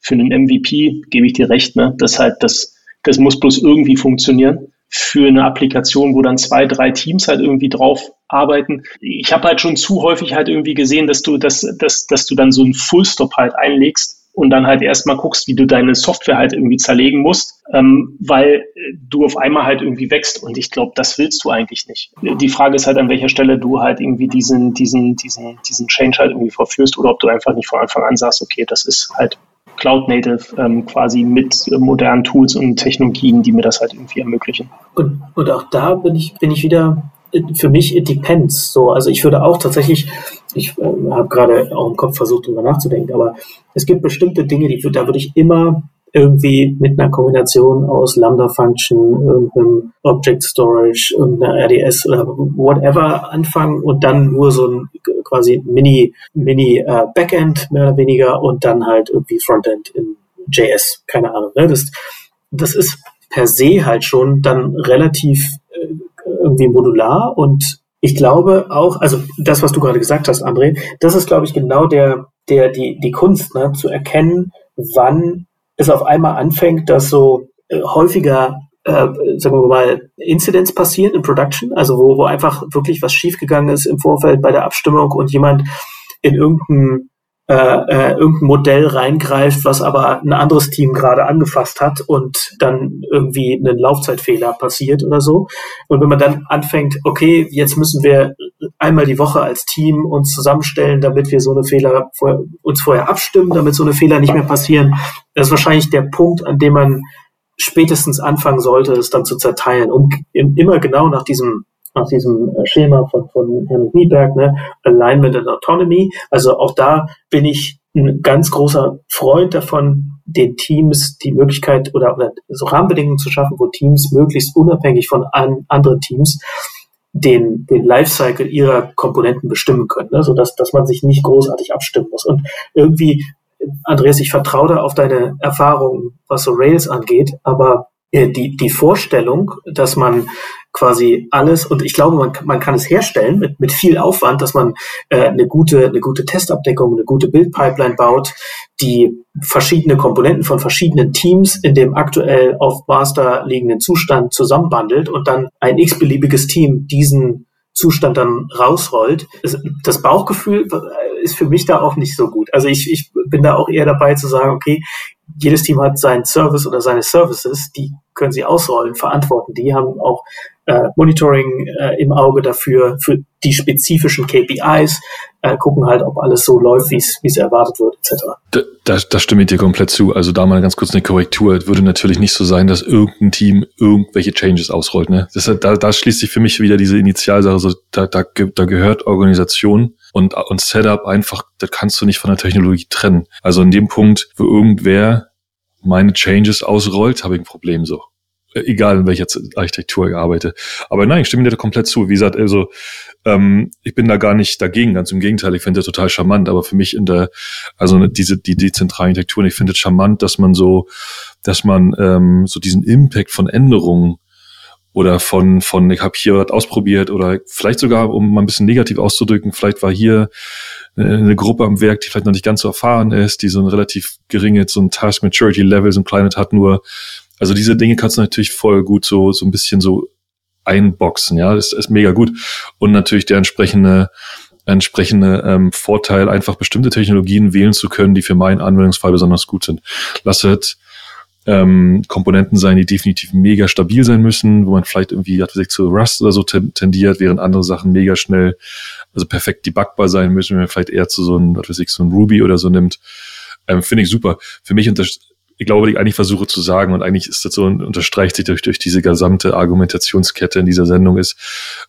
[0.00, 1.94] Für einen MVP gebe ich dir recht, ne?
[1.98, 2.75] Das halt das,
[3.06, 7.68] das muss bloß irgendwie funktionieren für eine Applikation, wo dann zwei, drei Teams halt irgendwie
[7.68, 8.82] drauf arbeiten.
[9.00, 12.34] Ich habe halt schon zu häufig halt irgendwie gesehen, dass du, dass, dass, dass du
[12.34, 16.36] dann so einen Fullstop halt einlegst und dann halt erstmal guckst, wie du deine Software
[16.36, 18.66] halt irgendwie zerlegen musst, ähm, weil
[19.08, 20.42] du auf einmal halt irgendwie wächst.
[20.42, 22.12] Und ich glaube, das willst du eigentlich nicht.
[22.22, 26.18] Die Frage ist halt, an welcher Stelle du halt irgendwie diesen, diesen, diesen, diesen Change
[26.18, 29.10] halt irgendwie verführst oder ob du einfach nicht von Anfang an sagst, okay, das ist
[29.14, 29.38] halt
[29.76, 34.70] Cloud Native ähm, quasi mit modernen Tools und Technologien, die mir das halt irgendwie ermöglichen.
[34.94, 37.10] Und, und auch da bin ich, bin ich wieder,
[37.54, 38.72] für mich, it depends.
[38.72, 40.08] So, also ich würde auch tatsächlich,
[40.54, 43.34] ich äh, habe gerade auch im Kopf versucht, darüber nachzudenken, aber
[43.74, 45.82] es gibt bestimmte Dinge, die da würde ich immer
[46.16, 54.02] irgendwie mit einer Kombination aus Lambda-Function, irgendeinem Object Storage, irgendeiner RDS oder whatever anfangen und
[54.02, 54.88] dann nur so ein
[55.24, 60.16] quasi Mini, Mini äh, Backend mehr oder weniger und dann halt irgendwie Frontend in
[60.50, 61.50] JS, keine Ahnung.
[61.54, 61.66] Ne?
[61.66, 61.90] Das,
[62.50, 62.98] das ist
[63.28, 65.88] per se halt schon dann relativ äh,
[66.42, 71.14] irgendwie modular und ich glaube auch, also das, was du gerade gesagt hast, André, das
[71.14, 76.02] ist, glaube ich, genau der, der, die, die Kunst, ne, zu erkennen, wann es auf
[76.02, 79.06] einmal anfängt, dass so äh, häufiger, äh,
[79.38, 83.86] sagen wir mal, Incidents passieren in Production, also wo, wo einfach wirklich was schiefgegangen ist
[83.86, 85.62] im Vorfeld bei der Abstimmung und jemand
[86.22, 87.10] in irgendein
[87.48, 93.02] äh, äh, irgendein Modell reingreift, was aber ein anderes Team gerade angefasst hat und dann
[93.12, 95.46] irgendwie ein Laufzeitfehler passiert oder so.
[95.86, 98.34] Und wenn man dann anfängt, okay, jetzt müssen wir
[98.80, 103.08] einmal die Woche als Team uns zusammenstellen, damit wir so eine Fehler vor, uns vorher
[103.08, 104.96] abstimmen, damit so eine Fehler nicht mehr passieren,
[105.36, 107.02] das ist wahrscheinlich der Punkt, an dem man
[107.58, 111.64] spätestens anfangen sollte, es dann zu zerteilen, um immer genau nach diesem
[111.94, 114.54] nach diesem äh, Schema von, von Herrn Nieberg, ne?
[114.82, 116.10] Alignment and Autonomy.
[116.30, 122.14] Also auch da bin ich ein ganz großer Freund davon, den Teams die Möglichkeit oder,
[122.14, 126.38] oder so Rahmenbedingungen zu schaffen, wo Teams möglichst unabhängig von an, anderen Teams
[127.12, 130.22] den, den Lifecycle ihrer Komponenten bestimmen können, ne?
[130.22, 132.26] sodass dass man sich nicht großartig abstimmen muss.
[132.26, 133.24] Und irgendwie,
[133.84, 138.70] Andreas, ich vertraue da auf deine Erfahrungen, was so Rails angeht, aber äh, die, die
[138.70, 140.28] Vorstellung, dass man
[140.72, 144.54] quasi alles, und ich glaube, man, man kann es herstellen mit, mit viel Aufwand, dass
[144.54, 144.74] man
[145.08, 148.34] äh, eine, gute, eine gute Testabdeckung, eine gute Bildpipeline baut,
[148.80, 155.26] die verschiedene Komponenten von verschiedenen Teams in dem aktuell auf Master liegenden Zustand zusammenbandelt und
[155.26, 159.26] dann ein x-beliebiges Team diesen Zustand dann rausrollt.
[159.82, 160.68] Das Bauchgefühl
[161.26, 162.48] ist für mich da auch nicht so gut.
[162.52, 164.82] Also ich, ich bin da auch eher dabei zu sagen, okay,
[165.38, 169.52] jedes Team hat seinen Service oder seine Services, die können sie ausrollen, verantworten.
[169.52, 170.22] Die haben auch
[170.66, 175.00] äh, Monitoring äh, im Auge dafür, für die spezifischen KPIs,
[175.42, 178.24] äh, gucken halt, ob alles so läuft, wie es erwartet wird, etc.
[178.50, 180.14] Da, da, da stimme ich dir komplett zu.
[180.14, 181.54] Also da mal ganz kurz eine Korrektur.
[181.54, 185.08] Es würde natürlich nicht so sein, dass irgendein Team irgendwelche Changes ausrollt.
[185.08, 185.28] Ne?
[185.34, 187.58] Das, da, da schließt sich für mich wieder diese Initialsache.
[187.60, 192.30] So, da, da, da gehört Organisation und, und Setup einfach, das kannst du nicht von
[192.30, 193.26] der Technologie trennen.
[193.42, 195.28] Also in dem Punkt, wo irgendwer
[195.82, 198.02] meine Changes ausrollt, habe ich ein Problem so
[198.64, 200.54] egal in welcher Architektur ich arbeite.
[200.90, 202.08] Aber nein, ich stimme dir da komplett zu.
[202.08, 202.70] Wie gesagt, also
[203.24, 206.48] ähm, ich bin da gar nicht dagegen, ganz im Gegenteil, ich finde das total charmant,
[206.48, 207.30] aber für mich in der,
[207.76, 210.88] also diese, die dezentralen Architekturen, ich finde es charmant, dass man so,
[211.42, 214.16] dass man ähm, so diesen Impact von Änderungen
[214.92, 218.64] oder von, von ich habe hier was ausprobiert oder vielleicht sogar, um mal ein bisschen
[218.64, 220.30] negativ auszudrücken, vielleicht war hier
[220.96, 223.66] eine Gruppe am Werk, die vielleicht noch nicht ganz so erfahren ist, die so ein
[223.66, 226.82] relativ geringe, so ein Task Maturity Level, so ein kleines hat, nur
[227.38, 230.08] also diese Dinge kannst du natürlich voll gut so, so ein bisschen so
[230.64, 232.30] einboxen, ja, das ist mega gut.
[232.78, 234.10] Und natürlich der entsprechende,
[234.64, 239.64] entsprechende ähm, Vorteil, einfach bestimmte Technologien wählen zu können, die für meinen Anwendungsfall besonders gut
[239.64, 239.80] sind.
[240.24, 240.76] Lasset
[241.46, 246.20] ähm, Komponenten sein, die definitiv mega stabil sein müssen, wo man vielleicht irgendwie zu Rust
[246.20, 248.56] oder so tendiert, während andere Sachen mega schnell,
[249.14, 251.90] also perfekt debugbar sein müssen, wenn man vielleicht eher zu so einem, was weiß ich,
[251.90, 252.98] so ein Ruby oder so nimmt.
[253.68, 254.38] Ähm, Finde ich super.
[254.64, 254.88] Für mich
[255.58, 258.62] ich glaube, ich eigentlich versuche zu sagen, und eigentlich ist das so, unterstreicht sich durch,
[258.62, 261.36] durch diese gesamte Argumentationskette in dieser Sendung ist,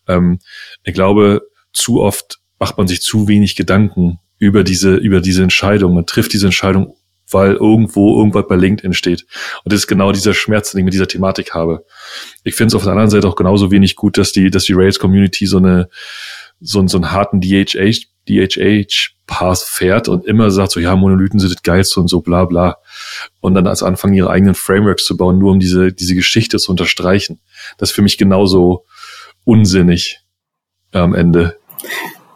[0.08, 0.40] ähm,
[0.84, 1.42] ich glaube,
[1.74, 5.94] zu oft macht man sich zu wenig Gedanken über diese, über diese Entscheidung.
[5.94, 6.96] Man trifft diese Entscheidung,
[7.30, 9.26] weil irgendwo irgendwas bei LinkedIn steht.
[9.64, 11.86] Und das ist genau dieser Schmerz, den ich mit dieser Thematik habe.
[12.44, 14.74] Ich finde es auf der anderen Seite auch genauso wenig gut, dass die, dass die
[14.74, 15.90] Rails-Community so eine,
[16.60, 21.64] so, so einen harten DHH, DHH-Path fährt und immer sagt so, ja, Monolithen sind das
[21.64, 22.78] geilste und so, bla, bla
[23.42, 26.72] und dann als anfangen, ihre eigenen Frameworks zu bauen, nur um diese, diese Geschichte zu
[26.72, 27.40] unterstreichen.
[27.78, 28.86] Das ist für mich genauso
[29.46, 30.20] unsinnig
[30.92, 31.58] am Ende.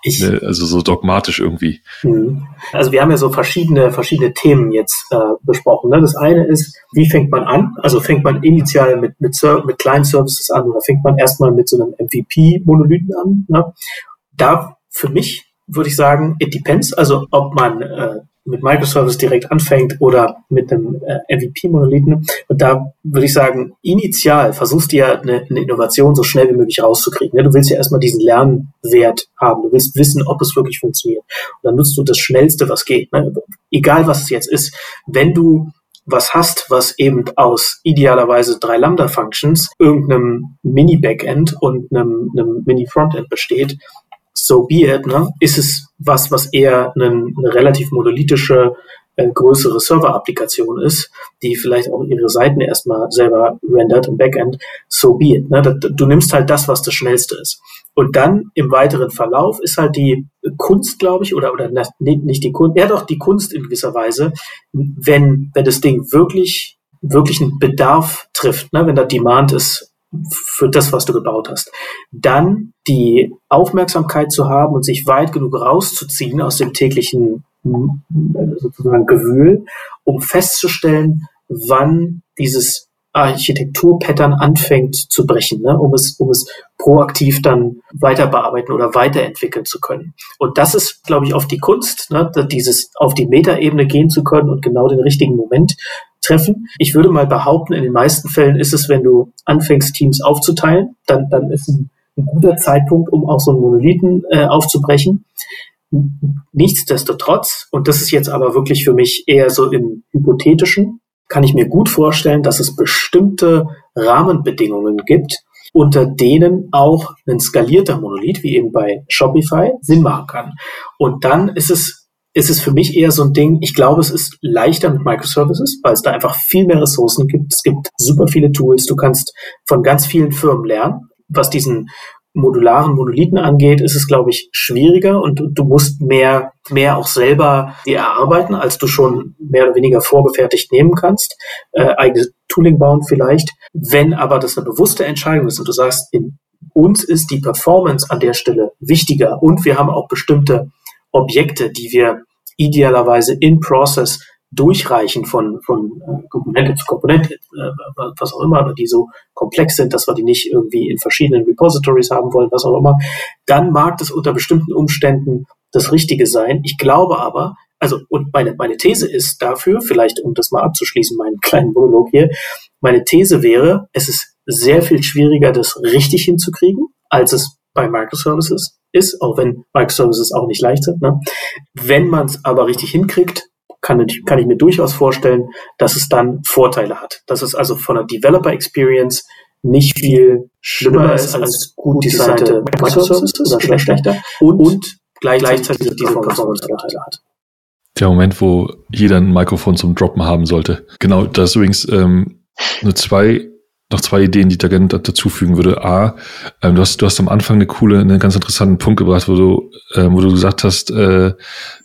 [0.04, 1.82] Ich, ne, also so dogmatisch irgendwie.
[2.02, 2.48] Mhm.
[2.72, 5.92] Also wir haben ja so verschiedene, verschiedene Themen jetzt äh, besprochen.
[5.92, 6.02] Ne?
[6.02, 7.76] Das eine ist, wie fängt man an?
[7.84, 11.70] Also fängt man initial mit, mit, mit kleinen Services an oder fängt man erstmal mit
[11.70, 13.46] so einem MVP-Monolithen an?
[13.48, 13.74] Ne?
[14.36, 16.94] Da für mich würde ich sagen, it depends.
[16.94, 22.26] Also ob man äh, mit Microservice direkt anfängt oder mit einem äh, MVP-Monolithen.
[22.48, 26.58] Und da würde ich sagen, initial versuchst du ja eine, eine, Innovation so schnell wie
[26.58, 27.38] möglich rauszukriegen.
[27.38, 27.44] Ne?
[27.44, 29.64] Du willst ja erstmal diesen Lernwert haben.
[29.64, 31.24] Du willst wissen, ob es wirklich funktioniert.
[31.62, 33.12] Und dann nutzt du das Schnellste, was geht.
[33.14, 33.32] Ne?
[33.70, 34.76] Egal, was es jetzt ist.
[35.06, 35.70] Wenn du
[36.06, 43.78] was hast, was eben aus idealerweise drei Lambda-Functions, irgendeinem Mini-Backend und einem, einem Mini-Frontend besteht,
[44.34, 45.30] so be it, ne?
[45.40, 48.74] ist es was, was eher eine, eine relativ monolithische,
[49.16, 51.12] äh, größere Server-Applikation ist,
[51.44, 55.50] die vielleicht auch ihre Seiten erstmal selber rendert im Backend, so be it.
[55.50, 55.62] Ne?
[55.62, 57.62] Du nimmst halt das, was das Schnellste ist.
[57.94, 60.26] Und dann im weiteren Verlauf ist halt die
[60.58, 64.32] Kunst, glaube ich, oder, oder nicht die Kunst, ja doch die Kunst in gewisser Weise,
[64.72, 68.88] wenn, wenn das Ding wirklich, wirklich einen Bedarf trifft, ne?
[68.88, 69.91] wenn da Demand ist
[70.32, 71.72] für das, was du gebaut hast.
[72.12, 77.44] Dann die Aufmerksamkeit zu haben und sich weit genug rauszuziehen aus dem täglichen
[78.58, 79.66] sozusagen Gewühl,
[80.04, 86.48] um festzustellen, wann dieses Architekturpattern anfängt zu brechen, ne, um es, um es
[86.78, 90.14] proaktiv dann weiter bearbeiten oder weiterentwickeln zu können.
[90.40, 94.24] Und das ist, glaube ich, oft die Kunst, ne, dieses auf die Metaebene gehen zu
[94.24, 95.76] können und genau den richtigen Moment
[96.22, 96.68] treffen.
[96.78, 100.96] Ich würde mal behaupten, in den meisten Fällen ist es, wenn du anfängst, Teams aufzuteilen,
[101.08, 105.26] dann, dann ist ein, ein guter Zeitpunkt, um auch so einen Monolithen äh, aufzubrechen.
[106.54, 111.54] Nichtsdestotrotz, und das ist jetzt aber wirklich für mich eher so im Hypothetischen, kann ich
[111.54, 115.44] mir gut vorstellen, dass es bestimmte Rahmenbedingungen gibt,
[115.74, 120.54] unter denen auch ein skalierter Monolith, wie eben bei Shopify, Sinn machen kann.
[120.98, 122.01] Und dann ist es
[122.34, 125.80] ist es für mich eher so ein Ding, ich glaube, es ist leichter mit Microservices,
[125.84, 127.54] weil es da einfach viel mehr Ressourcen gibt.
[127.54, 128.86] Es gibt super viele Tools.
[128.86, 129.34] Du kannst
[129.68, 131.10] von ganz vielen Firmen lernen.
[131.28, 131.90] Was diesen
[132.34, 137.76] modularen Monolithen angeht, ist es, glaube ich, schwieriger und du, musst mehr, mehr auch selber
[137.86, 141.36] dir erarbeiten, als du schon mehr oder weniger vorgefertigt nehmen kannst.
[141.74, 143.50] Äh, eigenes Tooling bauen vielleicht.
[143.74, 146.38] Wenn aber das eine bewusste Entscheidung ist und du sagst, in
[146.74, 150.72] uns ist die Performance an der Stelle wichtiger und wir haben auch bestimmte
[151.12, 152.24] Objekte, die wir
[152.58, 154.20] idealerweise in Process
[154.52, 157.72] durchreichen von, von äh, Komponente zu Komponente, äh,
[158.20, 162.12] was auch immer, die so komplex sind, dass wir die nicht irgendwie in verschiedenen Repositories
[162.12, 162.98] haben wollen, was auch immer,
[163.46, 166.62] dann mag das unter bestimmten Umständen das Richtige sein.
[166.64, 171.18] Ich glaube aber, also, und meine, meine These ist dafür, vielleicht um das mal abzuschließen,
[171.18, 172.30] meinen kleinen Monolog hier,
[172.82, 178.81] meine These wäre, es ist sehr viel schwieriger, das richtig hinzukriegen, als es bei Microservices
[178.92, 181.02] ist, auch wenn Microservices auch nicht leicht sind.
[181.02, 181.20] Ne?
[181.74, 183.48] Wenn man es aber richtig hinkriegt,
[183.82, 187.22] kann, kann ich mir durchaus vorstellen, dass es dann Vorteile hat.
[187.26, 189.26] Dass es also von der Developer Experience
[189.64, 197.00] nicht viel schlimmer ist als gut designte Microservices oder schlechter und, und gleichzeitig diese Performance-Vorteile
[197.06, 197.22] hat.
[198.00, 200.88] Der Moment, wo jeder ein Mikrofon zum Droppen haben sollte.
[201.00, 202.44] Genau, da ist übrigens ähm,
[202.82, 203.51] nur zwei
[203.92, 205.84] noch zwei Ideen, die ich da gerne dazufügen würde.
[205.84, 206.16] A,
[206.62, 209.36] ähm, du, hast, du hast am Anfang eine coole, einen ganz interessanten Punkt gebracht, wo
[209.36, 211.34] du, äh, wo du gesagt hast, äh,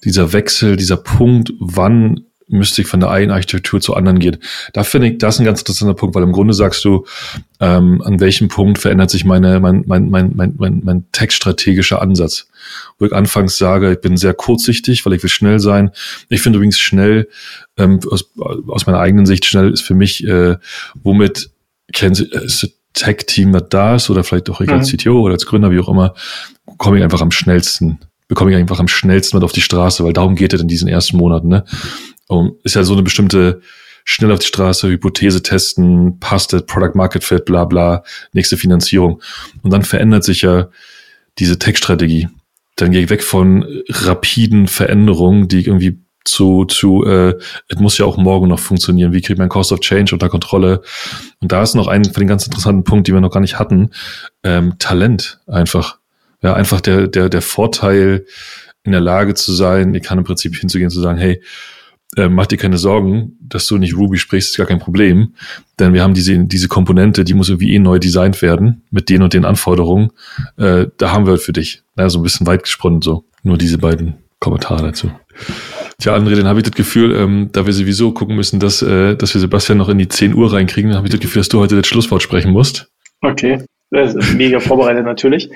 [0.04, 4.38] dieser Wechsel, dieser Punkt, wann müsste ich von der einen Architektur zur anderen gehen.
[4.72, 7.04] Da finde ich, das ist ein ganz interessanter Punkt, weil im Grunde sagst du,
[7.58, 12.48] ähm, an welchem Punkt verändert sich meine, mein, mein, mein, mein, mein, mein textstrategischer Ansatz.
[12.98, 15.90] Wo ich anfangs sage, ich bin sehr kurzsichtig, weil ich will schnell sein.
[16.28, 17.28] Ich finde übrigens schnell,
[17.76, 18.30] ähm, aus,
[18.68, 20.56] aus meiner eigenen Sicht schnell ist für mich, äh,
[21.02, 21.50] womit
[21.92, 24.96] kennen Sie, äh, ist das Tech-Team, das da ist, oder vielleicht auch ich als mhm.
[24.96, 26.14] CTO oder als Gründer, wie auch immer,
[26.78, 27.98] komme ich einfach am schnellsten,
[28.28, 30.88] bekomme ich einfach am schnellsten mit auf die Straße, weil darum geht es in diesen
[30.88, 31.64] ersten Monaten, ne?
[32.28, 33.60] Und ist ja so eine bestimmte
[34.04, 39.20] schnell auf die Straße, Hypothese testen, passt das, Product Market Fit, bla bla, nächste Finanzierung.
[39.62, 40.68] Und dann verändert sich ja
[41.38, 42.28] diese Tech-Strategie.
[42.76, 45.98] Dann gehe ich weg von rapiden Veränderungen, die ich irgendwie
[46.28, 47.34] zu, zu äh,
[47.68, 49.12] es muss ja auch morgen noch funktionieren.
[49.12, 50.82] Wie kriege ich mein Cost of Change unter Kontrolle?
[51.40, 53.58] Und da ist noch ein von den ganz interessanten Punkt, die wir noch gar nicht
[53.58, 53.90] hatten.
[54.42, 55.98] Ähm, Talent einfach.
[56.42, 58.26] Ja, einfach der, der, der Vorteil,
[58.84, 61.42] in der Lage zu sein, ich kann im Prinzip hinzugehen zu sagen, hey,
[62.16, 65.34] äh, mach dir keine Sorgen, dass du nicht Ruby sprichst, ist gar kein Problem.
[65.78, 69.22] Denn wir haben diese, diese Komponente, die muss irgendwie eh neu designt werden, mit den
[69.22, 70.12] und den Anforderungen.
[70.56, 71.82] Äh, da haben wir für dich.
[71.98, 73.24] Ja, so ein bisschen weit gesponnen, so.
[73.42, 75.10] Nur diese beiden Kommentare dazu.
[75.98, 79.16] Tja, André, dann habe ich das Gefühl, ähm, da wir sowieso gucken müssen, dass, äh,
[79.16, 81.58] dass wir Sebastian noch in die 10 Uhr reinkriegen, habe ich das Gefühl, dass du
[81.58, 82.88] heute das Schlusswort sprechen musst.
[83.22, 83.64] Okay.
[84.34, 85.48] Mega vorbereitet natürlich.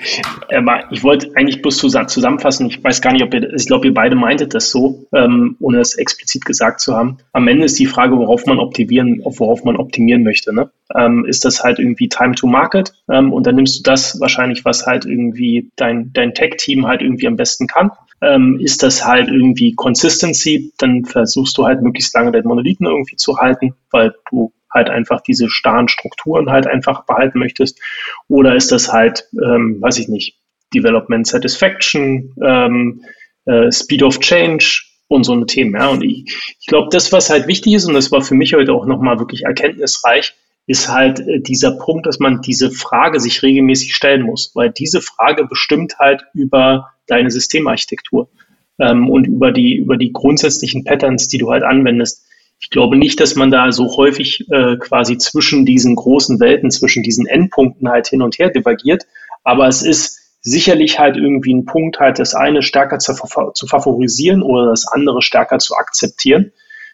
[0.49, 3.93] Aber ich wollte eigentlich bloß zusammenfassen, ich weiß gar nicht, ob ihr, ich glaube, ihr
[3.93, 7.17] beide meintet das so, ähm, ohne es explizit gesagt zu haben.
[7.33, 10.55] Am Ende ist die Frage, worauf man optimieren, worauf man optimieren möchte.
[10.55, 10.71] Ne?
[10.97, 12.93] Ähm, ist das halt irgendwie Time to Market?
[13.11, 17.27] Ähm, und dann nimmst du das wahrscheinlich, was halt irgendwie dein, dein Tech-Team halt irgendwie
[17.27, 17.91] am besten kann
[18.21, 23.15] ähm, ist das halt irgendwie Consistency, dann versuchst du halt möglichst lange den Monolithen irgendwie
[23.15, 27.79] zu halten, weil du halt einfach diese starren Strukturen halt einfach behalten möchtest.
[28.27, 30.37] Oder ist das halt, ähm, weiß ich nicht,
[30.73, 33.03] Development Satisfaction, ähm,
[33.45, 35.73] äh, Speed of Change und so eine Themen.
[35.73, 35.89] Ja.
[35.89, 38.71] Und ich, ich glaube, das, was halt wichtig ist, und das war für mich heute
[38.71, 40.33] auch nochmal wirklich erkenntnisreich,
[40.67, 45.01] ist halt äh, dieser Punkt, dass man diese Frage sich regelmäßig stellen muss, weil diese
[45.01, 48.29] Frage bestimmt halt über deine Systemarchitektur
[48.79, 52.25] ähm, und über die, über die grundsätzlichen Patterns, die du halt anwendest.
[52.59, 57.01] Ich glaube nicht, dass man da so häufig äh, quasi zwischen diesen großen Welten, zwischen
[57.01, 59.03] diesen Endpunkten halt hin und her divergiert,
[59.43, 63.13] aber es ist sicherlich halt irgendwie ein Punkt, halt das eine stärker zu,
[63.53, 66.51] zu favorisieren oder das andere stärker zu akzeptieren.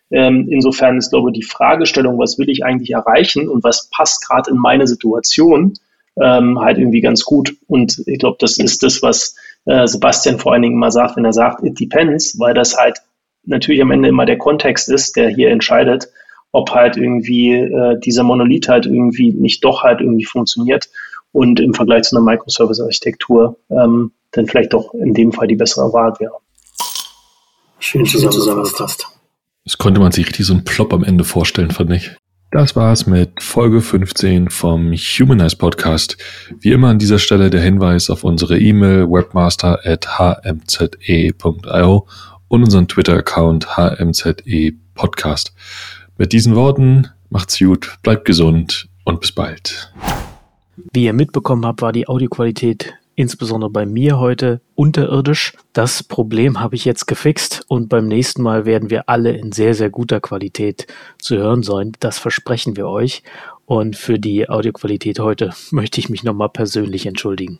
[0.09, 4.25] Ähm, insofern ist, glaube ich, die Fragestellung, was will ich eigentlich erreichen und was passt
[4.25, 5.73] gerade in meine Situation,
[6.21, 7.55] ähm, halt irgendwie ganz gut.
[7.67, 9.35] Und ich glaube, das ist das, was
[9.65, 12.99] äh, Sebastian vor allen Dingen mal sagt, wenn er sagt, it depends, weil das halt
[13.43, 16.09] natürlich am Ende immer der Kontext ist, der hier entscheidet,
[16.51, 20.89] ob halt irgendwie äh, dieser Monolith halt irgendwie nicht doch halt irgendwie funktioniert
[21.31, 25.91] und im Vergleich zu einer Microservice-Architektur ähm, dann vielleicht doch in dem Fall die bessere
[25.93, 26.37] Wahl wäre.
[27.79, 29.16] Schön zusammengefasst.
[29.67, 32.11] Das konnte man sich richtig so ein Plop am Ende vorstellen, fand ich.
[32.51, 36.15] Das war's mit Folge 15 vom Humanize Podcast.
[36.61, 42.07] Wie immer an dieser Stelle der Hinweis auf unsere E-Mail webmaster at hmze.io
[42.47, 44.37] und unseren Twitter-Account hmze
[44.95, 45.53] podcast.
[46.17, 49.91] Mit diesen Worten macht's gut, bleibt gesund und bis bald.
[50.93, 55.53] Wie ihr mitbekommen habt, war die Audioqualität insbesondere bei mir heute unterirdisch.
[55.73, 59.73] Das Problem habe ich jetzt gefixt und beim nächsten Mal werden wir alle in sehr,
[59.73, 60.85] sehr guter Qualität
[61.17, 61.93] zu hören sein.
[61.99, 63.23] Das versprechen wir euch.
[63.65, 67.59] Und für die Audioqualität heute möchte ich mich nochmal persönlich entschuldigen.